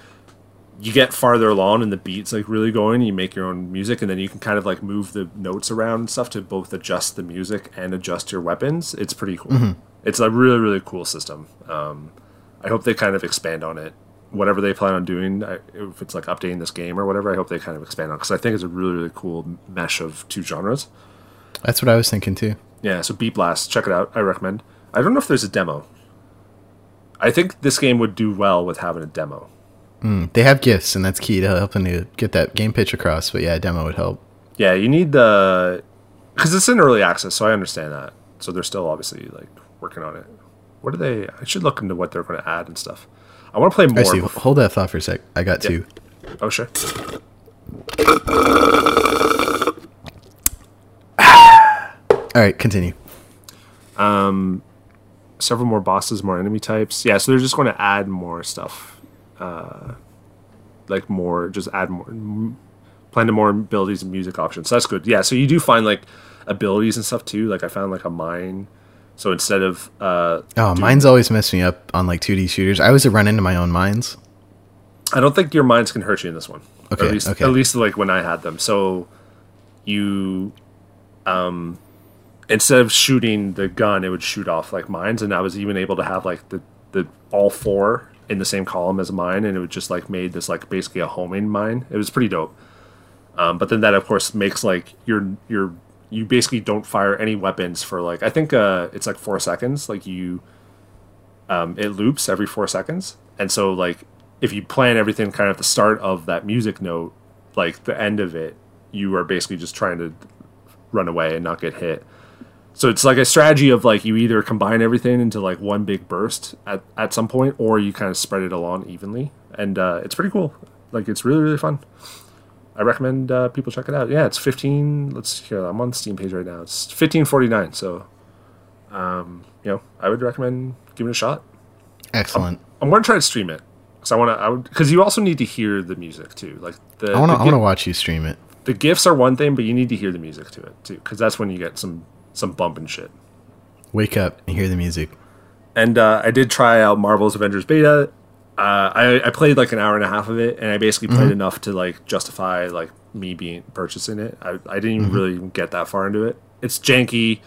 [0.81, 4.01] you get farther along and the beats like really going, you make your own music,
[4.01, 6.73] and then you can kind of like move the notes around and stuff to both
[6.73, 8.93] adjust the music and adjust your weapons.
[8.95, 9.75] It's pretty cool.
[10.03, 11.47] It's a really really cool system.
[11.69, 12.11] Um,
[12.61, 13.93] I hope they kind of expand on it.
[14.31, 17.35] Whatever they plan on doing, I, if it's like updating this game or whatever, I
[17.35, 20.01] hope they kind of expand on because I think it's a really really cool mesh
[20.01, 20.87] of two genres.
[21.63, 22.55] That's what I was thinking too.
[22.83, 24.11] Yeah, so Beat Blast, check it out.
[24.13, 24.61] I recommend.
[24.93, 25.87] I don't know if there's a demo.
[27.19, 29.49] I think this game would do well with having a demo.
[30.01, 33.31] Mm, They have gifts, and that's key to helping to get that game pitch across.
[33.31, 34.21] But yeah, a demo would help.
[34.57, 35.81] Yeah, you need the
[36.35, 38.13] because it's in early access, so I understand that.
[38.39, 39.47] So they're still obviously like
[39.79, 40.25] working on it.
[40.81, 41.27] What are they?
[41.39, 43.07] I should look into what they're going to add and stuff.
[43.53, 43.99] I want to play more.
[43.99, 45.21] Actually, bef- hold that thought for a sec.
[45.35, 45.85] I got two.
[46.41, 46.67] oh sure.
[52.35, 52.93] All right, continue.
[55.39, 57.03] Several more bosses, more enemy types.
[57.05, 59.01] Yeah, so they're just going to add more stuff.
[59.39, 59.95] Uh,
[60.87, 62.57] like more, just add more, m-
[63.11, 64.69] plan to more abilities and music options.
[64.69, 65.05] So that's good.
[65.05, 66.01] Yeah, so you do find like
[66.47, 67.49] abilities and stuff too.
[67.49, 68.67] Like I found like a mine.
[69.17, 72.79] So instead of uh, Oh, mine's always messed me up on like 2D shooters.
[72.79, 74.15] I always run into my own mines.
[75.13, 76.61] I don't think your mines can hurt you in this one.
[76.91, 77.43] Okay, At least, okay.
[77.43, 78.57] at least like when I had them.
[78.59, 79.07] So
[79.85, 80.53] you,
[81.25, 81.77] um,
[82.49, 85.77] instead of shooting the gun, it would shoot off like mines, and I was even
[85.77, 86.61] able to have like the
[86.91, 90.33] the all four in the same column as mine, and it would just like made
[90.33, 91.85] this like basically a homing mine.
[91.89, 92.55] It was pretty dope.
[93.37, 95.73] Um, but then that of course makes like your your
[96.09, 99.89] you basically don't fire any weapons for like I think uh, it's like four seconds.
[99.89, 100.41] Like you
[101.49, 103.17] um, it loops every four seconds.
[103.37, 103.99] And so, like,
[104.41, 107.13] if you plan everything kind of at the start of that music note,
[107.55, 108.55] like the end of it,
[108.91, 110.13] you are basically just trying to
[110.91, 112.03] run away and not get hit.
[112.75, 116.07] So it's like a strategy of like you either combine everything into like one big
[116.07, 120.01] burst at, at some point, or you kind of spread it along evenly, and uh,
[120.03, 120.53] it's pretty cool.
[120.91, 121.79] Like it's really really fun.
[122.75, 124.09] I recommend uh, people check it out.
[124.09, 125.11] Yeah, it's fifteen.
[125.11, 125.63] Let's here.
[125.65, 126.61] I'm on the Steam page right now.
[126.61, 127.73] It's fifteen forty nine.
[127.73, 128.07] So,
[128.91, 131.43] um, you know, I would recommend giving it a shot.
[132.13, 132.59] Excellent.
[132.81, 133.61] I'm gonna try to stream it
[133.99, 134.43] because I want to.
[134.43, 136.57] I would because you also need to hear the music too.
[136.59, 137.37] Like the I want to.
[137.37, 138.39] the, I want to watch you stream it.
[138.65, 140.95] the gifs are one thing, but you need to hear the music to it too
[140.95, 143.11] because that's when you get some some bump and shit.
[143.91, 145.09] Wake up and hear the music.
[145.75, 148.11] And uh, I did try out Marvel's Avengers beta.
[148.57, 151.07] Uh, I, I played like an hour and a half of it, and I basically
[151.07, 154.37] played enough to like justify like me being purchasing it.
[154.41, 156.37] I, I didn't even really get that far into it.
[156.61, 157.39] It's janky.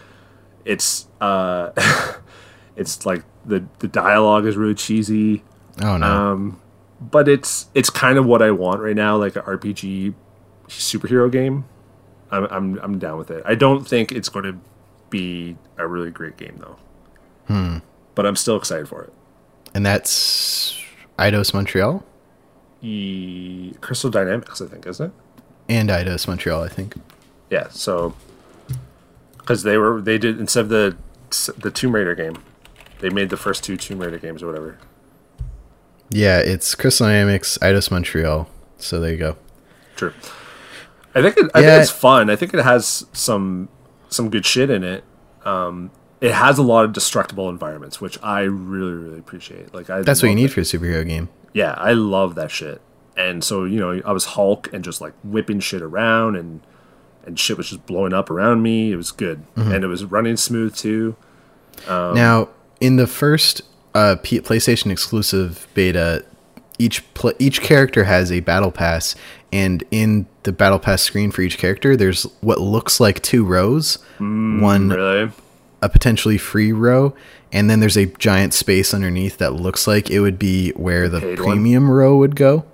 [0.65, 1.71] It's uh,
[2.75, 5.43] it's like the the dialogue is really cheesy.
[5.81, 6.05] Oh no.
[6.05, 6.61] Um,
[6.99, 10.13] but it's it's kind of what I want right now, like an RPG
[10.67, 11.65] superhero game.
[12.31, 13.43] I'm I'm I'm down with it.
[13.45, 14.59] I don't think it's going to
[15.09, 16.77] be a really great game though.
[17.47, 17.77] Hmm.
[18.15, 19.13] But I'm still excited for it.
[19.73, 20.77] and that's
[21.19, 22.03] Eidos Montreal
[22.81, 25.11] E- Crystal Dynamics, I think, isn't it?
[25.69, 26.95] and Eidos Montreal, I think.
[27.49, 27.67] Yeah.
[27.69, 28.13] So
[29.37, 30.97] because they were they did instead of the
[31.57, 32.37] the Tomb Raider game,
[32.99, 34.77] they made the first two Tomb Raider games or whatever.
[36.09, 38.47] Yeah, it's Crystal Dynamics, Eidos Montreal.
[38.77, 39.37] So there you go.
[39.95, 40.13] True.
[41.15, 41.69] I think it, I Yeah.
[41.71, 42.29] think it's fun.
[42.29, 43.67] I think it has some
[44.09, 45.03] some good shit in it.
[45.45, 49.73] Um, it has a lot of destructible environments, which I really really appreciate.
[49.73, 50.53] Like I That's what you need it.
[50.53, 51.29] for a superhero game.
[51.53, 52.81] Yeah, I love that shit.
[53.15, 56.61] And so you know, I was Hulk and just like whipping shit around and
[57.25, 58.91] and shit was just blowing up around me.
[58.91, 59.71] It was good Mm-hmm.
[59.71, 61.15] and it was running smooth too.
[61.87, 63.61] Um, now, in the first
[63.93, 66.25] uh, P- PlayStation exclusive beta,
[66.79, 69.15] each pl- each character has a battle pass,
[69.51, 73.97] and in the battle pass screen for each character, there's what looks like two rows,
[74.19, 75.31] one Really?
[75.81, 77.13] a potentially free row,
[77.51, 81.19] and then there's a giant space underneath that looks like it would be where the
[81.21, 81.49] paid one?
[81.49, 82.65] premium row would go.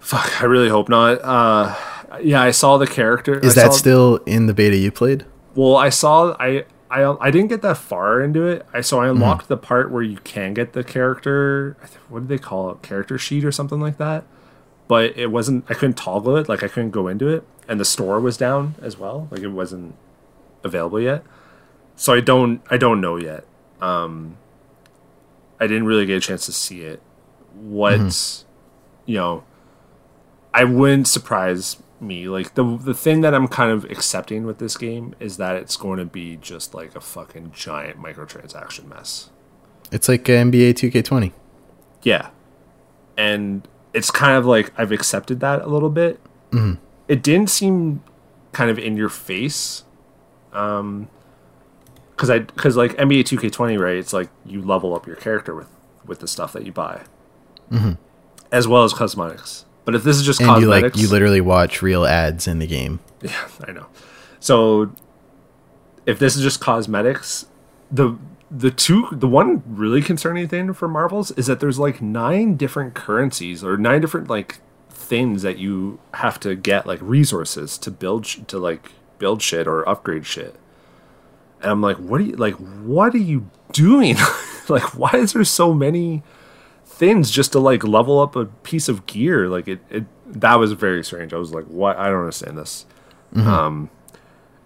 [0.00, 1.20] Fuck, I really hope not.
[1.22, 1.74] Uh,
[2.22, 3.38] yeah, I saw the character.
[3.38, 5.26] Is I that still in the beta you played?
[5.54, 8.64] Well, I saw I I I didn't get that far into it.
[8.72, 9.52] I so I unlocked Mm-hmm.
[9.54, 11.76] the part where you can get the character.
[12.08, 12.80] What did they call it?
[12.82, 14.24] Character sheet or something like that.
[14.88, 15.64] But it wasn't.
[15.68, 16.48] I couldn't toggle it.
[16.48, 19.28] Like I couldn't go into it, and the store was down as well.
[19.30, 19.94] Like it wasn't
[20.64, 21.22] available yet.
[21.94, 22.60] So I don't.
[22.70, 23.44] I don't know yet.
[23.80, 24.36] Um.
[25.60, 27.02] I didn't really get a chance to see it.
[27.54, 28.46] What, Mm-hmm.
[29.06, 29.42] you know,
[30.54, 32.28] I wouldn't surprise me.
[32.28, 35.76] Like the the thing that I'm kind of accepting with this game is that it's
[35.76, 39.30] going to be just like a fucking giant microtransaction mess.
[39.90, 41.32] It's like NBA 2K20.
[42.02, 42.30] Yeah.
[43.16, 46.20] And it's kind of like I've accepted that a little bit.
[47.08, 48.02] It didn't seem
[48.52, 49.84] kind of in your face.
[50.52, 51.08] Um
[52.16, 55.68] cuz I cuz like NBA 2K20 right, it's like you level up your character with
[56.06, 57.02] with the stuff that you buy.
[58.50, 59.64] As well as cosmetics.
[59.84, 62.66] But if this is just And you like you literally watch real ads in the
[62.66, 63.00] game.
[63.22, 63.86] Yeah, I know.
[64.40, 64.90] So
[66.06, 67.46] if this is just cosmetics,
[67.90, 68.16] the
[68.50, 72.94] the two the one really concerning thing for Marvels is that there's like nine different
[72.94, 78.26] currencies or nine different like things that you have to get like resources to build
[78.26, 80.56] sh- to like build shit or upgrade shit.
[81.60, 84.16] And I'm like, what are you like what are you doing?
[84.68, 86.22] like why is there so many
[86.86, 89.48] things just to like level up a piece of gear?
[89.48, 91.34] Like it, it that was very strange.
[91.34, 92.86] I was like, what I don't understand this.
[93.36, 93.90] Um,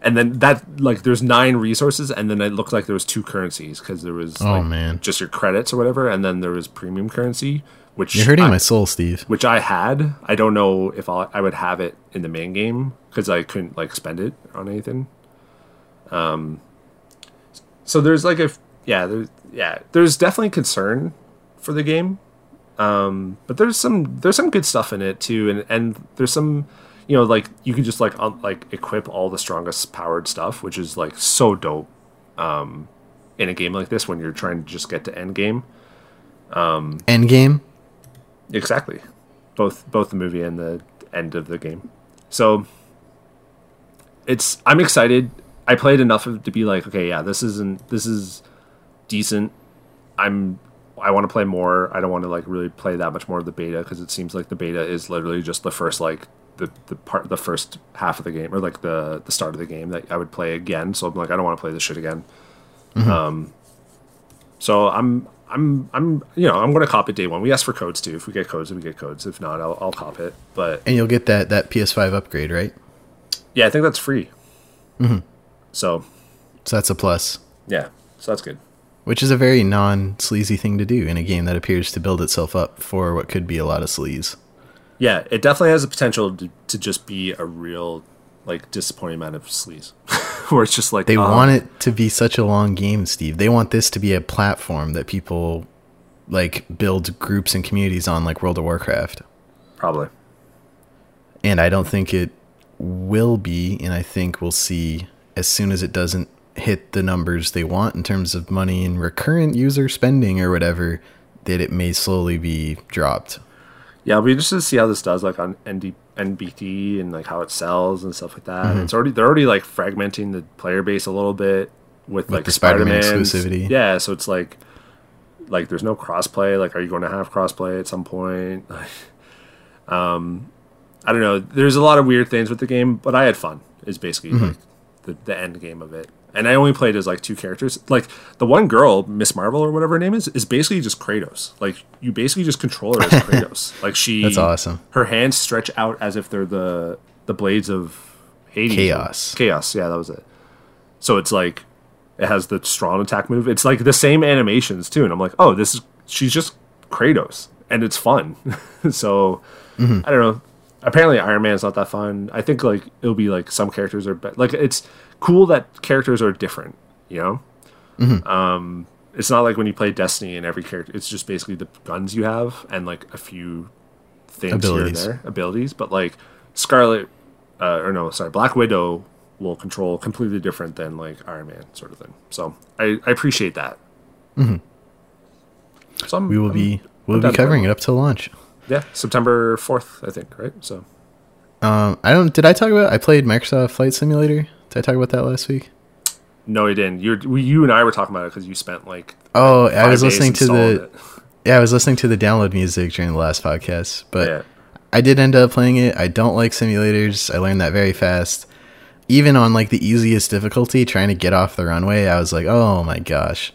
[0.02, 3.22] and then that like there's nine resources, and then it looked like there was two
[3.22, 4.98] currencies because there was Oh, like, man.
[5.00, 7.62] just your credits or whatever, and then there was premium currency,
[7.94, 9.22] which You're hurting I, my soul, Steve.
[9.28, 10.14] which I had.
[10.24, 13.42] I don't know if I'll, I would have it in the main game because I
[13.42, 15.06] couldn't like spend it on anything.
[16.10, 16.60] Um,
[17.84, 18.50] so there's like a
[18.84, 21.12] yeah there's yeah there's definitely concern
[21.58, 22.18] for the game,
[22.78, 26.66] um, but there's some there's some good stuff in it too, and and there's some
[27.06, 30.62] you know like you can just like un- like equip all the strongest powered stuff,
[30.62, 31.88] which is like so dope.
[32.38, 32.88] Um,
[33.38, 35.64] in a game like this, when you're trying to just get to end game,
[37.08, 37.60] End game,
[38.52, 39.00] Exactly.
[39.56, 40.80] Both both the movie and the
[41.12, 41.90] end of the game.
[42.28, 42.66] So
[44.26, 45.30] it's I'm excited.
[45.66, 48.42] I played enough of it to be like, okay, yeah, this isn't this is
[49.08, 49.52] decent.
[50.18, 50.58] I'm
[51.00, 51.94] I want to play more.
[51.96, 54.10] I don't want to like really play that much more of the beta because it
[54.10, 57.78] seems like the beta is literally just the first like the the part the first
[57.94, 60.30] half of the game or like the the start of the game that I would
[60.30, 60.94] play again.
[60.94, 62.24] So I'm like I don't want to play this shit again.
[62.96, 63.52] Um
[64.58, 67.42] so I'm I'm I'm you know I'm gonna cop it day one.
[67.42, 68.16] We ask for codes too.
[68.16, 69.26] If we get codes, we get codes.
[69.26, 70.34] If not, I'll, I'll cop it.
[70.54, 72.72] But And you'll get that that PS5 upgrade, right?
[73.54, 74.30] yeah, I think that's free.
[75.00, 75.18] Mm-hmm.
[75.72, 76.04] So
[76.64, 77.88] So that's a plus, yeah,
[78.18, 78.58] so that's good.
[79.04, 82.22] which is a very non-sleazy thing to do in a game that appears to build
[82.22, 84.36] itself up for what could be a lot of sleaze.
[84.98, 88.04] Yeah, it definitely has the potential to, to just be a real
[88.44, 89.92] like disappointing amount of sleaze,
[90.50, 93.38] where it's just like They uh, want it to be such a long game, Steve.
[93.38, 95.66] They want this to be a platform that people
[96.28, 99.22] like build groups and communities on like World of Warcraft.
[99.76, 100.08] probably.
[101.44, 102.30] And I don't think it
[102.78, 107.52] will be, and I think we'll see as soon as it doesn't hit the numbers
[107.52, 111.00] they want in terms of money and recurrent user spending or whatever,
[111.44, 113.40] that it may slowly be dropped.
[114.04, 117.26] Yeah, I'll be interested to see how this does, like on ND, NBT and like
[117.26, 118.66] how it sells and stuff like that.
[118.66, 118.80] Mm-hmm.
[118.80, 121.70] It's already they're already like fragmenting the player base a little bit
[122.08, 123.68] with, like the Spider-Man exclusivity.
[123.70, 124.58] Yeah, so it's like
[125.48, 126.58] Like, there's no crossplay.
[126.58, 128.66] Like, are you going to have crossplay at some point?
[129.88, 130.50] um,
[131.04, 131.38] I don't know.
[131.38, 133.60] There's a lot of weird things with the game, but I had fun.
[133.86, 134.44] Is basically Mm-hmm.
[134.46, 134.56] like
[135.02, 136.08] the, the end game of it.
[136.34, 137.78] And I only played as like two characters.
[137.90, 138.06] Like
[138.38, 141.52] the one girl, Miss Marvel or whatever her name is, is basically just Kratos.
[141.60, 143.82] Like you basically just control her as Kratos.
[143.82, 144.80] Like she, That's awesome.
[144.90, 148.16] Her hands stretch out as if they're the the blades of
[148.50, 148.76] Hades.
[148.76, 149.34] Chaos.
[149.34, 149.74] Chaos.
[149.74, 150.24] Yeah, that was it.
[151.00, 151.64] So it's like
[152.18, 153.46] it has the strong attack move.
[153.48, 156.54] It's like the same animations too, and I'm like, oh, this is she's just
[156.90, 158.36] Kratos, and it's fun.
[158.90, 159.40] so
[159.78, 160.00] Mm-hmm.
[160.06, 160.40] I don't know.
[160.82, 162.28] Apparently, Iron Man's not that fun.
[162.32, 164.86] I think like it'll be like some characters are be- like it's
[165.22, 166.74] cool that characters are different.
[167.08, 167.40] You know,
[167.98, 168.26] Mm-hmm.
[168.26, 170.90] um, it's not like when you play Destiny and every character.
[170.94, 173.68] It's just basically the guns you have and like a few
[174.26, 175.02] things Abilities.
[175.02, 175.72] here and there, abilities.
[175.74, 176.14] But like
[176.54, 177.08] Scarlet,
[177.60, 179.04] uh, or no, sorry, Black Widow
[179.38, 182.14] will control completely different than like Iron Man sort of thing.
[182.30, 183.76] So I, I appreciate that.
[184.38, 184.56] Mm-hmm.
[186.06, 188.30] So I'm, We will I'm- be we'll be covering it up till launch.
[188.68, 190.52] yeah, September fourth, I think, right?
[190.60, 190.84] So
[191.60, 192.32] Um, I don't.
[192.32, 192.92] Did I talk about?
[192.92, 194.48] I played Microsoft Flight Simulator.
[194.72, 195.70] Did I talk about that last week?
[196.46, 197.00] no, he didn't.
[197.00, 199.86] You we, you and I were talking about it because you spent like Oh, I
[199.88, 200.82] was listening to the.
[200.84, 200.92] it.
[201.44, 204.42] Yeah, I was listening to the download music during the last podcast, but Yeah.
[204.92, 205.96] I did end up playing it.
[205.96, 207.32] I don't like simulators.
[207.34, 208.46] I learned that very fast.
[209.08, 212.46] Even on like the easiest difficulty, trying to get off the runway, I was like,
[212.46, 213.52] "Oh my gosh!"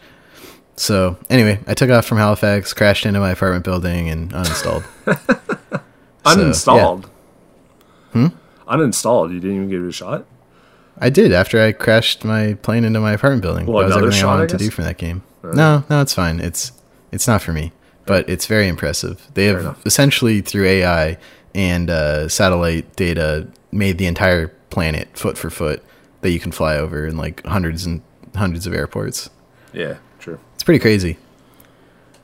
[0.76, 4.84] So anyway, I took off from Halifax, crashed into my apartment building, and uninstalled.
[6.26, 7.06] uninstalled.
[8.14, 8.28] Hmm.
[8.68, 9.34] Uninstalled.
[9.34, 10.26] You didn't even give it a shot.
[11.00, 13.66] I did after I crashed my plane into my apartment building.
[13.66, 15.24] Well, that was another everything shot, I I wanted to do for that game.
[15.44, 16.40] No, no, it's fine.
[16.40, 16.72] It's
[17.12, 17.72] it's not for me,
[18.06, 19.28] but it's very impressive.
[19.34, 19.86] They have enough.
[19.86, 21.18] essentially through AI
[21.54, 25.84] and uh, satellite data made the entire planet foot for foot
[26.22, 28.02] that you can fly over in like hundreds and
[28.36, 29.30] hundreds of airports.
[29.74, 30.40] Yeah, true.
[30.56, 31.18] It's pretty crazy.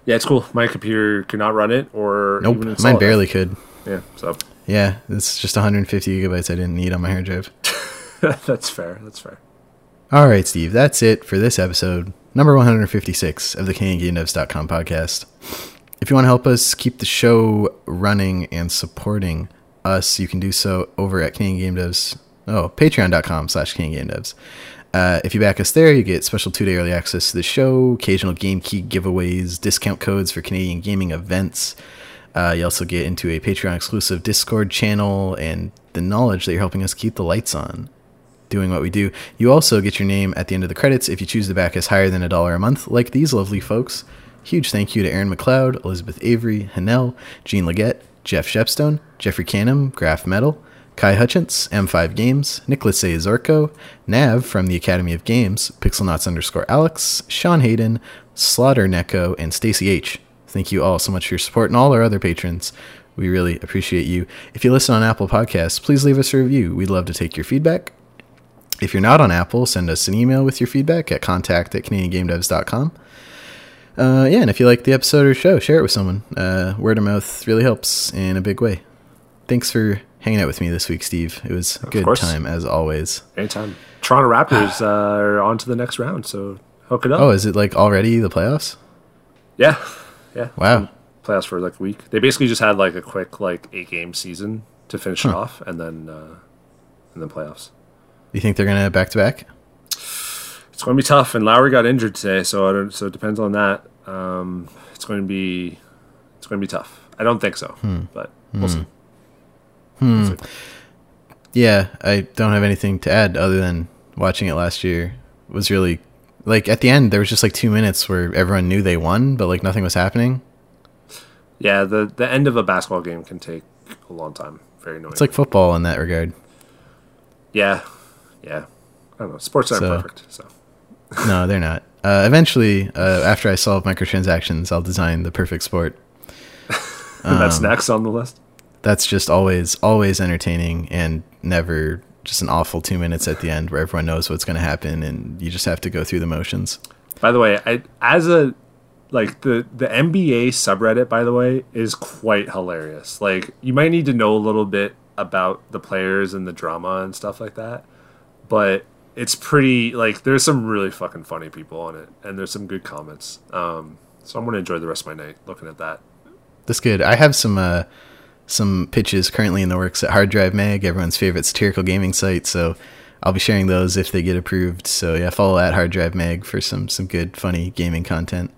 [0.06, 0.45] Yeah, it's cool.
[0.54, 3.56] My computer could not run it or Nope, mine barely could.
[3.86, 4.36] Yeah, so
[4.66, 7.50] Yeah, it's just 150 gigabytes I didn't need on my hard drive.
[8.45, 9.00] that's fair.
[9.04, 9.40] That's fair.
[10.12, 15.26] All right, Steve, that's it for this episode, number 156 of the CanadianGameDevs.com podcast.
[16.00, 19.50] If you want to help us keep the show running and supporting
[19.84, 22.18] us, you can do so over at Canadian Game Devs.
[22.48, 24.36] Oh, patreon.com slash Canadian Game Devs.
[24.94, 27.44] Uh, if you back us there, you get special two day early access to the
[27.44, 31.76] show, occasional game key giveaways, discount codes for Canadian gaming events.
[32.36, 36.62] Uh, you also get into a Patreon exclusive Discord channel and the knowledge that you're
[36.62, 37.90] helping us keep the lights on
[38.54, 39.10] doing what we do.
[39.40, 41.56] You also get your name at the end of the credits if you choose to
[41.56, 44.06] back us higher than a dollar a month, like these lovely folks.
[44.44, 47.16] Huge thank you to Aaron McLeod, Elizabeth Avery, Hanel,
[47.46, 50.62] Jean Leggett, Jeff Shepstone, Jeffrey Canham, Graph Metal,
[50.96, 53.16] Kai Hutchins, M5 Games, Nicholas A.
[53.16, 53.74] Zorko,
[54.06, 58.00] Nav from the Academy of Games, Pixelnots underscore Alex, Sean Hayden,
[58.36, 60.20] Slaughter Neko, and Stacy H.
[60.46, 62.72] Thank you all so much for your support and all our other patrons.
[63.16, 64.28] We really appreciate you.
[64.54, 66.76] If you listen on Apple Podcasts, please leave us a review.
[66.76, 67.94] We'd love to take your feedback.
[68.84, 71.84] If you're not on Apple, send us an email with your feedback at contact at
[71.84, 72.91] CanadianGameDevs.com.
[73.97, 76.23] Uh, yeah, and if you like the episode or show, share it with someone.
[76.35, 78.81] Uh, word of mouth really helps in a big way.
[79.47, 81.41] Thanks for hanging out with me this week, Steve.
[81.43, 83.22] It was a good time as always.
[83.38, 83.76] Anytime.
[84.01, 87.19] Toronto Raptors uh, are on to the next round, so hook it up.
[87.22, 88.77] Oh, is it like already the playoffs?
[89.57, 89.77] yeah,
[90.35, 90.49] yeah.
[90.57, 90.89] Wow.
[91.23, 92.10] Playoffs for like a week.
[92.10, 95.61] They basically just had like a quick like eight game season to finish it off,
[95.61, 96.35] and then uh,
[97.14, 97.69] and then playoffs.
[98.34, 99.47] You think they're gonna back to back?
[99.89, 102.91] It's going to be tough, and Lowry got injured today, so I don't.
[102.91, 103.85] So it depends on that.
[104.07, 105.80] Um, it's going to be
[106.39, 106.99] it's going to be tough.
[107.19, 108.01] I don't think so, Hmm.
[108.14, 108.85] but we'll see.
[110.01, 110.35] We'll see.
[111.53, 113.88] Yeah, I don't have anything to add other than
[114.18, 115.14] watching it last year
[115.47, 115.99] was really
[116.45, 119.35] like at the end there was just like two minutes where everyone knew they won,
[119.35, 120.41] but like nothing was happening.
[121.60, 123.61] Yeah, the the end of a basketball game can take
[124.10, 124.60] a long time.
[124.81, 125.11] Very annoying.
[125.14, 126.34] It's like football in that regard.
[127.53, 127.81] yeah,
[128.44, 128.65] yeah.
[129.15, 129.38] I don't know.
[129.38, 130.45] Sports aren't So- perfect, so
[131.28, 131.84] No, they're not.
[132.03, 135.98] Uh, eventually, uh, after I solve microtransactions, I'll design the perfect sport.
[137.24, 138.40] that's Um, next on the list.
[138.82, 143.70] That's just always, always entertaining and never just an awful two minutes at the end
[143.70, 146.26] where everyone knows what's going to happen and you just have to go through the
[146.26, 146.80] motions.
[147.22, 148.53] By the way, I as a
[149.11, 153.22] like the the NBA subreddit by the way is quite hilarious.
[153.22, 157.03] Like you might need to know a little bit about the players and the drama
[157.03, 157.86] and stuff like that.
[158.49, 162.68] But it's pretty like there's some really fucking funny people on it and there's some
[162.68, 163.40] good comments.
[163.52, 165.99] Um so I'm to enjoy the rest of my night looking at that.
[166.65, 167.02] That's good.
[167.02, 167.84] I have some uh,
[168.48, 172.45] some pitches currently in the works at Hard Drive Mag, everyone's favorite satirical gaming site.
[172.48, 172.76] So
[173.22, 174.88] I'll be sharing those if they get approved.
[174.88, 178.52] So yeah, follow at Hard Drive Mag for some some good funny gaming content.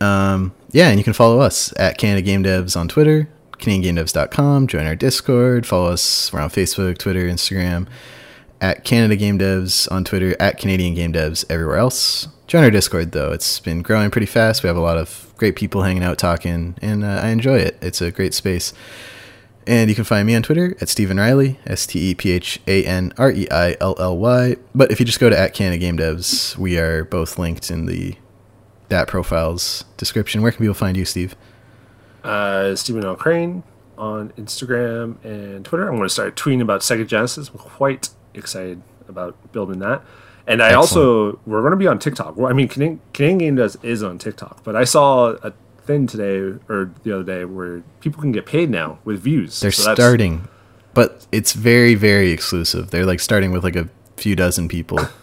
[0.00, 3.28] Um, yeah, and you can follow us at Canada Game Devs on Twitter,
[3.58, 4.66] CanadianGameDevs.com.
[4.66, 5.64] Join our Discord.
[5.64, 6.32] Follow us.
[6.32, 7.86] We're on Facebook, Twitter, Instagram.
[8.62, 10.36] At Canada Game Devs on Twitter.
[10.40, 12.28] At Canadian Game Devs everywhere else.
[12.46, 13.32] Join our Discord though.
[13.32, 14.62] It's been growing pretty fast.
[14.62, 17.76] We have a lot of great people hanging out, talking, and uh, I enjoy it.
[17.82, 18.72] It's a great space.
[19.66, 22.60] And you can find me on Twitter at Stephan Reilly, S T E P H
[22.66, 24.56] A N R E I L L Y.
[24.74, 27.86] But if you just go to at Canada Game Devs, we are both linked in
[27.86, 28.16] the
[28.88, 30.42] that profile's description.
[30.42, 31.34] Where can people find you, Steve?
[32.22, 33.16] Uh, Stephen L.
[33.16, 33.64] Crane
[33.98, 35.88] on Instagram and Twitter.
[35.88, 37.48] I'm going to start tweeting about Sega Genesis.
[37.48, 40.02] I'm quite excited about building that.
[40.46, 40.76] And I Excellent.
[40.76, 42.36] also, we're going to be on TikTok.
[42.38, 45.52] I mean, Canadian, Canadian Game Devs is on TikTok, but I saw a
[45.84, 49.60] thing today or the other day where people can get paid now with views.
[49.60, 50.48] They're So starting,
[50.94, 52.90] but it's very, very exclusive.
[52.90, 54.98] They're like starting with like a few dozen people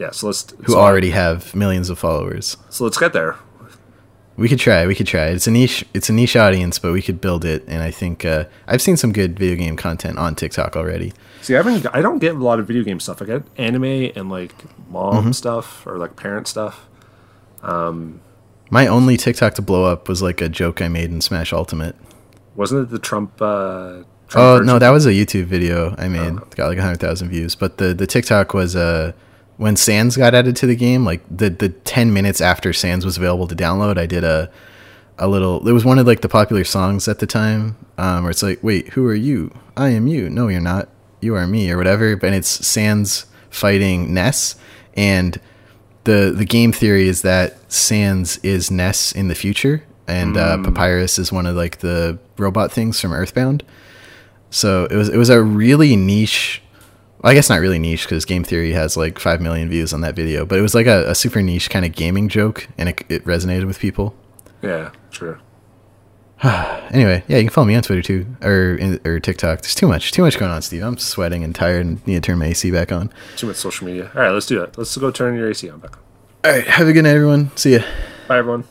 [0.00, 2.56] Yeah, so let's who so, already have millions of followers.
[2.70, 3.36] So let's get there.
[4.40, 4.86] We could try.
[4.86, 5.26] We could try.
[5.26, 5.84] It's a niche.
[5.92, 7.62] It's a niche audience, but we could build it.
[7.68, 11.12] And I think uh, I've seen some good video game content on TikTok already.
[11.42, 11.86] See, I haven't.
[11.94, 13.20] I don't get a lot of video game stuff.
[13.20, 13.84] I get anime
[14.16, 14.54] and like
[14.88, 15.32] mom Mm-hmm.
[15.32, 16.88] stuff or like parent stuff.
[17.62, 21.96] My only TikTok to blow up was like a joke I made in Smash Ultimate.
[22.54, 23.40] Wasn't it the Trump?
[23.42, 24.66] Uh, Trump Oh version?
[24.66, 26.36] no, that was a YouTube video I made.
[26.56, 27.54] Got like hundred thousand views.
[27.54, 29.12] But the the TikTok was uh
[29.60, 31.04] when Sans got added to the game.
[31.04, 34.50] Like the the ten minutes after Sans was available to download, I did a
[35.18, 35.68] a little.
[35.68, 38.62] It was one of like the popular songs at the time, um, where it's like,
[38.62, 39.52] wait, who are you?
[39.76, 40.30] I am you.
[40.30, 40.88] No, you're not.
[41.20, 42.16] You are me, or whatever.
[42.16, 44.56] But it's Sans fighting Ness,
[44.94, 45.38] and
[46.04, 51.18] the the game theory is that Sans is Ness in the future, and uh, Papyrus
[51.18, 53.62] is one of like the robot things from Earthbound.
[54.48, 56.62] So it was it was a really niche.
[57.22, 60.16] I guess not really niche because Game Theory has like five million views on that
[60.16, 63.04] video, but it was like a, a super niche kind of gaming joke, and it,
[63.08, 64.14] it resonated with people.
[64.62, 65.38] Yeah, true.
[66.90, 69.60] Anyway, yeah, you can follow me on Twitter too, or or TikTok.
[69.60, 70.82] There's too much, too much going on, Steve.
[70.82, 73.12] I'm sweating and tired, and need to turn my AC back on.
[73.36, 74.10] Too much social media.
[74.12, 74.76] All right, let's do it.
[74.76, 75.96] Let's go turn your AC on back.
[75.96, 76.02] on.
[76.44, 77.56] All right, have a good night, everyone.
[77.56, 77.82] See ya.
[78.26, 78.64] Bye, everyone.